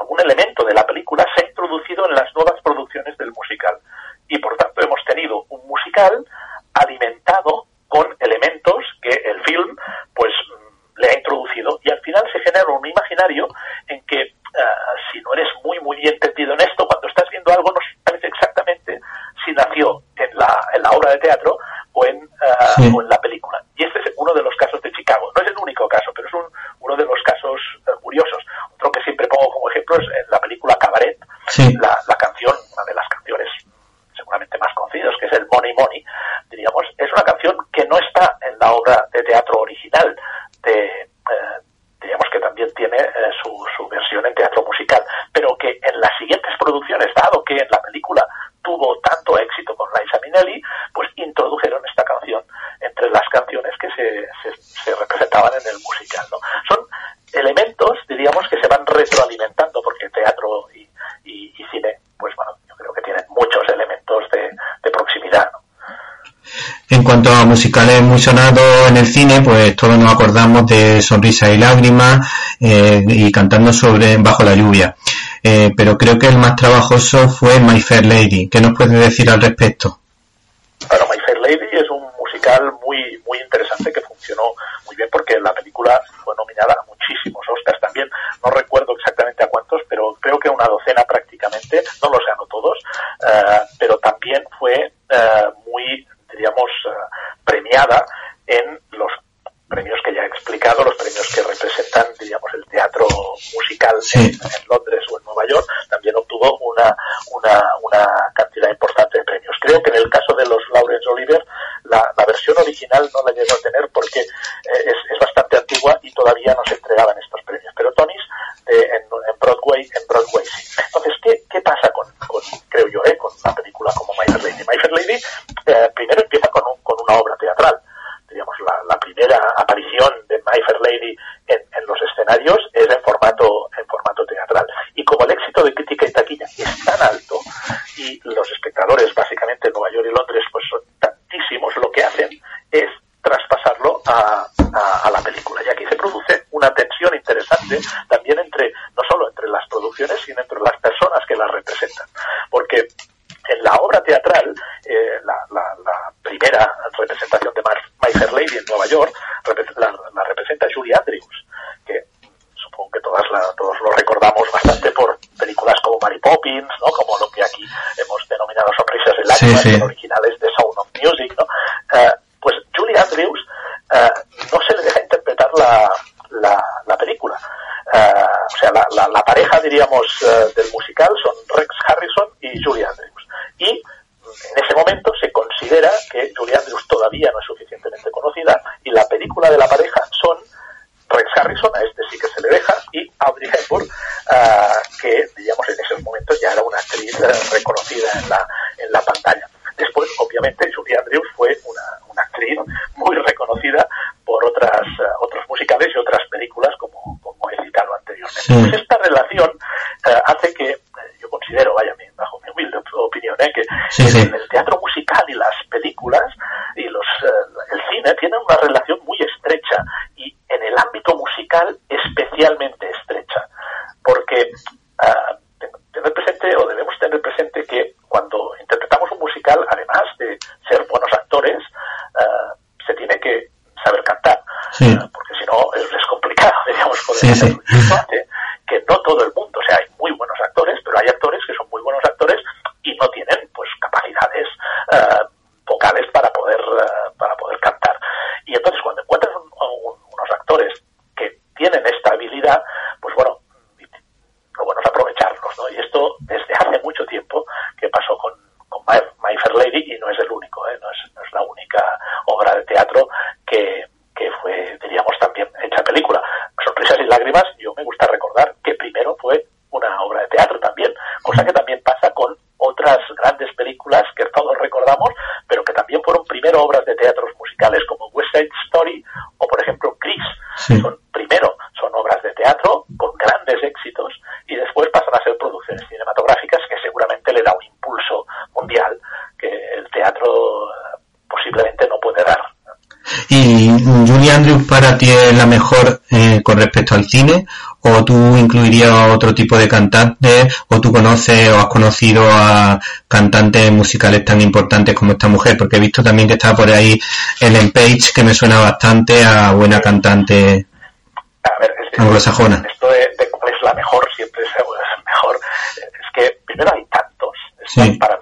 algún 0.01 0.20
elemento 0.20 0.64
de 0.64 0.75
la 0.75 0.85
película 0.85 1.25
se 1.35 1.44
ha 1.44 1.48
introducido 1.48 2.09
en 2.09 2.14
las 2.14 2.35
nuevas 2.35 2.61
producciones 2.62 3.16
del 3.16 3.31
musical 3.33 3.79
y 4.33 4.38
por 4.38 4.57
tanto 4.57 4.81
hemos 4.83 5.01
tenido 5.07 5.44
un 5.51 5.66
musical 5.68 6.25
alimentado 6.72 7.66
con 7.88 8.07
elementos 8.18 8.83
que 9.03 9.11
el 9.11 9.42
film 9.44 9.77
pues 10.14 10.33
le 10.96 11.09
ha 11.09 11.18
introducido 11.18 11.79
y 11.85 11.90
al 11.90 12.01
final 12.01 12.22
se 12.33 12.40
genera 12.40 12.66
un 12.66 12.87
imaginario 12.87 13.46
en 13.88 14.01
que 14.07 14.22
uh, 14.22 14.94
si 15.12 15.20
no 15.20 15.35
eres 15.35 15.48
muy 15.64 15.79
muy 15.81 15.96
bien 15.98 16.14
entendido 16.14 16.55
en 16.55 16.61
esto 16.62 16.87
cuando 16.87 17.09
estás 17.09 17.29
viendo 17.31 17.53
algo 17.53 17.72
no 17.72 17.81
sabes 18.07 18.25
exactamente 18.25 19.01
si 19.44 19.53
nació 19.53 20.03
en 20.16 20.31
la, 20.35 20.61
en 20.75 20.83
la 20.83 20.90
obra 20.90 21.11
de 21.12 21.18
teatro 21.18 21.59
o 21.92 22.07
en, 22.07 22.16
uh, 22.25 22.72
sí. 22.77 22.92
o 22.94 23.03
en 23.03 23.09
la 23.09 23.20
película 23.20 23.62
y 23.77 23.85
este 23.85 23.98
es 23.98 24.14
uno 24.16 24.33
de 24.33 24.42
los 24.42 24.55
casos 24.57 24.81
de 24.81 24.92
Chicago 24.92 25.31
no 25.37 25.42
es 25.42 25.48
el 25.51 25.59
único 25.59 25.87
caso 25.88 26.11
pero 26.14 26.29
es 26.29 26.35
un, 26.35 26.44
uno 26.81 26.96
de 26.96 27.05
los 27.05 27.22
casos 27.22 27.61
uh, 27.87 28.01
curiosos 28.01 28.42
otro 28.77 28.90
que 28.92 29.03
siempre 29.03 29.27
pongo 29.29 29.51
como 29.53 29.70
ejemplo 29.70 29.96
es 29.96 30.07
en 30.09 30.31
la 30.31 30.38
película 30.40 30.75
Cabaret 30.77 31.18
sí. 31.48 31.75
la, 31.75 31.96
la 32.09 32.14
canción 32.14 32.55
una 32.72 32.85
de 32.87 32.94
las 32.94 33.09
canciones 33.09 33.48
seguramente 34.33 34.59
más 34.59 34.72
conocidos, 34.75 35.14
que 35.20 35.27
es 35.27 35.33
el 35.33 35.46
Money 35.51 35.75
Money, 35.75 36.05
diríamos, 36.51 36.85
es 36.96 37.12
una 37.12 37.22
canción 37.22 37.57
que 37.72 37.85
no 37.87 37.98
está 37.98 38.38
en 38.40 38.59
la 38.59 38.72
obra 38.72 39.05
de 39.12 39.22
teatro 39.25 39.61
original, 39.61 40.16
de, 40.62 40.85
eh, 40.85 41.59
diríamos 42.01 42.27
que 42.33 42.40
también 42.40 42.72
tiene 42.75 42.96
eh, 42.96 43.33
su, 43.42 43.51
su, 43.77 43.88
versión 43.88 44.25
en 44.25 44.35
teatro 44.35 44.64
musical, 44.64 45.03
pero 45.33 45.57
que 45.59 45.70
en 45.83 46.01
las 46.01 46.11
siguientes 46.18 46.53
producciones, 46.59 47.09
dado 47.14 47.44
que 47.44 47.55
en 47.55 47.68
la 47.70 47.81
película 47.83 48.27
tuvo 48.62 48.98
tanto 49.01 49.38
éxito 49.38 49.75
con 49.77 49.88
Liza 49.92 50.18
Minnelli, 50.22 50.62
pues 50.94 51.09
introdujeron 51.16 51.83
esta 51.88 52.05
canción 52.05 52.42
entre 52.81 53.11
las 53.11 53.29
canciones 53.31 53.72
que 53.79 53.88
se, 53.90 54.29
se, 54.42 54.62
se 54.62 54.94
representaban 54.94 55.53
en 55.53 55.66
el 55.66 55.79
musical. 55.83 56.25
¿no? 56.31 56.38
Son 56.68 56.87
elementos, 57.33 57.98
diríamos, 58.09 58.48
que 58.48 58.61
se 58.61 58.68
van 58.68 58.87
retroalimentando, 58.87 59.83
porque 59.83 60.09
teatro 60.11 60.68
y, 60.75 60.88
y, 61.25 61.55
y 61.59 61.64
cine, 61.70 61.98
pues 62.18 62.35
bueno, 62.37 62.53
yo 62.68 62.75
creo 62.77 62.92
que 62.92 63.03
tienen 63.03 63.25
muchos 63.31 63.68
elementos 63.68 64.31
de, 64.31 64.51
de 64.83 64.90
proximidad. 64.90 65.51
¿no? 65.53 65.59
En 66.90 67.03
cuanto 67.05 67.31
a 67.31 67.44
musicales 67.72 68.02
muy 68.02 68.18
sonados 68.18 68.90
en 68.90 68.98
el 68.98 69.06
cine, 69.06 69.40
pues 69.40 69.74
todos 69.74 69.96
nos 69.96 70.12
acordamos 70.12 70.66
de 70.66 71.00
Sonrisa 71.00 71.48
y 71.48 71.56
Lágrimas 71.56 72.20
eh, 72.61 73.02
y 73.08 73.32
cantando 73.32 73.72
sobre 73.72 74.18
Bajo 74.18 74.42
la 74.42 74.54
lluvia. 74.54 74.94
Eh, 75.42 75.70
pero 75.74 75.96
creo 75.96 76.18
que 76.18 76.28
el 76.28 76.37
más 76.37 76.54
trabajoso 76.54 77.30
fue 77.30 77.61
My 77.61 77.80
Fair 77.80 78.04
Lady. 78.04 78.50
¿Qué 78.50 78.61
nos 78.61 78.76
puedes 78.76 79.00
decir 79.00 79.30
al 79.30 79.40
respecto? 79.40 80.00
Bueno, 80.87 81.06
My 81.11 81.18
Fair 81.24 81.38
Lady 81.38 81.64
es 81.72 81.88
un 81.88 82.04
musical 82.20 82.74
muy 82.85 82.98
muy 83.26 83.38
interesante 83.40 83.90
que 83.90 84.02
funcionó 84.02 84.42
muy 84.85 84.94
bien 84.94 85.08
porque 85.11 85.40
la 85.40 85.54
película 85.54 85.98
fue 86.22 86.35
nominada 86.37 86.76
a 86.78 86.85
muchísimos 86.85 87.42
Oscars 87.56 87.80
también. 87.80 88.06
No 88.44 88.50
recuerdo 88.50 88.92
exactamente 88.98 89.44
a 89.44 89.48
cuántos, 89.48 89.80
pero 89.88 90.12
creo 90.20 90.38
que 90.38 90.50
una 90.50 90.66
docena 90.66 91.04
prácticamente. 91.04 91.82
No 92.02 92.11
los 92.11 92.20
ganó 92.28 92.44
todos, 92.50 92.76
uh, 93.24 93.64
pero 93.78 93.96
también 93.96 94.44
fue 94.58 94.92
uh, 95.08 95.70
muy 95.70 96.06
diríamos, 96.32 96.70
uh, 96.87 96.90
premiada 97.44 98.05
en 98.46 98.78
los 98.92 99.11
premios 99.72 99.98
que 100.05 100.14
ya 100.14 100.22
he 100.22 100.26
explicado, 100.26 100.85
los 100.85 100.94
premios 100.96 101.26
que 101.35 101.42
representan, 101.42 102.05
diríamos, 102.20 102.50
el 102.52 102.64
teatro 102.66 103.07
musical 103.55 103.96
sí. 104.02 104.18
en, 104.18 104.35
en, 104.37 104.62
Londres 104.68 105.00
o 105.11 105.18
en 105.18 105.24
Nueva 105.24 105.46
York, 105.48 105.66
también 105.88 106.14
obtuvo 106.16 106.59
una, 106.61 106.94
una, 107.33 107.62
una 107.81 108.07
cantidad 108.35 108.68
importante 108.68 109.18
de 109.18 109.24
premios. 109.24 109.57
Creo 109.62 109.83
que 109.83 109.90
en 109.90 109.96
el 109.96 110.11
caso 110.11 110.37
de 110.37 110.44
los 110.44 110.61
Lawrence 110.74 111.09
Oliver, 111.09 111.42
la, 111.85 112.05
la 112.16 112.24
versión 112.26 112.57
original 112.59 113.09
no 113.14 113.22
la 113.24 113.33
llegó 113.33 113.55
a 113.57 113.62
tener 113.62 113.88
porque 113.92 114.20
eh, 114.20 114.83
es, 114.85 114.98
es, 115.09 115.18
bastante 115.18 115.57
antigua 115.57 115.98
y 116.02 116.12
todavía 116.12 116.55
no 116.55 116.62
se 116.66 116.74
entregaban 116.74 117.16
estos 117.18 117.40
premios. 117.44 117.72
Pero 117.74 117.92
Tony's 117.92 118.22
de, 118.66 118.77
en, 118.77 119.02
en, 119.08 119.38
Broadway, 119.40 119.83
en 119.83 120.06
Broadway 120.06 120.44
sí. 120.44 120.81
Entonces, 120.85 121.12
¿qué, 121.23 121.44
qué 121.50 121.60
pasa 121.62 121.88
con, 121.92 122.06
con, 122.29 122.42
creo 122.69 122.88
yo, 122.88 123.00
eh, 123.06 123.16
con 123.16 123.33
una 123.42 123.54
película 123.54 123.92
como 123.96 124.12
My 124.21 124.27
Fair 124.33 124.44
Lady? 124.44 124.64
My 124.69 124.79
Fair 124.79 124.92
Lady 124.92 125.19
eh, 125.66 125.90
primero 125.94 126.23
empieza 126.23 126.48
con, 126.48 126.62
un, 126.66 126.81
obra 127.19 127.37
teatral. 127.37 127.81
Digamos, 128.29 128.54
la, 128.88 128.98
primera 128.98 129.38
aparición 129.56 130.10
de 130.29 130.38
My 130.38 130.63
Fair 130.67 130.81
Lady 130.81 131.17
en, 131.48 131.87
los 131.87 132.00
escenarios 132.00 132.58
sí, 169.42 169.56
sí. 169.58 170.02
otras, 204.83 205.00
eh, 205.00 205.12
otros 205.20 205.44
musicales 205.48 205.88
y 205.94 205.98
otras 205.98 206.20
películas, 206.30 206.74
como, 206.78 207.20
he 207.50 207.64
citado 207.64 207.94
anteriormente. 207.98 208.70
Pues 208.70 208.83
esta 208.83 208.98
relación 208.98 209.50
eh, 210.06 210.22
hace 210.26 210.54
que, 210.54 210.70
eh, 210.70 210.78
yo 211.20 211.28
considero, 211.30 211.74
vaya, 211.74 211.94
bajo 212.16 212.40
mi 212.40 212.50
humilde 212.50 212.78
opinión, 212.78 213.37
que 213.37 213.62
sí, 213.90 214.02
o 297.92 298.04
tú 298.04 298.36
incluirías 298.36 299.10
otro 299.10 299.34
tipo 299.34 299.56
de 299.56 299.68
cantantes 299.68 300.54
o 300.68 300.80
tú 300.80 300.92
conoces 300.92 301.50
o 301.50 301.58
has 301.58 301.66
conocido 301.66 302.28
a 302.30 302.78
cantantes 303.08 303.70
musicales 303.70 304.24
tan 304.24 304.40
importantes 304.40 304.94
como 304.94 305.12
esta 305.12 305.28
mujer 305.28 305.56
porque 305.56 305.76
he 305.76 305.80
visto 305.80 306.02
también 306.02 306.28
que 306.28 306.34
está 306.34 306.54
por 306.54 306.70
ahí 306.70 306.98
Ellen 307.40 307.70
Page 307.70 308.12
que 308.14 308.24
me 308.24 308.34
suena 308.34 308.60
bastante 308.60 309.24
a 309.24 309.52
buena 309.52 309.80
cantante 309.80 310.66
anglosajona. 311.96 312.62
esto 312.70 312.88
de, 312.88 312.98
de, 313.18 313.30
cuál 313.30 313.52
es 313.52 313.62
la 313.62 313.74
mejor 313.74 314.08
siempre 314.16 314.42
es, 314.42 314.50
mejor. 315.04 315.40
Es 315.76 316.06
que 316.14 316.38
primero 316.46 316.72
hay 316.74 316.84
tantos. 316.86 317.30
Sí. 317.66 317.92
para 317.98 318.18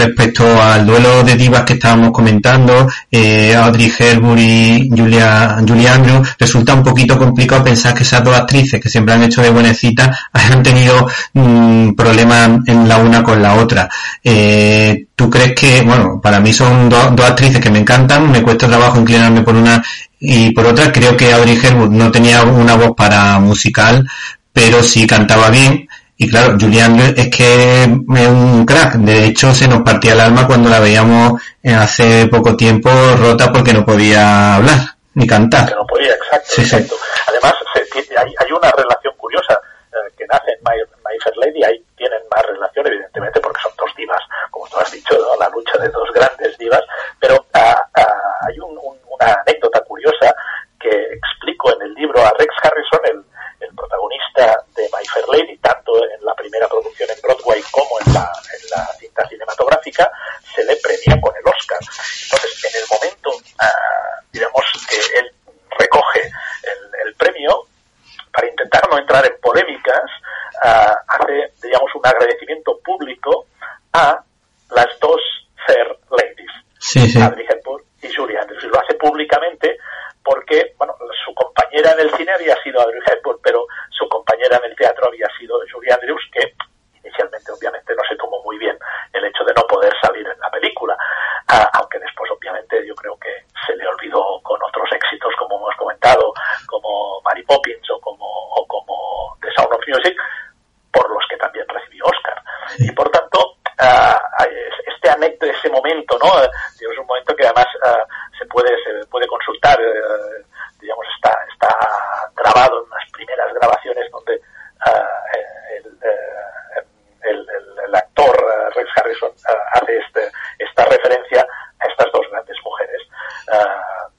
respecto 0.00 0.44
al 0.60 0.86
duelo 0.86 1.22
de 1.22 1.36
divas 1.36 1.64
que 1.64 1.74
estábamos 1.74 2.10
comentando, 2.10 2.88
eh, 3.10 3.54
Audrey 3.54 3.92
Hepburn 3.96 4.38
y 4.38 4.90
Julia, 4.90 5.58
Julia 5.66 6.00
resulta 6.38 6.74
un 6.74 6.82
poquito 6.82 7.18
complicado 7.18 7.64
pensar 7.64 7.94
que 7.94 8.02
esas 8.02 8.24
dos 8.24 8.36
actrices 8.36 8.80
que 8.80 8.88
siempre 8.88 9.14
han 9.14 9.22
hecho 9.22 9.42
de 9.42 9.50
buenecitas 9.50 10.18
han 10.32 10.62
tenido 10.62 11.06
mm, 11.34 11.92
problemas 11.92 12.60
en 12.66 12.88
la 12.88 12.96
una 12.98 13.22
con 13.22 13.42
la 13.42 13.54
otra. 13.54 13.88
Eh, 14.24 15.06
¿Tú 15.14 15.28
crees 15.28 15.52
que, 15.54 15.82
bueno, 15.82 16.20
para 16.20 16.40
mí 16.40 16.52
son 16.52 16.88
dos 16.88 17.20
actrices 17.20 17.60
que 17.60 17.70
me 17.70 17.80
encantan, 17.80 18.30
me 18.30 18.42
cuesta 18.42 18.66
trabajo 18.66 18.98
inclinarme 18.98 19.42
por 19.42 19.54
una 19.54 19.82
y 20.20 20.50
por 20.52 20.66
otra, 20.66 20.92
creo 20.92 21.16
que 21.16 21.32
Audrey 21.32 21.58
Hepburn 21.62 21.96
no 21.96 22.10
tenía 22.10 22.42
una 22.42 22.74
voz 22.74 22.94
para 22.94 23.38
musical, 23.38 24.06
pero 24.52 24.82
sí 24.82 25.06
cantaba 25.06 25.48
bien 25.48 25.88
y 26.22 26.28
claro, 26.28 26.52
Julián 26.60 27.00
es 27.00 27.30
que 27.34 27.84
es 27.84 28.28
un 28.28 28.66
crack. 28.66 28.96
De 28.96 29.24
hecho, 29.24 29.54
se 29.54 29.66
nos 29.66 29.80
partía 29.80 30.12
el 30.12 30.20
alma 30.20 30.46
cuando 30.46 30.68
la 30.68 30.78
veíamos 30.78 31.40
hace 31.64 32.28
poco 32.28 32.54
tiempo 32.54 32.90
rota 33.16 33.50
porque 33.50 33.72
no 33.72 33.86
podía 33.86 34.56
hablar 34.56 35.00
ni 35.14 35.26
cantar. 35.26 35.70
Que 35.70 35.74
no 35.74 35.86
podía, 35.86 36.12
exacto. 36.12 36.60
exacto. 36.60 36.96
Además, 37.26 37.54
hay, 38.18 38.34
hay, 38.36 38.52
una 38.52 38.70
relación 38.70 39.14
curiosa 39.16 39.58
eh, 39.94 40.12
que 40.14 40.26
nace 40.26 40.52
en 40.52 40.60
My, 40.60 41.18
Fair 41.24 41.36
Lady. 41.38 41.64
Ahí 41.64 41.82
tienen 41.96 42.20
más 42.30 42.44
relación, 42.44 42.86
evidentemente, 42.86 43.40
porque 43.40 43.62
son 43.62 43.72
dos 43.78 43.90
divas, 43.96 44.20
como 44.50 44.68
tú 44.68 44.76
has 44.76 44.92
dicho, 44.92 45.16
la 45.40 45.48
lucha 45.48 45.78
de 45.78 45.88
dos 45.88 46.08
grandes 46.14 46.58
divas. 46.58 46.82
Pero 47.18 47.46
ah, 47.54 47.80
ah, 47.94 48.46
hay 48.46 48.58
una 48.60 49.32
anécdota 49.40 49.80
curiosa 49.88 50.34
que 50.78 50.90
explico 51.16 51.72
en 51.76 51.80
el 51.88 51.94
libro 51.94 52.20
a 52.20 52.30
Rex 52.38 52.52
Harrison, 52.62 53.00
el 53.08 53.19
protagonista 54.40 54.64
de 54.76 54.82
My 54.82 55.06
Fair 55.06 55.28
Lady, 55.28 55.58
tanto 55.58 55.92
en 56.04 56.24
la 56.24 56.34
primera 56.34 56.68
producción 56.68 57.08
en 57.10 57.20
Broadway 57.22 57.62
como 57.70 58.00
en 58.00 58.14
la, 58.14 58.32
cinta 58.98 59.26
cinematográfica, 59.28 60.10
se 60.54 60.64
le 60.64 60.76
premia 60.76 61.20
con 61.20 61.34
el 61.36 61.46
Oscar. 61.46 61.78
Entonces, 61.80 62.64
en 62.64 62.80
el 62.80 62.88
momento, 62.88 63.30
uh, 63.30 64.26
digamos, 64.32 64.64
que 64.88 65.18
él 65.18 65.30
recoge 65.78 66.30
el, 67.04 67.14
premio, 67.14 67.66
para 68.32 68.48
intentar 68.48 68.88
no 68.88 68.98
entrar 68.98 69.26
en 69.26 69.38
polémicas, 69.42 70.04
ah, 70.62 70.96
hace, 71.08 71.52
digamos, 71.62 71.90
un 71.94 72.06
agradecimiento 72.06 72.78
público 72.84 73.46
a 73.92 74.22
las 74.70 74.86
dos 75.00 75.20
Fair 75.66 75.98
Ladies, 76.10 76.50
sí, 76.78 77.08
sí. 77.08 77.20
Audrey 77.20 77.44
Hepburn 77.46 77.84
y 78.02 78.12
Julie 78.14 78.38
Andrews. 78.38 78.64
Y 78.64 78.68
lo 78.68 78.80
hace 78.80 78.94
públicamente 78.94 79.76
porque, 80.22 80.74
bueno, 80.78 80.94
su 81.24 81.34
compañera 81.34 81.92
en 81.92 82.00
el 82.00 82.14
cine 82.16 82.32
había 82.32 82.56
sido 82.62 82.80
Audrey 82.80 83.00
Hepburn, 83.04 83.40
pero 83.42 83.66
su 84.00 84.08
compañera 84.08 84.56
en 84.56 84.70
el 84.70 84.76
teatro 84.76 85.08
había 85.08 85.28
sido 85.38 85.60
Julie 85.70 85.92
Andrews, 85.92 86.24
que 86.32 86.54
inicialmente 87.04 87.52
obviamente 87.52 87.94
no 87.94 88.02
se 88.08 88.16
tomó 88.16 88.42
muy 88.42 88.56
bien 88.58 88.76
el 89.12 89.24
hecho 89.24 89.44
de 89.44 89.52
no 89.54 89.62
poder 89.68 89.92
salir 90.00 90.26
en 90.26 90.40
la 90.40 90.50
película, 90.50 90.96
ah, 91.48 91.68
aunque 91.74 91.98
después 91.98 92.30
obviamente 92.30 92.86
yo 92.86 92.94
creo 92.94 93.18
que 93.18 93.30
se 93.66 93.76
le 93.76 93.86
olvidó 93.86 94.40
con 94.42 94.58
otros 94.62 94.88
éxitos 94.92 95.32
como 95.38 95.56
hemos 95.56 95.76
comentado, 95.76 96.32
como 96.66 97.20
Mary 97.22 97.42
Poppins 97.44 97.90
o 97.90 98.00
como, 98.00 98.26
o 98.26 98.66
como 98.66 99.36
The 99.42 99.52
Sound 99.52 99.74
of 99.74 99.84
Music, 99.86 100.16
por 100.92 101.10
los 101.10 101.24
que 101.28 101.36
también 101.36 101.66
recibió 101.68 102.04
Oscar. 102.06 102.42
Y 102.78 102.90
por 102.92 103.08
tanto, 103.10 103.38
uh, 103.38 104.44
este 104.86 105.10
anécdota, 105.10 105.52
ese 105.52 105.68
momento, 105.70 106.18
¿no? 106.22 106.42
Es 106.42 106.98
un 106.98 107.06
momento 107.06 107.34
que 107.36 107.44
además 107.44 107.66
uh, 107.84 108.38
se 108.38 108.46
puede 108.46 108.70
se 108.84 109.06
puede 109.06 109.26
consultar, 109.26 109.78
uh, 109.80 110.44
digamos, 110.80 111.06
está, 111.14 111.36
está 111.52 111.68
grabado 112.36 112.84
en 112.84 112.90
las 112.90 113.10
primeras 113.12 113.52
grabaciones 113.54 114.10
donde 114.10 114.40
el, 115.74 115.98
el, 117.22 117.46
el, 117.86 117.94
actor 117.94 118.34
Rex 118.74 118.90
Harrison 118.96 119.30
hace 119.72 119.98
este, 119.98 120.32
esta 120.58 120.84
referencia 120.86 121.46
a 121.80 121.86
estas 121.86 122.10
dos 122.12 122.26
grandes 122.30 122.56
mujeres 122.64 123.02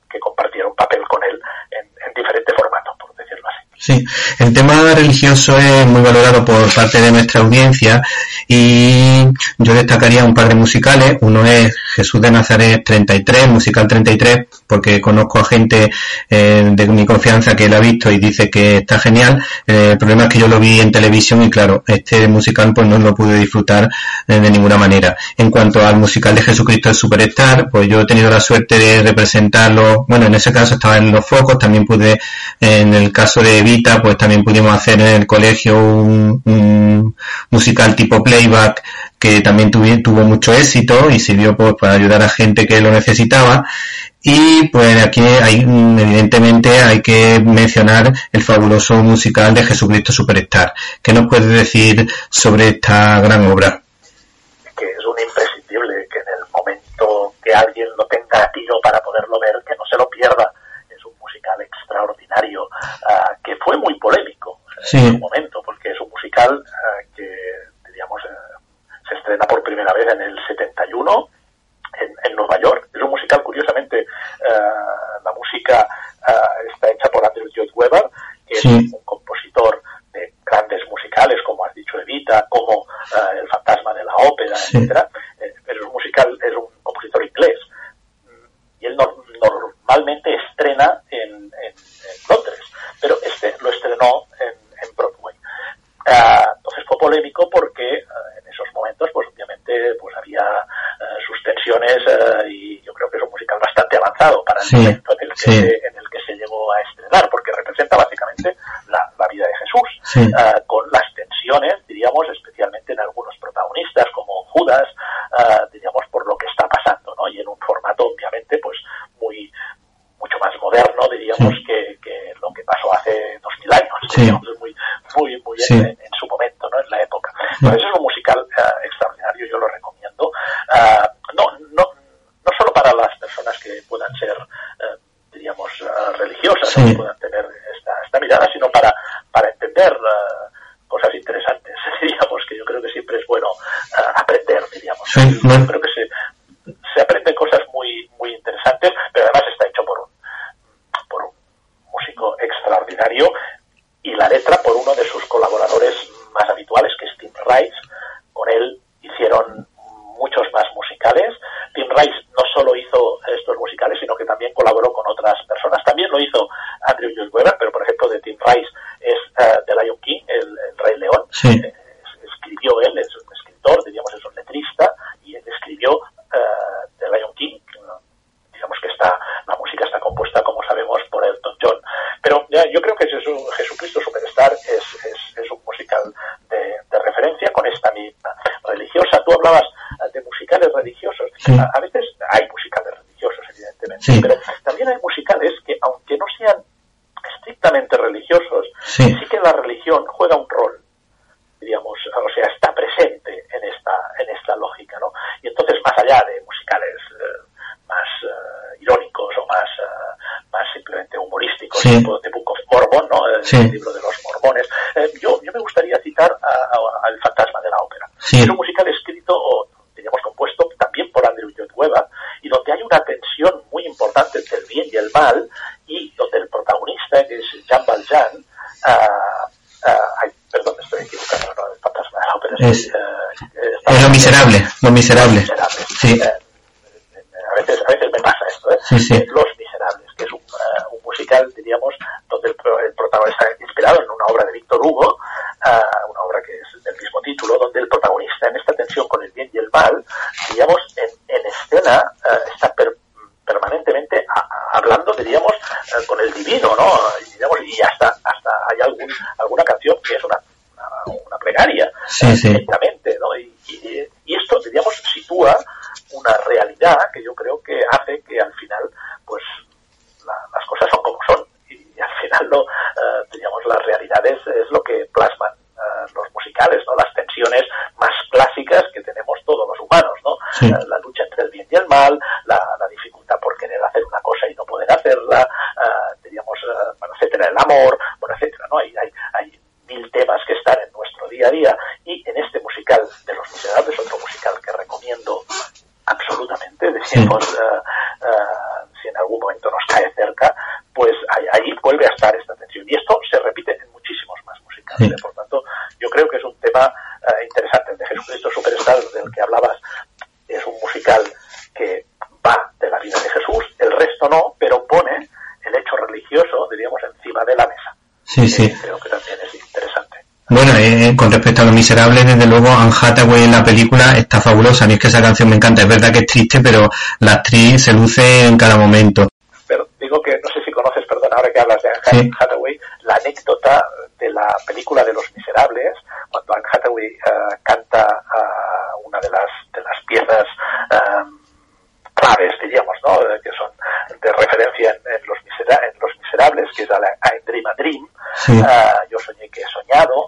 que 0.10 0.20
compartieron 0.20 0.76
papel 0.76 1.02
con 1.08 1.24
él 1.24 1.42
en, 1.72 1.90
en 2.06 2.14
diferente 2.14 2.54
formato, 2.56 2.96
por 3.00 3.16
decirlo 3.16 3.48
así. 3.50 3.68
Sí, 3.78 4.06
el 4.44 4.54
tema 4.82 4.96
religioso 4.96 5.58
es 5.60 5.86
muy 5.86 6.02
valorado 6.02 6.44
por 6.44 6.74
parte 6.74 7.00
de 7.00 7.12
nuestra 7.12 7.42
audiencia 7.42 8.02
y 8.48 9.24
yo 9.60 9.74
destacaría 9.76 10.26
un 10.26 10.34
par 10.34 10.50
de 10.50 10.56
musicales. 10.56 11.18
Uno 11.22 11.46
es 11.46 11.76
Jesús 11.96 12.20
de 12.20 12.32
Nazaret 12.32 12.84
33, 12.84 13.48
musical 13.48 13.88
33, 13.88 14.48
porque 14.66 15.00
conozco 15.00 15.40
a 15.40 15.46
gente 15.46 15.92
eh, 16.30 16.72
de 16.74 16.88
mi 16.88 17.06
confianza 17.06 17.56
que 17.56 17.70
la 17.70 17.78
ha 17.78 17.80
visto 17.80 18.12
y 18.12 18.18
dice 18.18 18.50
que 18.50 18.78
está 18.78 18.98
genial. 18.98 19.44
Eh, 19.68 19.92
el 19.92 19.98
problema 20.00 20.24
es 20.24 20.30
que 20.30 20.40
yo 20.40 20.48
lo 20.48 20.60
vi 20.60 20.80
en 20.80 20.92
televisión 20.92 21.44
y 21.44 21.50
claro, 21.50 21.84
este 21.86 22.28
musical 22.28 22.74
pues 22.74 22.88
no 22.88 22.98
lo 22.98 23.14
pude 23.14 23.38
disfrutar 23.38 23.88
de 24.28 24.52
ninguna 24.52 24.78
manera. 24.78 25.16
En 25.38 25.50
cuanto 25.50 25.86
al 25.86 25.98
musical 25.98 26.36
de 26.36 26.42
Jesucristo 26.42 26.90
el 26.90 26.96
Superstar, 26.96 27.70
pues 27.70 27.88
yo 27.88 28.02
he 28.02 28.06
tenido 28.06 28.30
la 28.30 28.40
suerte 28.40 28.78
de 28.78 29.04
representarlo, 29.04 30.06
bueno, 30.08 30.28
en 30.28 30.36
ese 30.36 30.52
caso 30.52 30.76
estaba 30.76 30.98
en 30.98 31.12
los 31.12 31.26
focos, 31.26 31.58
también 31.58 31.86
pude, 31.86 32.20
en 32.60 32.94
el 32.94 33.12
caso 33.12 33.42
de 33.42 33.62
pues 34.02 34.18
también 34.18 34.44
pudimos 34.44 34.74
hacer 34.74 35.00
en 35.00 35.22
el 35.22 35.28
colegio 35.28 35.78
un, 35.78 37.16
musical 37.50 37.96
tipo 37.96 38.24
playback 38.24 38.84
que 39.20 39.42
también 39.42 39.72
tuvo, 39.72 40.24
mucho 40.24 40.54
éxito 40.54 41.10
y 41.10 41.20
sirvió 41.20 41.56
pues, 41.56 41.76
para 41.80 41.94
ayudar 41.94 42.22
a 42.24 42.30
gente 42.30 42.66
que 42.66 42.82
lo 42.82 42.92
necesitaba. 42.92 43.66
Y 44.24 44.68
pues 44.68 45.04
aquí 45.04 45.22
hay, 45.22 45.62
evidentemente 45.62 46.70
hay 46.82 47.02
que 47.02 47.40
mencionar 47.44 48.14
el 48.32 48.44
fabuloso 48.44 48.96
musical 48.96 49.54
de 49.54 49.64
Jesucristo 49.64 50.12
Superstar. 50.12 50.74
¿Qué 51.02 51.12
nos 51.12 51.28
puedes 51.28 51.48
decir 51.48 52.08
sobre 52.30 52.70
esta 52.70 53.20
gran 53.20 53.46
obra? 53.48 53.82
Que 54.78 54.86
es 54.86 55.06
un 55.06 55.16
imprescindible, 55.28 56.08
que 56.12 56.20
en 56.20 56.26
el 56.38 56.52
momento 56.52 57.34
que 57.52 57.58
alguien 57.58 57.88
lo 57.98 58.06
tenga 58.08 58.44
a 58.44 58.52
tiro 58.52 58.80
para 58.82 59.00
poderlo 59.00 59.40
ver, 59.40 59.62
que 59.68 59.76
no 59.76 59.86
se 59.86 59.98
lo 59.98 60.10
pierda 60.10 60.54
musical 61.32 61.62
extraordinario 61.62 62.64
uh, 62.64 63.44
que 63.44 63.56
fue 63.58 63.78
muy 63.78 63.98
polémico 64.00 64.60
sí. 64.84 64.98
en 64.98 65.14
su 65.14 65.20
momento, 65.20 65.62
porque 65.64 65.92
es 65.92 66.00
un 66.02 66.10
musical 66.10 66.52
uh, 66.54 67.16
que, 67.16 67.30
digamos, 67.92 68.22
uh, 68.26 69.08
se 69.08 69.16
estrena 69.16 69.46
por 69.46 69.64
primera 69.64 69.94
vez 69.94 70.08
en 70.14 70.22
el 70.22 70.38
71 70.48 71.30
en, 72.00 72.14
en 72.30 72.36
Nueva 72.36 72.60
York. 72.62 72.90
Es 72.94 73.02
un 73.02 73.10
musical, 73.10 73.44
curiosamente, 73.44 74.06
la 75.24 75.32
música 75.34 75.88
está 76.74 76.90
hecha 76.90 77.10
por 77.10 77.26
Andrew 77.26 77.48
Lloyd 77.54 77.70
Webber, 77.76 78.04
que 78.48 78.56
sí. 78.56 78.86
es 78.86 78.94
un 78.94 79.04
compositor 79.04 79.82
de 80.14 80.34
grandes 80.46 80.82
musicales, 80.90 81.38
como 81.46 81.66
has 81.66 81.74
dicho, 81.74 82.00
Evita, 82.00 82.46
como 82.50 82.86
El 83.34 83.48
fantasma 83.50 83.94
de 83.94 84.04
la 84.04 84.16
ópera, 84.16 84.56
sí. 84.56 84.78
etcétera. 84.78 85.10
Sí. 110.14 110.30
Ah, 110.38 110.51
A, 191.60 191.80
veces 191.80 192.06
hay 192.30 192.48
musicales 192.50 192.94
religiosos, 192.98 193.46
evidentemente, 193.50 194.20
pero 194.22 194.36
también 194.64 194.90
hay 194.90 194.98
musicales 195.02 195.52
que, 195.66 195.78
aunque 195.82 196.18
no 196.18 196.26
sean 196.38 196.58
estrictamente 197.38 197.98
religiosos, 197.98 198.68
sí. 198.84 199.16
que 199.30 199.40
la 199.40 199.54
religión 199.54 200.06
juega 200.08 200.36
un 200.36 200.48
rol, 200.50 200.82
digamos, 201.60 201.98
o 201.98 202.34
sea, 202.34 202.46
está 202.54 202.74
presente 202.74 203.32
en 203.32 203.64
esta, 203.64 203.92
en 204.20 204.36
esta 204.36 204.56
lógica, 204.56 204.98
¿no? 205.00 205.12
Y 205.42 205.48
entonces, 205.48 205.78
más 205.86 205.98
allá 205.98 206.24
de 206.28 206.42
musicales 206.42 206.98
eh, 207.12 207.42
más 207.88 208.08
eh, 208.24 208.82
irónicos 208.82 209.36
o 209.38 209.46
más, 209.48 209.70
eh, 209.80 210.46
más 210.52 210.64
simplemente 210.74 211.18
humorísticos, 211.18 211.82
tipo 211.82 212.20
de 212.20 212.30
Book 212.30 212.52
of 212.52 212.60
Mormon, 212.72 213.10
¿no? 213.10 213.28
El 213.28 213.72
libro 213.72 213.94
de 213.94 214.02
los 214.02 214.16
mormones, 214.24 214.68
yo, 215.22 215.40
yo 215.44 215.52
me 215.54 215.60
gustaría 215.60 215.98
citar 216.02 216.32
al 216.32 217.20
Fantasma 217.20 217.62
de 217.62 217.70
la 217.70 217.78
Ópera. 217.78 218.10
Es 218.20 218.50
un 218.50 218.56
musical 218.56 218.88
escrito, 218.88 219.34
o 219.36 219.68
teníamos 219.96 220.22
compuesto 220.22 220.68
también 220.80 221.12
por 221.12 221.26
Andrew 221.28 221.50
Lloyd 221.50 221.72
Webber, 221.76 222.06
y 222.42 222.50
donde 222.50 222.74
hay 222.74 222.82
una 222.82 223.00
tensión 223.04 223.62
muy 223.72 223.86
importante 223.86 224.40
entre 224.40 224.58
el 224.58 224.66
bien 224.66 224.88
y 224.92 224.98
el 224.98 225.12
mal, 225.14 225.50
y 225.88 226.12
donde 226.16 226.38
el 226.40 226.50
protagonista, 226.50 227.26
que 227.28 227.36
es 227.36 227.46
Jean 227.68 227.84
Valjean, 227.86 228.46
uh, 228.88 229.88
uh, 229.88 230.32
perdón, 230.52 230.76
estoy 230.84 231.02
equivocado, 231.02 231.54
no, 231.56 231.74
el 231.74 231.80
fantasma 231.80 232.20
de 232.20 232.26
la 232.28 232.34
ópera. 232.36 232.56
Es, 232.70 232.88
uh, 232.88 234.11
lo 234.22 234.32
miserable, 234.32 234.68
lo 234.82 234.92
miserable. 234.92 235.46
Sí. 236.00 236.20
Uh, 236.20 236.24
a, 236.24 237.62
veces, 237.62 237.82
a 237.88 237.92
veces 237.92 238.10
me 238.14 238.20
pasa 238.20 238.46
esto, 238.48 238.72
¿eh? 238.72 238.78
Sí, 238.88 239.00
sí. 239.00 239.26
Los 239.28 239.46
Miserables, 239.58 240.08
que 240.18 240.24
es 240.24 240.32
un, 240.32 240.40
uh, 240.40 240.96
un 240.96 241.02
musical, 241.04 241.52
diríamos, 241.56 241.96
donde 242.30 242.50
el, 242.50 242.56
el, 242.86 242.94
protagonista 242.94 243.46
está 243.46 243.64
inspirado 243.64 244.02
en 244.02 244.10
una 244.10 244.26
obra 244.26 244.46
de 244.46 244.52
Víctor 244.54 244.80
Hugo, 244.84 245.18
una 246.10 246.22
obra 246.22 246.42
que 246.46 246.54
es 246.54 246.84
del 246.84 246.96
mismo 246.98 247.22
título, 247.22 247.58
donde 247.60 247.80
el 247.80 247.88
protagonista 247.88 248.48
en 248.48 248.56
esta 248.58 248.74
tensión 248.74 249.08
con 249.08 249.24
el 249.24 249.32
bien 249.32 249.50
y 249.54 249.58
el 249.58 249.70
mal, 249.74 250.04
digamos, 250.52 250.78
en, 250.98 251.36
en 251.36 251.46
escena 251.46 252.04
está 252.54 252.74
per, 252.74 252.96
permanentemente 253.46 254.26
a, 254.36 254.78
hablando, 254.78 255.14
diríamos, 255.14 255.52
eh, 255.54 256.06
con 256.08 256.20
el 256.20 256.32
divino, 256.34 256.76
¿no? 256.78 256.92
Y, 257.26 257.34
digamos, 257.34 257.58
y 257.64 257.82
hasta, 257.82 258.08
hasta 258.24 258.50
hay 258.72 258.82
algún, 258.82 259.08
alguna 259.38 259.64
canción 259.64 259.98
que 260.08 260.16
es 260.16 260.24
una, 260.24 260.38
una, 260.78 261.18
una 261.28 261.38
plegaria, 261.38 261.92
sí, 262.08 262.36
sí. 262.38 262.48
directamente, 262.50 263.18
¿no? 263.20 263.36
Y, 263.38 263.54
y, 263.68 264.08
y, 264.26 264.36
esto, 264.36 264.60
diríamos, 264.64 264.96
sitúa 265.14 265.56
una 266.12 266.34
realidad 266.48 266.98
que 267.14 267.24
yo 267.24 267.34
creo 267.36 267.62
que 267.62 267.80
hace 267.92 268.22
que 268.24 268.40
al 268.40 268.54
final, 268.54 268.84
pues, 269.26 269.44
la, 270.26 270.34
las 270.54 270.66
cosas 270.68 270.90
son 270.90 271.02
como 271.04 271.18
son. 271.28 271.46
Y, 271.70 272.00
al 272.00 272.10
final, 272.22 272.50
¿no? 272.50 272.62
Uh, 272.62 273.24
digamos, 273.32 273.62
las 273.66 273.86
realidades 273.86 274.40
es 274.48 274.72
lo 274.72 274.82
que 274.82 275.06
plasman 275.14 275.52
uh, 275.76 276.14
los 276.16 276.28
musicales, 276.34 276.82
¿no? 276.88 276.96
Las 276.96 277.14
tensiones 277.14 277.64
más 277.98 278.12
clásicas 278.32 278.84
que 278.94 279.02
tenemos 279.02 279.38
todos 279.46 279.68
los 279.68 279.80
humanos, 279.80 280.18
¿no? 280.24 280.38
Sí. 280.54 280.72
Uh, 280.72 280.88
la 280.88 280.98
lucha 281.00 281.24
entre 281.24 281.46
el 281.46 281.52
bien 281.52 281.68
y 281.70 281.76
el 281.76 281.88
mal, 281.88 282.18
la, 282.46 282.60
la 282.80 282.88
dificultad 282.88 283.40
por 283.40 283.56
querer 283.58 283.82
hacer 283.84 284.04
una 284.06 284.20
cosa 284.22 284.48
y 284.50 284.56
no 284.56 284.66
poder 284.66 284.92
hacerla, 284.92 285.48
diríamos, 286.24 286.58
bueno, 287.00 287.14
etcétera, 287.16 287.48
el 287.48 287.58
amor, 287.58 287.98
bueno, 288.20 288.36
etcétera, 288.36 288.66
¿no? 288.70 288.78
Hay, 288.80 288.94
hay, 288.98 289.12
hay 289.34 289.60
mil 289.88 290.12
temas 290.12 290.42
que 290.48 290.54
están 290.54 290.78
en 290.86 290.92
nuestro 290.92 291.28
día 291.30 291.48
a 291.48 291.52
día 291.52 291.78
y 292.06 292.24
en 292.30 292.38
este 292.38 292.60
musical 292.60 293.02
de 293.26 293.34
Los 293.34 293.50
Miserables, 293.52 294.00
otro 294.00 294.18
musical 294.20 294.54
que 294.64 294.72
recomiendo 294.74 295.42
absolutamente, 296.06 296.92
decimos, 296.92 297.46
Sí. 297.46 297.58
si 299.02 299.08
en 299.08 299.18
algún 299.18 299.40
momento 299.40 299.70
nos 299.72 299.84
cae 299.88 300.12
cerca, 300.14 300.54
pues 300.94 301.12
ahí, 301.36 301.46
ahí, 301.54 301.74
vuelve 301.82 302.06
a 302.06 302.10
estar 302.10 302.36
esta 302.36 302.56
tensión. 302.56 302.86
Y 302.88 302.96
esto 302.96 303.20
se 303.30 303.40
repite 303.40 303.72
en 303.82 303.92
muchísimos 303.92 304.40
¿eh? 305.06 305.16
Por 305.22 305.34
tanto, 305.34 305.64
yo 306.00 306.10
creo 306.10 306.28
que 306.28 306.38
es 306.38 306.44
un 306.44 306.56
tema 306.60 306.88
uh, 306.88 307.44
interesante. 307.44 307.92
El 307.92 307.98
de 307.98 308.06
Jesucristo 308.08 308.50
Superstar, 308.54 308.98
del 309.14 309.32
que 309.32 309.42
hablabas, 309.42 309.78
es 310.48 310.66
un 310.66 310.76
musical 310.82 311.22
que 311.76 312.06
va 312.46 312.72
de 312.80 312.90
la 312.90 313.00
vida 313.00 313.18
de 313.20 313.30
Jesús, 313.30 313.64
el 313.80 313.92
resto 313.92 314.28
no, 314.30 314.56
pero 314.60 314.86
pone 314.88 315.30
el 315.66 315.76
hecho 315.76 315.96
religioso, 316.08 316.68
diríamos, 316.72 317.00
encima 317.16 317.44
de 317.46 317.56
la 317.56 317.68
mesa. 317.68 317.96
Sí, 318.24 318.48
sí. 318.48 318.74
Creo 318.82 319.00
que 319.00 319.10
también 319.10 319.38
es 319.44 319.54
interesante. 319.54 320.18
Bueno, 320.52 320.74
eh, 320.76 321.16
con 321.16 321.32
respecto 321.32 321.62
a 321.62 321.66
Los 321.66 321.74
Miserables, 321.74 322.26
desde 322.26 322.46
luego, 322.46 322.68
Anne 322.68 322.92
Hathaway 322.92 323.46
en 323.46 323.54
la 323.54 323.64
película 323.64 324.18
está 324.18 324.42
fabulosa. 324.42 324.84
A 324.84 324.88
mí 324.88 324.96
es 324.96 325.00
que 325.00 325.08
esa 325.08 325.22
canción 325.22 325.48
me 325.48 325.56
encanta. 325.56 325.84
Es 325.84 325.88
verdad 325.88 326.12
que 326.12 326.20
es 326.20 326.26
triste, 326.26 326.60
pero 326.60 326.90
la 327.20 327.36
actriz 327.36 327.86
se 327.86 327.94
luce 327.94 328.48
en 328.48 328.58
cada 328.58 328.76
momento. 328.76 329.30
Pero 329.66 329.88
digo 329.98 330.22
que, 330.22 330.32
no 330.44 330.50
sé 330.54 330.60
si 330.66 330.72
conoces, 330.74 331.06
perdón, 331.08 331.30
ahora 331.32 331.48
que 331.54 331.60
hablas 331.62 331.82
de 331.82 331.88
Anne 331.88 332.24
sí. 332.24 332.32
Hathaway, 332.38 332.78
la 333.04 333.16
anécdota 333.16 333.82
de 334.20 334.30
la 334.30 334.54
película 334.68 335.06
de 335.06 335.14
Los 335.14 335.24
Miserables, 335.38 335.94
cuando 336.30 336.54
Anne 336.54 336.66
Hathaway 336.74 337.08
uh, 337.08 337.56
canta 337.64 338.06
uh, 338.06 339.08
una 339.08 339.20
de 339.20 339.30
las, 339.30 339.50
de 339.72 339.80
las 339.80 340.06
piezas 340.06 340.46
um, 340.92 341.40
claves, 342.14 342.52
diríamos, 342.62 342.98
¿no? 343.08 343.20
que 343.42 343.52
son 343.56 343.72
de 344.20 344.32
referencia 344.34 344.90
en, 344.92 345.14
en, 345.16 345.28
los, 345.28 345.38
misera 345.46 345.80
en 345.88 345.98
los, 345.98 346.12
Miserables, 346.22 346.70
que 346.76 346.84
es 346.84 346.92
a, 346.92 347.00
la, 347.00 347.08
a 347.22 347.30
Dream 347.46 347.66
a 347.68 347.74
Dream, 347.76 348.08
sí. 348.36 348.52
uh, 348.60 349.10
yo 349.10 349.20
soñé 349.20 349.50
que 349.50 349.62
he 349.62 349.66
soñado, 349.68 350.28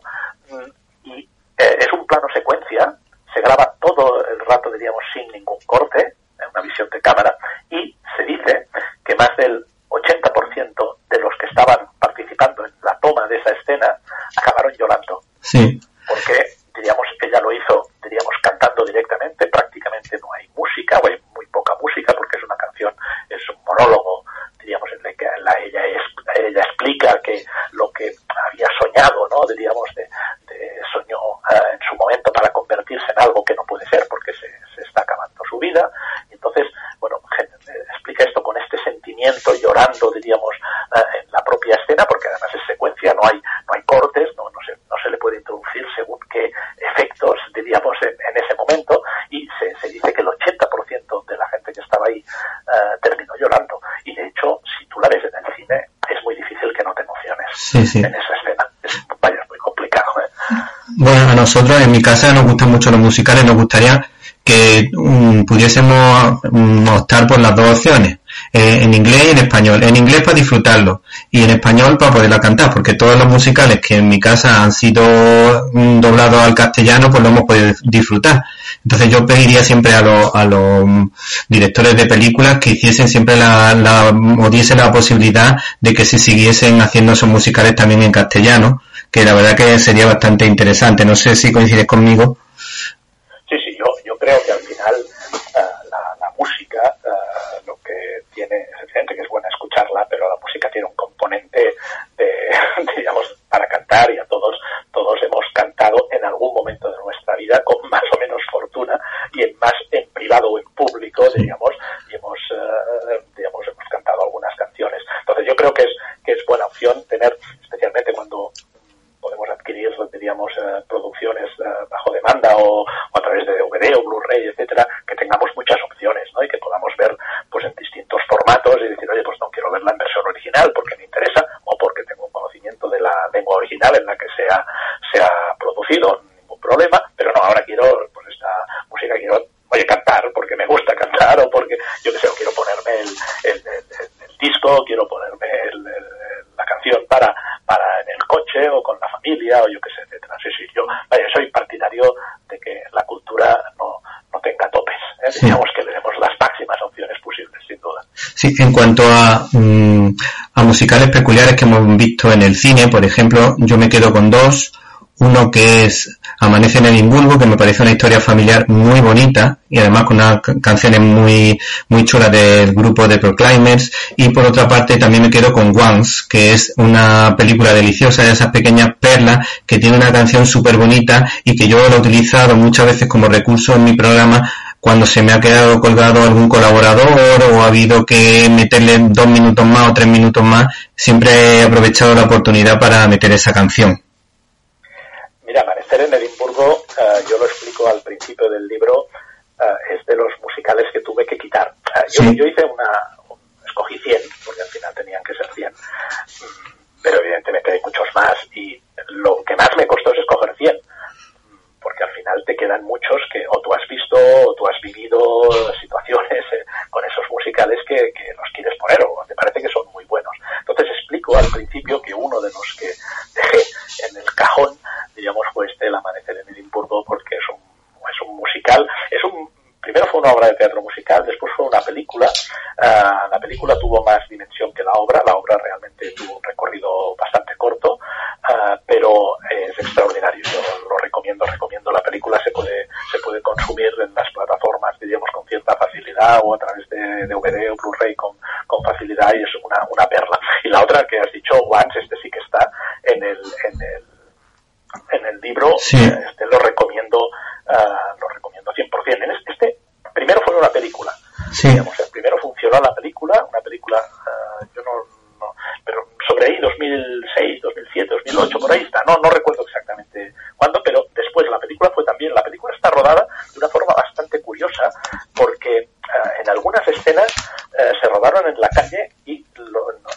y 1.04 1.30
eh, 1.58 1.78
es 1.80 1.94
un 1.94 2.06
plano 2.06 2.28
secuencia, 2.34 2.94
se 3.34 3.42
graba 3.42 3.74
todo 3.80 4.26
el 4.28 4.40
rato, 4.42 4.72
diríamos, 4.72 5.04
sin 5.14 5.28
ningún 5.32 5.60
corte, 5.66 6.16
en 6.40 6.50
una 6.50 6.62
visión 6.62 6.90
de 6.90 7.02
cámara, 7.02 7.36
y 7.70 7.96
se 8.18 8.24
dice 8.24 8.68
que 9.06 9.16
más 9.16 9.30
del 9.38 9.66
80% 9.90 10.98
de 11.10 11.20
los 11.20 11.34
que 11.40 11.46
estaban 11.48 11.88
participando 12.00 12.66
en 12.66 12.74
la 12.84 12.98
toma 13.00 13.28
de 13.28 13.38
esa 13.38 13.52
escena 13.52 13.98
acabaron 14.36 14.74
llorando. 14.74 15.22
Sí. 15.42 15.80
Porque, 16.08 16.44
diríamos, 16.76 17.06
ella 17.22 17.40
lo 17.42 17.52
hizo, 17.52 17.88
diríamos, 18.04 18.34
cantando 18.42 18.86
directamente, 18.86 19.48
prácticamente 19.48 20.18
no 20.20 20.28
hay 20.34 20.48
música, 20.56 21.00
o 21.00 21.08
hay 21.08 21.20
muy 21.36 21.46
poca 21.48 21.74
música, 21.82 22.14
porque 22.14 22.38
es 22.38 22.44
una 22.44 22.58
canción, 22.58 22.94
es 23.30 23.42
un 23.50 23.64
monólogo, 23.64 24.26
diríamos, 24.60 24.90
en 25.00 25.06
el 25.06 25.18
que 25.18 25.26
la, 25.42 25.54
ella, 25.64 25.86
es, 25.86 26.02
ella 26.36 26.62
explica 26.62 27.20
que 27.24 27.44
lo 27.74 27.92
que 27.92 28.12
había 28.54 28.68
soñado, 28.80 29.28
¿no? 29.30 29.46
Diríamos, 29.48 29.90
de, 29.96 30.04
de 30.48 30.80
soñó 30.92 31.18
uh, 31.18 31.74
en 31.74 31.80
su 31.88 31.96
momento 31.96 32.32
para 32.32 32.50
convertirse 32.52 33.06
en 33.12 33.24
algo 33.24 33.44
que 33.44 33.56
no 33.56 33.64
puede 33.66 33.86
ser 33.88 34.06
porque 34.10 34.34
se, 34.34 34.48
se 34.76 34.82
está 34.82 35.02
acabando 35.02 35.42
su 35.50 35.58
vida. 35.60 35.90
Y 36.30 36.34
entonces, 36.34 36.68
bueno, 37.00 37.20
explica 37.94 38.24
esto 38.24 38.44
con 38.44 38.58
este 38.58 38.78
sentimiento, 38.84 39.54
llorando, 39.56 40.12
diríamos, 40.12 40.56
uh, 40.96 41.18
en 41.18 41.32
la 41.32 41.44
propia 41.44 41.76
escena, 41.76 42.06
porque 42.06 42.28
además 42.28 42.50
es 42.54 42.62
secuencia, 42.68 43.14
no 43.14 43.28
hay, 43.28 43.38
no 43.38 43.74
hay 43.74 43.84
cortes, 43.84 44.30
no, 44.38 44.50
no, 44.50 44.60
se, 44.66 44.74
no 44.90 44.96
se 45.02 45.10
le 45.10 45.18
puede 45.18 45.38
introducir 45.38 45.86
según 45.96 46.20
qué 46.30 46.52
efectos, 46.78 47.40
diríamos, 47.56 47.96
en, 48.02 48.10
en 48.14 48.44
ese 48.44 48.56
momento, 48.56 49.02
y 49.30 49.48
se, 49.60 49.76
se, 49.82 49.90
dice 49.90 50.14
que 50.14 50.22
el 50.22 50.28
80% 50.28 51.26
de 51.26 51.38
la 51.38 51.48
gente 51.50 51.74
que 51.74 51.82
estaba 51.82 52.06
ahí 52.08 52.24
uh, 52.24 53.00
terminó 53.02 53.34
llorando. 53.40 53.80
Y 54.06 54.16
de 54.16 54.28
hecho, 54.28 54.62
si 54.78 54.86
tú 54.88 55.00
la 55.00 55.10
ves 55.10 55.24
en 55.24 55.46
el 55.46 55.56
cine, 55.56 55.88
es 56.10 56.24
muy 56.24 56.36
difícil 56.36 56.72
que 56.76 56.84
no 56.84 56.94
te 56.94 57.02
emociones 57.02 57.48
sí, 57.54 57.86
sí. 57.88 58.00
en 58.00 58.14
esa 58.14 58.36
escena. 58.36 58.68
Es, 58.84 59.08
vaya, 59.22 59.38
es 59.42 59.50
muy 59.50 59.58
complicado. 59.60 60.12
¿eh? 60.22 60.30
Bueno, 60.98 61.32
a 61.32 61.36
nosotros 61.54 61.82
en 61.82 61.92
mi 61.92 62.02
casa 62.02 62.34
nos 62.34 62.46
gustan 62.46 62.72
mucho 62.72 62.90
los 62.90 63.00
musicales, 63.00 63.46
nos 63.46 63.56
gustaría 63.56 64.04
que 64.44 64.90
um, 64.98 65.46
pudiésemos 65.46 66.40
um, 66.52 66.88
optar 66.88 67.28
por 67.28 67.40
las 67.40 67.56
dos 67.56 67.78
opciones, 67.78 68.18
eh, 68.52 68.80
en 68.82 68.94
inglés 68.94 69.26
y 69.28 69.30
en 69.30 69.38
español. 69.38 69.84
En 69.84 69.96
inglés 69.96 70.22
para 70.24 70.36
disfrutarlo 70.36 71.04
y 71.30 71.44
en 71.44 71.52
español 71.52 71.96
para 71.98 72.12
poderla 72.12 72.40
cantar, 72.40 72.74
porque 72.74 72.96
todos 72.96 73.18
los 73.20 73.28
musicales 73.28 73.80
que 73.80 73.98
en 73.98 74.10
mi 74.10 74.20
casa 74.20 74.64
han 74.64 74.74
sido 74.74 75.04
um, 75.74 76.02
doblados 76.02 76.42
al 76.42 76.56
castellano, 76.56 77.12
pues 77.12 77.22
lo 77.22 77.30
hemos 77.30 77.44
podido 77.44 77.72
disfrutar. 77.84 78.44
Entonces 78.84 79.10
yo 79.12 79.26
pediría 79.28 79.64
siempre 79.64 79.94
a 79.94 80.02
los, 80.02 80.34
a 80.34 80.46
los 80.46 80.90
directores 81.48 81.96
de 81.96 82.08
películas 82.08 82.58
que 82.58 82.72
hiciesen 82.72 83.08
siempre 83.08 83.38
la, 83.38 83.76
la, 83.76 84.08
o 84.08 84.50
diesen 84.50 84.78
la 84.78 84.92
posibilidad 84.92 85.56
de 85.80 85.94
que 85.94 86.04
se 86.04 86.18
siguiesen 86.18 86.82
haciendo 86.82 87.14
esos 87.14 87.30
musicales 87.30 87.76
también 87.76 88.02
en 88.02 88.12
castellano, 88.12 88.82
que 89.14 89.24
la 89.24 89.36
verdad 89.36 89.56
que 89.56 89.78
sería 89.78 90.08
bastante 90.08 90.44
interesante. 90.44 91.06
No 91.06 91.16
sé 91.16 91.36
si 91.36 91.54
coincides 91.54 91.86
conmigo. 91.86 92.36
Sí, 93.48 93.56
sí, 93.64 93.78
yo, 93.78 93.86
yo 94.04 94.18
creo 94.18 94.42
que 94.44 94.52
al 94.52 94.60
final 94.66 94.96
uh, 94.98 95.90
la, 95.92 96.02
la, 96.20 96.34
música, 96.36 96.82
uh, 97.06 97.68
lo 97.68 97.78
que 97.86 97.94
tiene, 98.34 98.58
es 98.58 98.82
evidente 98.82 99.14
que 99.14 99.22
es 99.22 99.30
buena 99.30 99.48
escucharla, 99.50 100.08
pero 100.10 100.28
la 100.28 100.42
música 100.42 100.68
tiene 100.72 100.88
un 100.88 100.96
componente 100.96 101.62
de, 102.18 102.28
digamos, 102.98 103.24
para 103.50 103.68
cantar 103.68 104.10
y 104.12 104.18
a 104.18 104.26
todos, 104.26 104.58
todos 104.92 105.22
hemos 105.22 105.46
cantado 105.54 106.08
en 106.10 106.26
algún 106.26 106.52
momento 106.56 106.90
de 106.90 106.98
nuestra 107.06 107.36
vida 107.36 107.62
con 107.64 107.88
más 107.92 108.02
o 108.18 108.20
menos 108.20 108.42
fortuna 108.52 109.00
y 109.34 109.44
en 109.44 109.56
más 109.60 109.74
en 109.92 110.10
privado 110.10 110.50
o 110.50 110.58
en 110.58 110.66
público, 110.74 111.30
digamos, 111.36 111.70
y 112.10 112.16
hemos, 112.16 112.40
uh, 112.50 113.22
digamos, 113.38 113.62
hemos 113.68 113.86
cantado 113.92 114.24
algunas 114.24 114.56
canciones. 114.58 115.04
Entonces 115.20 115.46
yo 115.48 115.56
creo 115.56 115.72
que 115.72 115.84
es, 115.84 115.92
que 116.26 116.32
es 116.32 116.44
buena 116.48 116.66
opción 116.66 117.06
tener, 117.08 117.38
especialmente 117.62 118.12
cuando 118.12 118.52
podemos 119.24 119.50
adquirir, 119.50 119.90
diríamos, 120.12 120.52
eh, 120.58 120.84
producciones 120.88 121.50
eh, 121.60 121.64
bajo 121.90 122.12
demanda 122.12 122.56
o, 122.58 122.84
o, 122.84 122.86
a 123.14 123.22
través 123.22 123.48
de 123.48 123.54
DVD 123.56 123.96
o 123.96 124.04
Blu-ray, 124.04 124.52
etcétera, 124.52 124.86
que 125.08 125.16
tengamos 125.16 125.50
muchas 125.56 125.80
opciones, 125.90 126.28
¿no? 126.36 126.44
Y 126.44 126.50
que 126.50 126.58
podamos 126.58 126.92
ver, 127.00 127.16
pues, 127.50 127.64
en 127.64 127.74
distintos 127.76 128.22
formatos 128.28 128.76
y 128.84 128.90
decir, 128.90 129.10
oye, 129.10 129.24
pues 129.24 129.40
no 129.40 129.50
quiero 129.50 129.72
verla 129.72 129.92
en 129.92 129.98
versión 129.98 130.28
original 130.28 130.72
porque 130.76 130.98
me 130.98 131.06
interesa 131.06 131.42
o 131.64 131.78
porque 131.78 132.04
tengo 132.04 132.26
un 132.26 132.32
conocimiento 132.32 132.90
de 132.90 133.00
la 133.00 133.16
lengua 133.34 133.56
original 133.56 133.96
en 133.96 134.06
la 134.06 134.18
que 134.18 134.28
se 134.36 134.44
ha, 134.44 134.66
se 135.12 135.24
ha 135.24 135.32
producido, 135.58 136.22
ningún 136.36 136.60
problema, 136.60 137.02
pero 137.16 137.32
no, 137.32 137.42
ahora 137.42 137.64
quiero, 137.64 137.84
pues, 138.14 138.28
esta 138.28 138.52
música 138.90 139.16
quiero, 139.16 139.40
oye, 139.70 139.86
cantar 139.86 140.30
porque 140.36 140.58
me 140.58 140.68
gusta 140.68 140.94
cantar 140.96 141.14
familia 149.24 149.64
o 149.64 149.68
yo 149.70 149.80
qué 149.80 149.90
sé, 149.96 150.02
etcétera. 150.04 150.36
Sí, 150.42 150.50
sí, 150.58 150.66
yo 150.76 150.86
vaya, 151.10 151.26
soy 151.34 151.50
partidario 151.52 152.04
de 152.50 152.60
que 152.60 152.84
la 152.92 153.04
cultura 153.04 153.58
no, 153.80 154.02
no 154.34 154.40
tenga 154.42 154.70
topes. 154.70 154.96
¿eh? 155.24 155.32
Digamos 155.42 155.70
que 155.76 155.84
le 155.84 155.94
demos 155.94 156.14
las 156.20 156.32
máximas 156.40 156.82
opciones 156.82 157.18
posibles, 157.22 157.62
sin 157.68 157.80
duda. 157.80 158.02
Sí, 158.44 158.54
en 158.60 158.74
cuanto 158.74 159.04
a, 159.08 159.48
mm, 159.54 160.10
a 160.56 160.64
musicales 160.64 161.10
peculiares 161.10 161.56
que 161.56 161.64
hemos 161.64 161.96
visto 161.96 162.30
en 162.30 162.42
el 162.42 162.58
cine, 162.58 162.90
por 162.90 163.06
ejemplo, 163.06 163.56
yo 163.60 163.78
me 163.78 163.88
quedo 163.88 164.12
con 164.12 164.30
dos. 164.30 164.74
Uno 165.20 165.50
que 165.50 165.86
es 165.86 166.18
Amanece 166.42 166.80
en 166.80 166.88
Edimburgo, 166.88 167.40
que 167.40 167.46
me 167.46 167.56
parece 167.56 167.84
una 167.84 167.92
historia 167.92 168.20
familiar 168.20 168.68
muy 168.68 169.00
bonita 169.00 169.60
y 169.70 169.78
además 169.78 170.04
con 170.04 170.18
unas 170.18 170.42
ca- 170.42 170.56
canciones 170.62 171.00
muy, 171.00 171.58
muy 171.88 172.04
chulas 172.04 172.32
del 172.32 172.74
grupo 172.74 173.08
de 173.08 173.18
Proclaimers. 173.20 173.90
Y 174.18 174.28
por 174.30 174.44
otra 174.46 174.68
parte 174.68 174.98
también 174.98 175.24
me 175.24 175.30
quedo 175.30 175.54
con 175.54 175.68
Once, 175.80 176.24
que 176.28 176.54
es 176.54 176.74
una 176.76 177.34
película 177.38 177.74
deliciosa 177.74 178.24
de 178.24 178.32
esas 178.34 178.48
pequeñas 178.52 178.90
perlas 179.00 179.48
que 179.66 179.80
tiene 179.80 179.96
una 179.96 180.12
canción 180.12 180.46
súper 180.46 180.76
bonita 180.76 181.32
y 181.46 181.56
que 181.56 181.70
yo 181.70 181.78
lo 181.88 181.96
he 181.96 182.00
utilizado 182.00 182.58
muchas 182.58 182.88
veces 182.88 183.08
como 183.08 183.28
recurso 183.30 183.76
en 183.76 183.86
mi 183.86 183.94
programa 183.94 184.52
cuando 184.84 185.06
se 185.06 185.24
me 185.24 185.32
ha 185.32 185.40
quedado 185.40 185.80
colgado 185.80 186.22
algún 186.22 186.50
colaborador 186.50 187.08
o 187.54 187.62
ha 187.62 187.68
habido 187.68 188.06
que 188.06 188.50
meterle 188.50 188.98
dos 189.00 189.28
minutos 189.28 189.64
más 189.66 189.90
o 189.90 189.94
tres 189.94 190.08
minutos 190.08 190.44
más, 190.44 190.66
siempre 190.94 191.32
he 191.32 191.64
aprovechado 191.64 192.14
la 192.14 192.24
oportunidad 192.24 192.78
para 192.78 193.08
meter 193.08 193.32
esa 193.32 193.54
canción. 193.54 194.04
Mira, 195.48 195.62
Amanecer 195.62 196.02
en 196.02 196.14
Edimburgo, 196.14 196.84
eh, 197.00 197.24
yo 197.30 197.38
lo 197.38 197.46
explico 197.46 197.88
al 197.88 198.02
principio 198.02 198.50
del 198.50 198.68
libro, 198.68 199.08
eh, 199.58 199.96
es 199.98 200.06
de 200.06 200.18
los 200.18 200.28
musicales 200.42 200.86
que 200.92 201.00
tuve 201.00 201.26
que 201.26 201.38
quitar. 201.38 201.74
Eh, 201.96 202.00
yo, 202.12 202.24
Sí. 202.24 202.36
yo 202.36 202.46
hice 202.46 202.66
una, 202.66 202.90
un- 203.30 203.40
escogí 203.66 203.98
100, 204.00 204.20
porque 204.46 204.64
al 204.64 204.68
final 204.68 204.94
tenían 204.96 205.24
que 205.24 205.34
ser 205.34 205.48
100, 205.56 205.72
Mm, 205.72 206.72
pero 207.02 207.20
evidentemente 207.22 207.72
hay 207.72 207.80
muchos 207.86 208.08
más 208.16 208.36
y 208.54 208.82
lo 209.08 209.42
que 209.48 209.56
más 209.56 209.70
me 209.78 209.88
costó 209.88 210.12
es 210.12 210.20
escoger 210.20 210.54
100, 210.58 210.76
mm, 210.76 210.93
al 212.04 212.12
final 212.12 212.44
te 212.46 212.56
quedan 212.56 212.84
muchos 212.84 213.18
que 213.32 213.44
o 213.50 213.62
tú 213.62 213.74
has 213.74 213.88
visto 213.88 214.18
o 214.46 214.54
tú 214.56 214.68
has 214.68 214.80
vivido 214.82 215.20
situaciones 215.80 216.44
eh, 216.54 216.66
con 216.90 217.04
esos 217.06 217.26
musicales 217.30 217.80
que, 217.88 217.96
que 217.96 218.28
los 218.36 218.50
quieres 218.54 218.74
poner 218.80 219.00
o 219.04 219.26
te 219.28 219.36
parece 219.36 219.62
que 219.62 219.70
son 219.70 219.86
muy 219.94 220.06
buenos. 220.06 220.34
Entonces 220.60 220.88
explico 221.00 221.38
al 221.38 221.46
principio 221.54 222.02
que 222.02 222.14
uno 222.14 222.42
de 222.42 222.50
los 222.50 222.76
que 222.80 222.88
dejé 223.36 223.62
en 224.10 224.18
el 224.18 224.26
cajón, 224.36 224.76
digamos, 225.16 225.46
fue 225.54 225.68
este 225.68 225.88
El 225.88 225.96
Amanecer 225.96 226.38
en 226.38 226.56
Edimburgo, 226.56 227.04
porque 227.06 227.36
es 227.36 227.50
un, 227.50 227.60
es 227.60 228.22
un 228.28 228.36
musical, 228.36 228.88
es 229.12 229.24
un, 229.24 229.50
primero 229.84 230.08
fue 230.08 230.22
una 230.22 230.32
obra 230.32 230.48
de 230.48 230.56
teatro 230.56 230.82
musical, 230.82 231.24
después 231.26 231.52
fue 231.56 231.68
una 231.68 231.82
película, 231.82 232.28
Ah, 232.82 233.28
la 233.32 233.40
película 233.40 233.78
tuvo 233.80 234.04
más 234.04 234.28
dimensión 234.30 234.74
que 234.74 234.84
la 234.84 234.92
obra, 234.94 235.22
la 235.26 235.34
obra 235.36 235.56
realmente 235.64 236.12
tuvo 236.18 236.38
un 236.38 236.44
recorrido 236.44 237.16
bastante 237.16 237.56
corto, 237.56 238.00
ah, 238.50 238.76
pero 238.88 239.38
es 239.50 239.78
extraordinario, 239.80 240.44
yo 240.44 240.60
lo 240.90 240.98
recomiendo, 240.98 241.46
recomiendo 241.46 241.92
la 241.92 242.02
película, 242.02 242.40
se 242.44 242.52
puede, 242.52 242.88
se 243.12 243.20
puede 243.20 243.42
consumir 243.42 243.90
en 244.02 244.14
las 244.16 244.30
plataformas, 244.34 245.00
diríamos, 245.00 245.30
con 245.32 245.46
cierta 245.48 245.76
facilidad 245.78 246.40
o 246.44 246.56
a 246.56 246.58
través 246.58 246.90
de 246.90 247.28
DVD 247.28 247.72
o 247.72 247.76
Blu-ray 247.76 248.16
con, 248.16 248.36
con 248.68 248.84
facilidad 248.84 249.32
y 249.36 249.44
es 249.44 249.50
una, 249.64 249.88
una 249.92 250.08
perla. 250.08 250.40
Y 250.64 250.70
la 250.70 250.82
otra 250.82 251.06
que 251.06 251.20
has 251.20 251.32
dicho, 251.32 251.54
Once, 251.70 252.00
este 252.00 252.16
sí 252.24 252.30
que 252.32 252.40
está 252.40 252.72
en 253.04 253.24
el, 253.24 253.38
en 253.38 253.82
el, 253.82 254.04
en 255.20 255.26
el 255.28 255.42
libro, 255.42 255.74
Sí. 255.78 255.98
eh, 255.98 256.20
este 256.30 256.46
lo 256.48 256.58
recomiendo, 256.60 257.30
ah, 257.68 258.16
lo 258.20 258.28
recomiendo 258.30 258.53
100%. 258.74 259.24
En 259.24 259.32
este, 259.32 259.52
este 259.54 259.78
primero 260.14 260.42
fue 260.46 260.56
una 260.58 260.70
película, 260.70 261.12
Sí. 261.52 261.68
digamos, 261.70 262.00
el 262.00 262.10
primero 262.12 262.38
funcionó 262.40 262.80
la 262.80 262.94
película, 262.96 263.46
una 263.50 263.62
película, 263.62 263.98
ah, 264.28 264.66
yo 264.76 264.82
no, 264.84 264.92
no- 265.40 265.54
pero 265.86 266.08
sobre 266.28 266.48
ahí 266.48 266.58
2006, 266.62 267.62
2007, 267.62 268.08
2008, 268.10 268.60
por 268.60 268.72
ahí 268.72 268.82
está, 268.82 269.04
no, 269.06 269.18
no 269.24 269.30
recuerdo 269.30 269.64
exactamente 269.66 270.34
cuándo, 270.58 270.82
pero 270.84 271.06
después 271.14 271.48
la 271.50 271.60
película 271.60 271.92
fue 271.94 272.04
también, 272.06 272.34
la 272.34 272.44
película 272.44 272.76
está 272.76 272.90
rodada 272.92 273.28
de 273.54 273.60
una 273.60 273.70
forma 273.70 273.94
bastante 273.96 274.42
curiosa, 274.42 274.90
porque 275.36 275.90
ah, 276.04 276.30
en 276.42 276.50
algunas 276.50 276.88
escenas 276.88 277.28
eh, 277.80 277.92
se 278.02 278.08
rodaron 278.10 278.48
en 278.48 278.60
la 278.60 278.70
calle 278.70 279.10
y 279.26 279.46
lo- 279.56 279.92
no- 280.04 280.10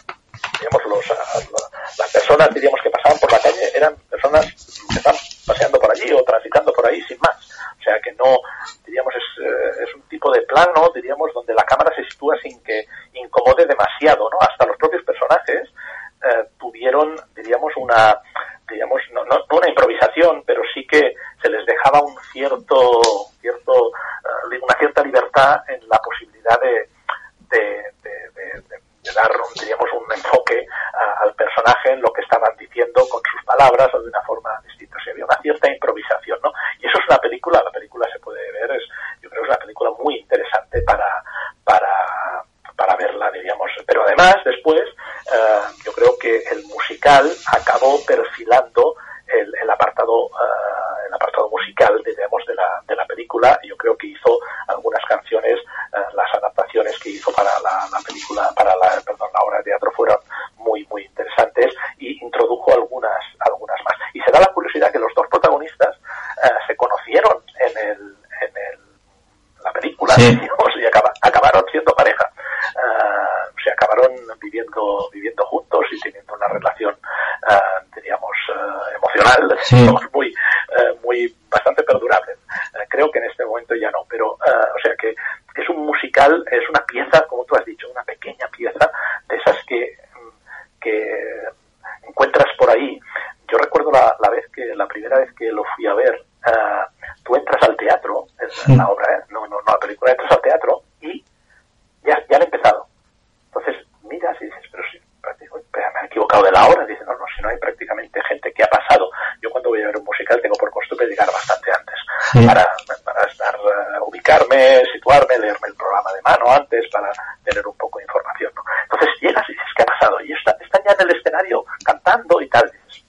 digamos, 0.59 0.85
los, 0.85 1.07
la- 1.09 1.67
las 1.97 2.11
personas 2.13 2.49
diríamos 2.53 2.79
que 2.81 2.89
pasaban 2.89 3.19
por 3.19 3.31
la 3.31 3.39
calle 3.39 3.71
eran 3.75 3.95
personas 4.09 4.45
que 4.45 4.95
estaban 4.97 5.19
paseando 5.45 5.79
por 5.79 5.91
allí 5.91 6.11
o 6.13 6.23
transitando 6.23 6.71
por 6.73 6.87
ahí 6.87 7.01
sin 7.03 7.17
más. 7.19 7.46
O 7.87 7.89
sea 7.89 8.01
que 8.01 8.11
no, 8.13 8.37
diríamos, 8.85 9.13
es, 9.15 9.43
eh, 9.45 9.83
es 9.87 9.95
un 9.95 10.01
tipo 10.09 10.29
de 10.33 10.41
plano, 10.41 10.91
diríamos, 10.93 11.33
donde 11.33 11.53
la 11.53 11.63
cámara 11.63 11.95
se 11.95 12.03
sitúa 12.03 12.35
sin 12.41 12.61
que 12.61 12.85
incomode 13.13 13.65
demasiado, 13.65 14.29
¿no? 14.29 14.37
Hasta 14.41 14.65
los 14.65 14.75
propios 14.75 15.03
personajes 15.05 15.69
eh, 16.23 16.49
tuvieron, 16.59 17.15
diríamos, 17.33 17.71
una, 17.77 18.19
digamos, 18.69 19.01
no, 19.13 19.23
no, 19.23 19.37
no 19.49 19.57
una 19.57 19.69
improvisación, 19.69 20.43
pero 20.45 20.61
sí 20.73 20.85
que 20.85 21.13
se 21.41 21.49
les 21.49 21.65
dejaba 21.65 22.01
un 22.01 22.13
cierto, 22.33 22.99
cierto, 23.39 23.71
eh, 24.51 24.59
una 24.61 24.77
cierta 24.79 25.01
libertad 25.03 25.61
en 25.69 25.87
la 25.87 25.97
posibilidad 25.99 26.59
de, 26.59 26.89
de, 27.49 27.59
de- 28.03 28.29
de- 28.35 28.61
de- 28.67 28.81
de 29.03 29.13
dar, 29.15 29.31
un- 29.31 29.53
diríamos, 29.61 29.87
un 29.93 30.11
enfoque 30.11 30.65
a- 30.93 31.23
al 31.23 31.33
personaje 31.35 31.91
en 31.91 32.01
lo 32.01 32.11
que 32.11 32.21
estaban 32.21 32.51
diciendo 32.57 33.07
con 33.09 33.21
sus 33.31 33.43
palabras 33.45 33.87
o 33.93 34.01
de 34.01 34.09
una 34.09 34.21
forma 34.23 34.49
distinta. 34.67 34.97
O 34.99 35.03
sea, 35.03 35.13
había 35.13 35.23
una 35.25 35.39
cierta 35.41 35.69
improvisación, 35.71 36.39
¿no? 36.43 36.51
Y 36.79 36.87
eso 36.87 36.99
es 36.99 37.05
una 37.07 37.17
película, 37.19 37.61
la 37.63 37.71
película 37.71 38.07
se 38.11 38.19
puede 38.19 38.51
ver, 38.51 38.71
es, 38.71 38.83
yo 39.21 39.29
creo 39.29 39.41
que 39.43 39.47
es 39.49 39.55
una 39.55 39.59
película 39.63 39.91
muy 40.03 40.17
interesante 40.17 40.81
para, 40.81 41.07
para, 41.63 42.43
para 42.75 42.95
verla, 42.97 43.31
diríamos. 43.31 43.71
Pero 43.85 44.03
además, 44.03 44.35
después, 44.43 44.81
eh, 44.81 45.61
yo 45.85 45.91
creo 45.93 46.17
que 46.19 46.37
el 46.51 46.63
musical 46.65 47.29
acabó 47.53 47.97
perfilando 48.05 48.95
el, 49.27 49.53
el 49.61 49.69
apartado 49.69 50.27
eh, 50.27 51.07
el 51.07 51.13
apartado 51.13 51.49
musical 51.49 52.01
digamos 52.05 52.45
de 52.45 52.55
la, 52.55 52.81
de 52.87 52.95
la 52.95 53.05
película 53.05 53.59
yo 53.63 53.75
creo 53.75 53.97
que 53.97 54.07
hizo 54.07 54.39
algunas 54.67 55.03
canciones 55.05 55.55
eh, 55.93 55.97
las 56.13 56.33
adaptaciones 56.33 56.97
que 56.99 57.09
hizo 57.09 57.29
para 57.33 57.49
la, 57.59 57.87
la 57.91 57.99
película 58.05 58.49
para 58.55 58.73
la 58.77 59.01
perdón 59.05 59.29
la 59.33 59.39
obra 59.43 59.57
de 59.57 59.63
teatro 59.65 59.91
fueron 59.91 60.17
muy 60.57 60.85
muy 60.89 61.03
interesantes 61.05 61.73
y 61.97 62.23
introdujo 62.23 62.73
algunas 62.73 63.19
algunas 63.39 63.77
más 63.83 63.95
y 64.13 64.21
se 64.21 64.31
da 64.31 64.39
la 64.39 64.53
curiosidad 64.53 64.91
que 64.93 64.99
los 64.99 65.13
dos 65.13 65.27
protagonistas 65.29 65.93
eh, 66.43 66.49
se 66.67 66.75
conocieron 66.77 67.43
en 67.59 67.77
el 67.89 67.99
en 68.41 68.57
el 68.71 68.79
la 69.63 69.71
película 69.73 70.13
Sí. 70.15 70.35
digamos, 70.39 70.69
y 70.77 70.85
acaba- 70.85 71.13
acabaron 71.21 71.65
siendo 71.71 71.93
pareja 71.93 72.31
Ah, 72.75 73.45
se 73.63 73.71
acabaron 73.71 74.11
viviendo 74.41 75.09
viviendo 75.11 75.43
juntos 75.45 75.85
y 75.91 75.99
teniendo 75.99 76.33
una 76.35 76.47
relación 76.47 76.95
ah, 77.49 77.61
diríamos 77.95 78.31
ah, 78.53 78.83
emocional 78.95 79.57
Sí. 79.63 79.77
digamos, 79.77 80.03
muy 80.13 80.27
eh, 80.27 80.93
muy 81.03 81.35
bastante 81.49 81.83
perdurable 81.83 82.33
Eh, 82.33 82.85
creo 82.89 83.09
que 83.11 83.19
en 83.19 83.25
este 83.25 83.45
momento 83.45 83.73
ya 83.75 83.89
no 83.91 84.05
pero 84.09 84.37
ah, 84.45 84.67
o 84.75 84.79
sea 84.81 84.95
que 84.97 85.09
es 85.61 85.69
un 85.69 85.85
musical 85.85 86.43
es 86.51 86.67
una 86.69 86.83
pieza 86.85 87.21
como 87.27 87.45
tú 87.45 87.55
has 87.55 87.65
dicho 87.65 87.87
una 87.89 88.03
pequeña 88.03 88.47
pieza 88.49 88.91
de 89.27 89.35
esas 89.37 89.57
que 89.65 89.97
mm, 90.13 90.79
que 90.81 91.43
encuentras 92.07 92.47
por 92.57 92.69
ahí 92.69 92.99
yo 93.51 93.57
recuerdo 93.57 93.91
la, 93.91 94.15
la 94.19 94.29
vez 94.29 94.45
que 94.53 94.65
la 94.75 94.87
primera 94.87 95.19
vez 95.19 95.33
que 95.35 95.51
lo 95.51 95.63
fui 95.75 95.87
a 95.87 95.93
ver 95.93 96.23
ah, 96.45 96.87
tú 97.23 97.35
entras 97.35 97.61
al 97.63 97.77
teatro 97.77 98.27
es 98.41 98.67
la 98.69 98.87
obra 98.87 99.15
¿eh? 99.17 99.23
no, 99.29 99.47
no 99.47 99.57
no 99.61 99.71
la 99.73 99.79
película 99.79 100.11
entras 100.11 100.31
al 100.31 100.41
teatro 100.41 100.81
y 101.01 101.23
ya, 102.03 102.17
ya 102.29 102.37
han 102.37 102.43
empezado. 102.43 102.87
Entonces 103.47 103.75
miras 104.03 104.37
y 104.41 104.45
dices, 104.45 104.63
pero 104.71 104.81
si 104.89 104.97
prácticamente 105.21 105.67
me 105.93 106.01
he 106.01 106.05
equivocado 106.05 106.43
de 106.43 106.51
la 106.53 106.65
hora. 106.65 106.85
Dice, 106.85 107.03
no, 107.03 107.11
no, 107.17 107.25
si 107.35 107.41
no 107.41 107.49
hay 107.49 107.57
prácticamente 107.57 108.21
gente 108.29 108.53
que 108.53 108.63
ha 108.63 108.67
pasado. 108.67 109.09
Yo 109.41 109.49
cuando 109.49 109.69
voy 109.71 109.81
a 109.83 109.87
ver 109.87 109.97
un 109.97 110.05
musical 110.05 110.39
tengo 110.41 110.55
por 110.55 110.71
costumbre 110.71 111.05
llegar 111.07 111.27
bastante 111.29 111.69
antes 111.69 111.95
Sí. 112.31 112.47
para, 112.47 112.65
para 113.03 113.23
estar, 113.23 113.55
eh, 113.55 113.99
ubicarme, 114.05 114.83
situarme, 114.93 115.37
leerme 115.37 115.67
el 115.67 115.75
programa 115.75 116.13
de 116.13 116.21
mano 116.21 116.45
antes 116.49 116.89
para 116.93 117.11
tener 117.43 117.67
un 117.67 117.75
poco 117.75 117.99
de 117.99 118.05
información. 118.05 118.53
¿no? 118.55 118.61
Entonces 118.83 119.09
llegas 119.19 119.43
y 119.49 119.51
dices, 119.51 119.67
¿qué 119.75 119.83
ha 119.83 119.85
pasado? 119.85 120.21
Y 120.21 120.31
está, 120.31 120.51
están 120.61 120.81
ya 120.85 120.93
en 120.93 121.09
el 121.09 121.17
escenario 121.17 121.65
cantando 121.83 122.39
y 122.41 122.47
tal. 122.47 122.71
Dices, 122.71 123.03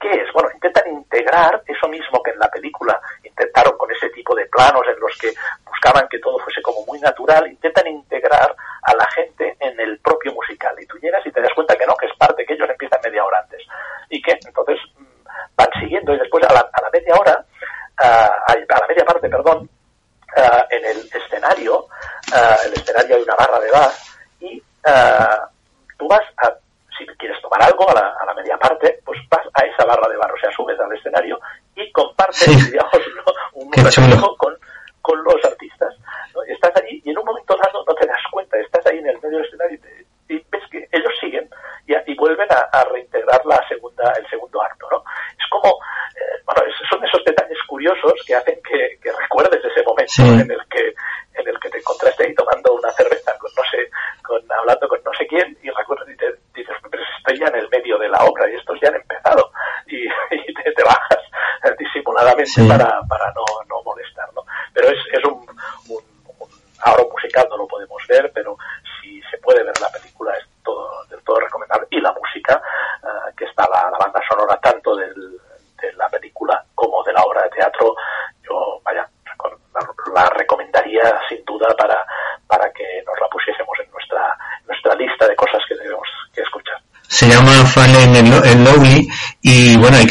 ¿Qué 0.00 0.10
es? 0.10 0.32
Bueno, 0.32 0.50
intentan 0.52 0.88
integrar 1.26 1.62
eso 1.66 1.88
mismo 1.88 2.22
que 2.22 2.30
en 2.30 2.38
la 2.38 2.48
película 2.48 3.00
intentaron 3.24 3.76
con 3.76 3.90
ese 3.90 4.08
tipo 4.10 4.34
de 4.34 4.46
planos 4.46 4.82
en 4.86 5.00
los 5.00 5.10
que 5.18 5.32
buscaban 5.64 6.06
que 6.08 6.18
todo 6.18 6.38
fuese 6.38 6.62
como 6.62 6.84
muy 6.86 7.00
natural, 7.00 7.46
intentan 7.48 7.86
integrar 7.88 8.54
a 8.82 8.94
la 8.94 9.06
gente 9.10 9.56
en 9.58 9.78
el 9.80 9.98
propio 9.98 10.32
musical. 10.32 10.74
Y 10.80 10.86
tú 10.86 10.98
llegas 10.98 11.24
y 11.26 11.32
te 11.32 11.40
das 11.40 11.52
cuenta 11.54 11.76
que 11.76 11.86
no, 11.86 11.94
que 11.96 12.06
es 12.06 12.16
parte, 12.16 12.44
que 12.46 12.54
ellos 12.54 12.68
empiezan 12.70 13.00
media 13.02 13.24
hora 13.24 13.40
antes. 13.40 13.62
Y 14.10 14.22
que 14.22 14.38
entonces 14.46 14.78
mm, 14.98 15.04
van 15.56 15.70
siguiendo 15.80 16.14
y 16.14 16.18
después 16.18 16.44
a 16.44 16.52
la, 16.52 16.60
a 16.60 16.82
la 16.82 16.90
media 16.90 17.14
hora, 17.14 17.44
ah, 17.98 18.30
a 18.48 18.80
la 18.80 18.86
media 18.86 19.04
parte, 19.04 19.28
perdón, 19.28 19.68
ah, 20.36 20.66
en 20.70 20.84
el 20.84 21.10
escenario, 21.12 21.86
ah, 22.32 22.56
el 22.66 22.72
escenario 22.72 23.16
hay 23.16 23.22
una 23.22 23.34
barra 23.34 23.58
de 23.58 23.70
bar 23.70 23.90
relación 33.86 34.36
con, 34.36 34.54
con 35.02 35.22
los 35.22 35.44
artistas. 35.44 35.94
¿no? 36.34 36.42
Estás 36.42 36.72
ahí 36.82 37.00
y 37.04 37.10
en 37.10 37.18
un 37.18 37.24
momento 37.24 37.56
dado 37.56 37.84
no 37.86 37.94
te 37.94 38.06
das 38.06 38.22
cuenta, 38.30 38.58
estás 38.58 38.84
ahí 38.86 38.98
en 38.98 39.08
el 39.08 39.20
medio 39.20 39.38
del 39.38 39.46
escenario 39.46 39.76
y, 39.76 39.80
te, 39.80 40.06
y 40.34 40.46
ves 40.50 40.62
que 40.70 40.88
ellos 40.92 41.12
siguen 41.20 41.48
y, 41.86 41.94
y 42.10 42.16
vuelven 42.16 42.48
a, 42.50 42.68
a, 42.72 42.84
reintegrar 42.84 43.44
la 43.46 43.62
segunda, 43.68 44.12
el 44.18 44.28
segundo 44.28 44.62
acto. 44.62 44.88
¿no? 44.90 45.04
Es 45.38 45.46
como, 45.50 45.68
eh, 45.68 46.42
bueno, 46.44 46.62
es, 46.66 46.74
son 46.90 47.04
esos 47.04 47.24
detalles 47.24 47.58
curiosos 47.68 48.14
que 48.26 48.34
hacen 48.34 48.58
que, 48.62 48.98
que 49.02 49.12
recuerdes 49.12 49.64
ese 49.64 49.82
momento 49.84 50.12
sí. 50.12 50.22
en 50.22 50.50
el 50.50 50.60
que 50.68 50.94
en 51.36 51.46
el 51.46 51.60
que 51.60 51.68
te 51.68 51.78
encontraste 51.78 52.24
ahí 52.24 52.34
tomando 52.34 52.72
una 52.74 52.90
cerveza 52.92 53.36
con 53.38 53.50
no 53.54 53.62
sé, 53.70 53.90
con, 54.22 54.40
hablando 54.50 54.88
con 54.88 54.98
no 55.04 55.12
sé 55.18 55.26
quién 55.26 55.56
y 55.62 55.70
recuerdas 55.70 56.08
y 56.08 56.16
te 56.16 56.26
dices, 56.54 56.74
pero 56.90 57.02
estoy 57.18 57.38
ya 57.38 57.46
en 57.48 57.56
el 57.56 57.68
medio 57.68 57.98
de 57.98 58.08
la 58.08 58.24
obra 58.24 58.50
y 58.50 58.54
estos 58.54 58.78
ya 58.80 58.88
han 58.88 58.96
empezado 58.96 59.50
y, 59.86 60.06
y 60.30 60.54
te, 60.54 60.72
te, 60.72 60.82
bajas 60.82 61.20
disimuladamente 61.78 62.46
sí. 62.46 62.66
para 62.66 62.95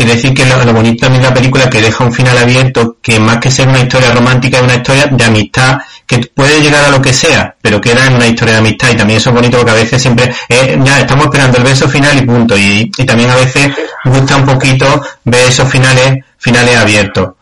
que 0.06 0.14
decir 0.14 0.34
que 0.34 0.46
lo, 0.46 0.74
bonito 0.74 1.06
también 1.06 1.24
de 1.24 1.30
la 1.30 1.34
película 1.34 1.70
que 1.70 1.82
deja 1.82 2.04
un 2.04 2.14
final 2.14 2.38
abierto 2.38 2.98
que 3.02 3.20
más 3.20 3.38
que 3.38 3.52
ser 3.52 3.68
una 3.68 3.80
historia 3.80 4.12
romántica 4.14 4.58
es 4.58 4.64
una 4.64 4.76
historia 4.76 5.08
de 5.08 5.24
amistad 5.24 5.80
que 6.06 6.20
puede 6.34 6.62
llegar 6.62 6.86
a 6.86 6.90
lo 6.90 7.02
que 7.02 7.14
sea, 7.14 7.56
pero 7.62 7.82
queda 7.82 8.08
en 8.08 8.16
una 8.16 8.28
historia 8.28 8.54
de 8.54 8.60
amistad 8.60 8.92
y 8.92 8.98
también 8.98 9.18
eso 9.18 9.30
es 9.30 9.36
bonito 9.36 9.58
porque 9.58 9.72
a 9.72 9.76
veces 9.76 10.02
siempre 10.02 10.32
eh, 10.50 10.78
ya 10.84 11.00
estamos 11.00 11.26
esperando 11.26 11.58
el 11.58 11.64
beso 11.64 11.88
final 11.90 12.18
y 12.18 12.26
punto 12.26 12.56
y, 12.58 12.90
también 13.06 13.30
a 13.30 13.36
veces 13.36 13.72
gusta 14.06 14.38
un 14.38 14.46
poquito 14.46 14.86
ver 15.24 15.48
esos 15.48 15.70
finales 15.70 16.24
finales 16.38 16.78
abiertos. 16.78 17.34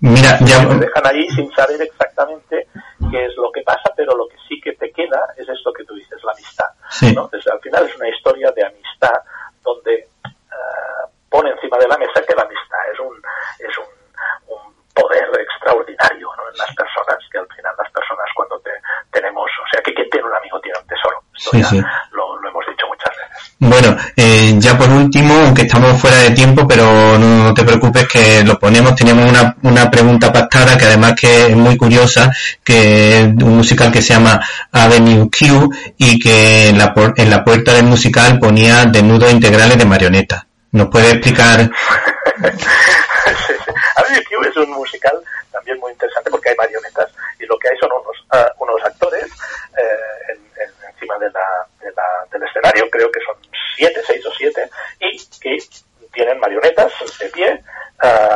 Mira, 0.00 0.38
ya... 0.40 0.64
Dejan 0.64 1.06
ahí 1.06 1.28
sin 1.30 1.50
saber 1.52 1.82
exactamente 1.82 2.68
qué 3.10 3.26
es 3.26 3.36
lo 3.36 3.50
que 3.52 3.60
pasa, 3.62 3.92
pero 3.96 4.16
lo 4.16 4.26
que 4.28 4.36
sí 4.48 4.60
que 4.60 4.72
te 4.72 4.90
queda 4.92 5.20
es 5.36 5.48
esto 5.48 5.72
que 5.72 5.84
tú 5.84 5.94
dices, 5.94 6.18
la 6.24 6.32
amistad. 6.32 6.66
Entonces, 7.02 7.46
al 7.48 7.60
final 7.60 7.86
es 7.86 7.96
una 7.96 8.08
historia 8.08 8.50
de 8.52 8.64
amistad 8.64 9.20
donde 9.62 10.08
uh, 10.24 11.08
pone 11.28 11.50
encima 11.50 11.76
de 11.78 11.88
la 11.88 11.98
mesa 11.98 12.22
que 12.26 12.34
la 12.34 12.42
amistad 12.42 12.78
es 12.92 13.00
un, 13.00 13.14
es 13.58 13.78
un, 13.78 14.56
un 14.56 14.74
poder 14.94 15.28
extraordinario 15.40 16.28
¿no? 16.36 16.48
en 16.50 16.56
las 16.56 16.74
personas, 16.74 17.18
que 17.30 17.38
al 17.38 17.48
final 17.48 17.74
las 17.76 17.90
personas 17.92 18.26
cuando 18.34 18.58
te, 18.60 18.70
tenemos, 19.12 19.44
o 19.44 19.68
sea, 19.70 19.82
que 19.82 19.92
quien 19.92 20.08
tiene 20.10 20.26
un 20.26 20.34
amigo 20.34 20.60
tiene 20.60 20.78
un 20.78 20.86
tesoro. 20.86 21.22
Esto 21.36 21.58
ya 21.58 22.08
Lo, 22.12 22.40
lo 22.40 22.48
hemos 22.48 22.64
dicho 22.66 22.86
muchas 22.86 23.12
veces. 23.16 23.56
Bueno, 23.58 23.96
eh, 24.18 24.54
ya 24.58 24.78
por 24.78 24.88
último, 24.88 25.34
aunque 25.44 25.62
estamos 25.62 26.00
fuera 26.00 26.16
de 26.16 26.30
tiempo, 26.30 26.66
pero 26.66 27.18
no, 27.18 27.52
te 27.52 27.64
preocupes 27.64 28.08
que 28.08 28.42
lo 28.44 28.58
ponemos, 28.58 28.94
teníamos 28.94 29.28
una, 29.28 29.54
una, 29.62 29.90
pregunta 29.90 30.32
pactada 30.32 30.78
que 30.78 30.86
además 30.86 31.12
que 31.20 31.48
es 31.48 31.56
muy 31.56 31.76
curiosa, 31.76 32.32
que 32.64 33.18
es 33.18 33.24
un 33.26 33.56
musical 33.58 33.92
que 33.92 34.00
se 34.00 34.14
llama 34.14 34.40
Avenue 34.72 35.28
Q 35.28 35.68
y 35.98 36.18
que 36.18 36.70
en 36.70 36.78
la, 36.78 36.94
en 37.16 37.28
la 37.28 37.44
puerta 37.44 37.74
del 37.74 37.84
musical 37.84 38.38
ponía 38.38 38.86
desnudos 38.86 39.30
integrales 39.30 39.76
de 39.76 39.84
marioneta. 39.84 40.46
¿Nos 40.72 40.88
puede 40.88 41.10
explicar? 41.10 41.70
uh, 58.06 58.35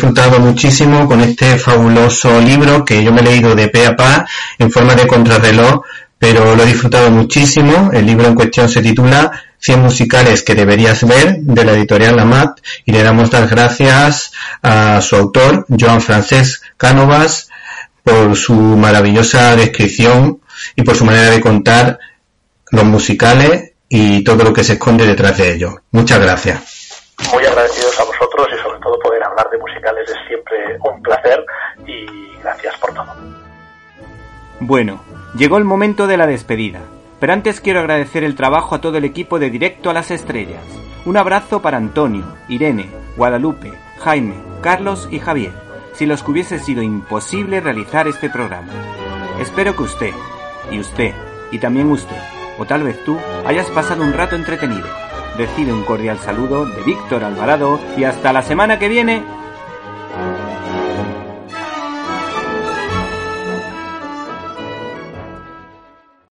disfrutado 0.00 0.40
muchísimo 0.40 1.06
con 1.06 1.20
este 1.20 1.58
fabuloso 1.58 2.40
libro 2.40 2.86
que 2.86 3.04
yo 3.04 3.12
me 3.12 3.20
he 3.20 3.24
leído 3.24 3.54
de 3.54 3.68
pe 3.68 3.84
a 3.84 3.94
pa 3.94 4.26
en 4.58 4.70
forma 4.70 4.94
de 4.94 5.06
contrarreloj, 5.06 5.82
pero 6.18 6.56
lo 6.56 6.62
he 6.62 6.66
disfrutado 6.66 7.10
muchísimo. 7.10 7.90
El 7.92 8.06
libro 8.06 8.26
en 8.26 8.34
cuestión 8.34 8.70
se 8.70 8.80
titula 8.80 9.30
100 9.58 9.82
musicales 9.82 10.42
que 10.42 10.54
deberías 10.54 11.06
ver 11.06 11.36
de 11.36 11.64
la 11.66 11.72
editorial 11.72 12.16
Lamat 12.16 12.60
y 12.86 12.92
le 12.92 13.02
damos 13.02 13.30
las 13.30 13.50
gracias 13.50 14.32
a 14.62 15.02
su 15.02 15.16
autor, 15.16 15.66
Joan 15.68 16.00
Francesc 16.00 16.62
Cánovas, 16.78 17.50
por 18.02 18.34
su 18.36 18.54
maravillosa 18.54 19.54
descripción 19.54 20.40
y 20.76 20.82
por 20.82 20.96
su 20.96 21.04
manera 21.04 21.28
de 21.28 21.42
contar 21.42 21.98
los 22.70 22.84
musicales 22.84 23.72
y 23.86 24.24
todo 24.24 24.44
lo 24.44 24.52
que 24.54 24.64
se 24.64 24.74
esconde 24.74 25.06
detrás 25.06 25.36
de 25.36 25.52
ellos. 25.52 25.74
Muchas 25.90 26.20
gracias. 26.20 26.80
Muy 27.34 27.44
agradecidos 27.44 28.00
a 28.00 28.04
vosotros 28.04 28.48
y 28.48 28.62
sobre 28.62 28.80
todo 28.80 28.98
poder 28.98 29.22
hablar 29.40 29.50
de 29.50 29.58
musicales 29.58 30.08
es 30.08 30.26
siempre 30.26 30.78
un 30.84 31.02
placer 31.02 31.44
y 31.86 32.36
gracias 32.42 32.76
por 32.78 32.94
todo. 32.94 33.14
Bueno, 34.60 35.02
llegó 35.34 35.58
el 35.58 35.64
momento 35.64 36.06
de 36.06 36.16
la 36.16 36.26
despedida, 36.26 36.80
pero 37.18 37.32
antes 37.32 37.60
quiero 37.60 37.80
agradecer 37.80 38.24
el 38.24 38.36
trabajo 38.36 38.74
a 38.74 38.80
todo 38.80 38.98
el 38.98 39.04
equipo 39.04 39.38
de 39.38 39.50
Directo 39.50 39.90
a 39.90 39.94
las 39.94 40.10
Estrellas. 40.10 40.62
Un 41.06 41.16
abrazo 41.16 41.62
para 41.62 41.78
Antonio, 41.78 42.24
Irene, 42.48 42.90
Guadalupe, 43.16 43.72
Jaime, 44.00 44.34
Carlos 44.62 45.08
y 45.10 45.18
Javier, 45.18 45.52
si 45.94 46.04
los 46.04 46.22
que 46.22 46.30
hubiese 46.30 46.58
sido 46.58 46.82
imposible 46.82 47.60
realizar 47.60 48.06
este 48.06 48.28
programa. 48.28 48.72
Espero 49.40 49.74
que 49.74 49.82
usted, 49.82 50.12
y 50.70 50.78
usted, 50.78 51.14
y 51.50 51.58
también 51.58 51.90
usted, 51.90 52.16
o 52.58 52.66
tal 52.66 52.82
vez 52.82 53.02
tú, 53.04 53.18
hayas 53.46 53.70
pasado 53.70 54.02
un 54.02 54.12
rato 54.12 54.36
entretenido. 54.36 54.86
Recibe 55.36 55.72
un 55.72 55.84
cordial 55.84 56.18
saludo 56.18 56.66
de 56.66 56.82
Víctor 56.82 57.24
Alvarado 57.24 57.78
y 57.96 58.04
hasta 58.04 58.32
la 58.32 58.42
semana 58.42 58.78
que 58.78 58.88
viene 58.88 59.22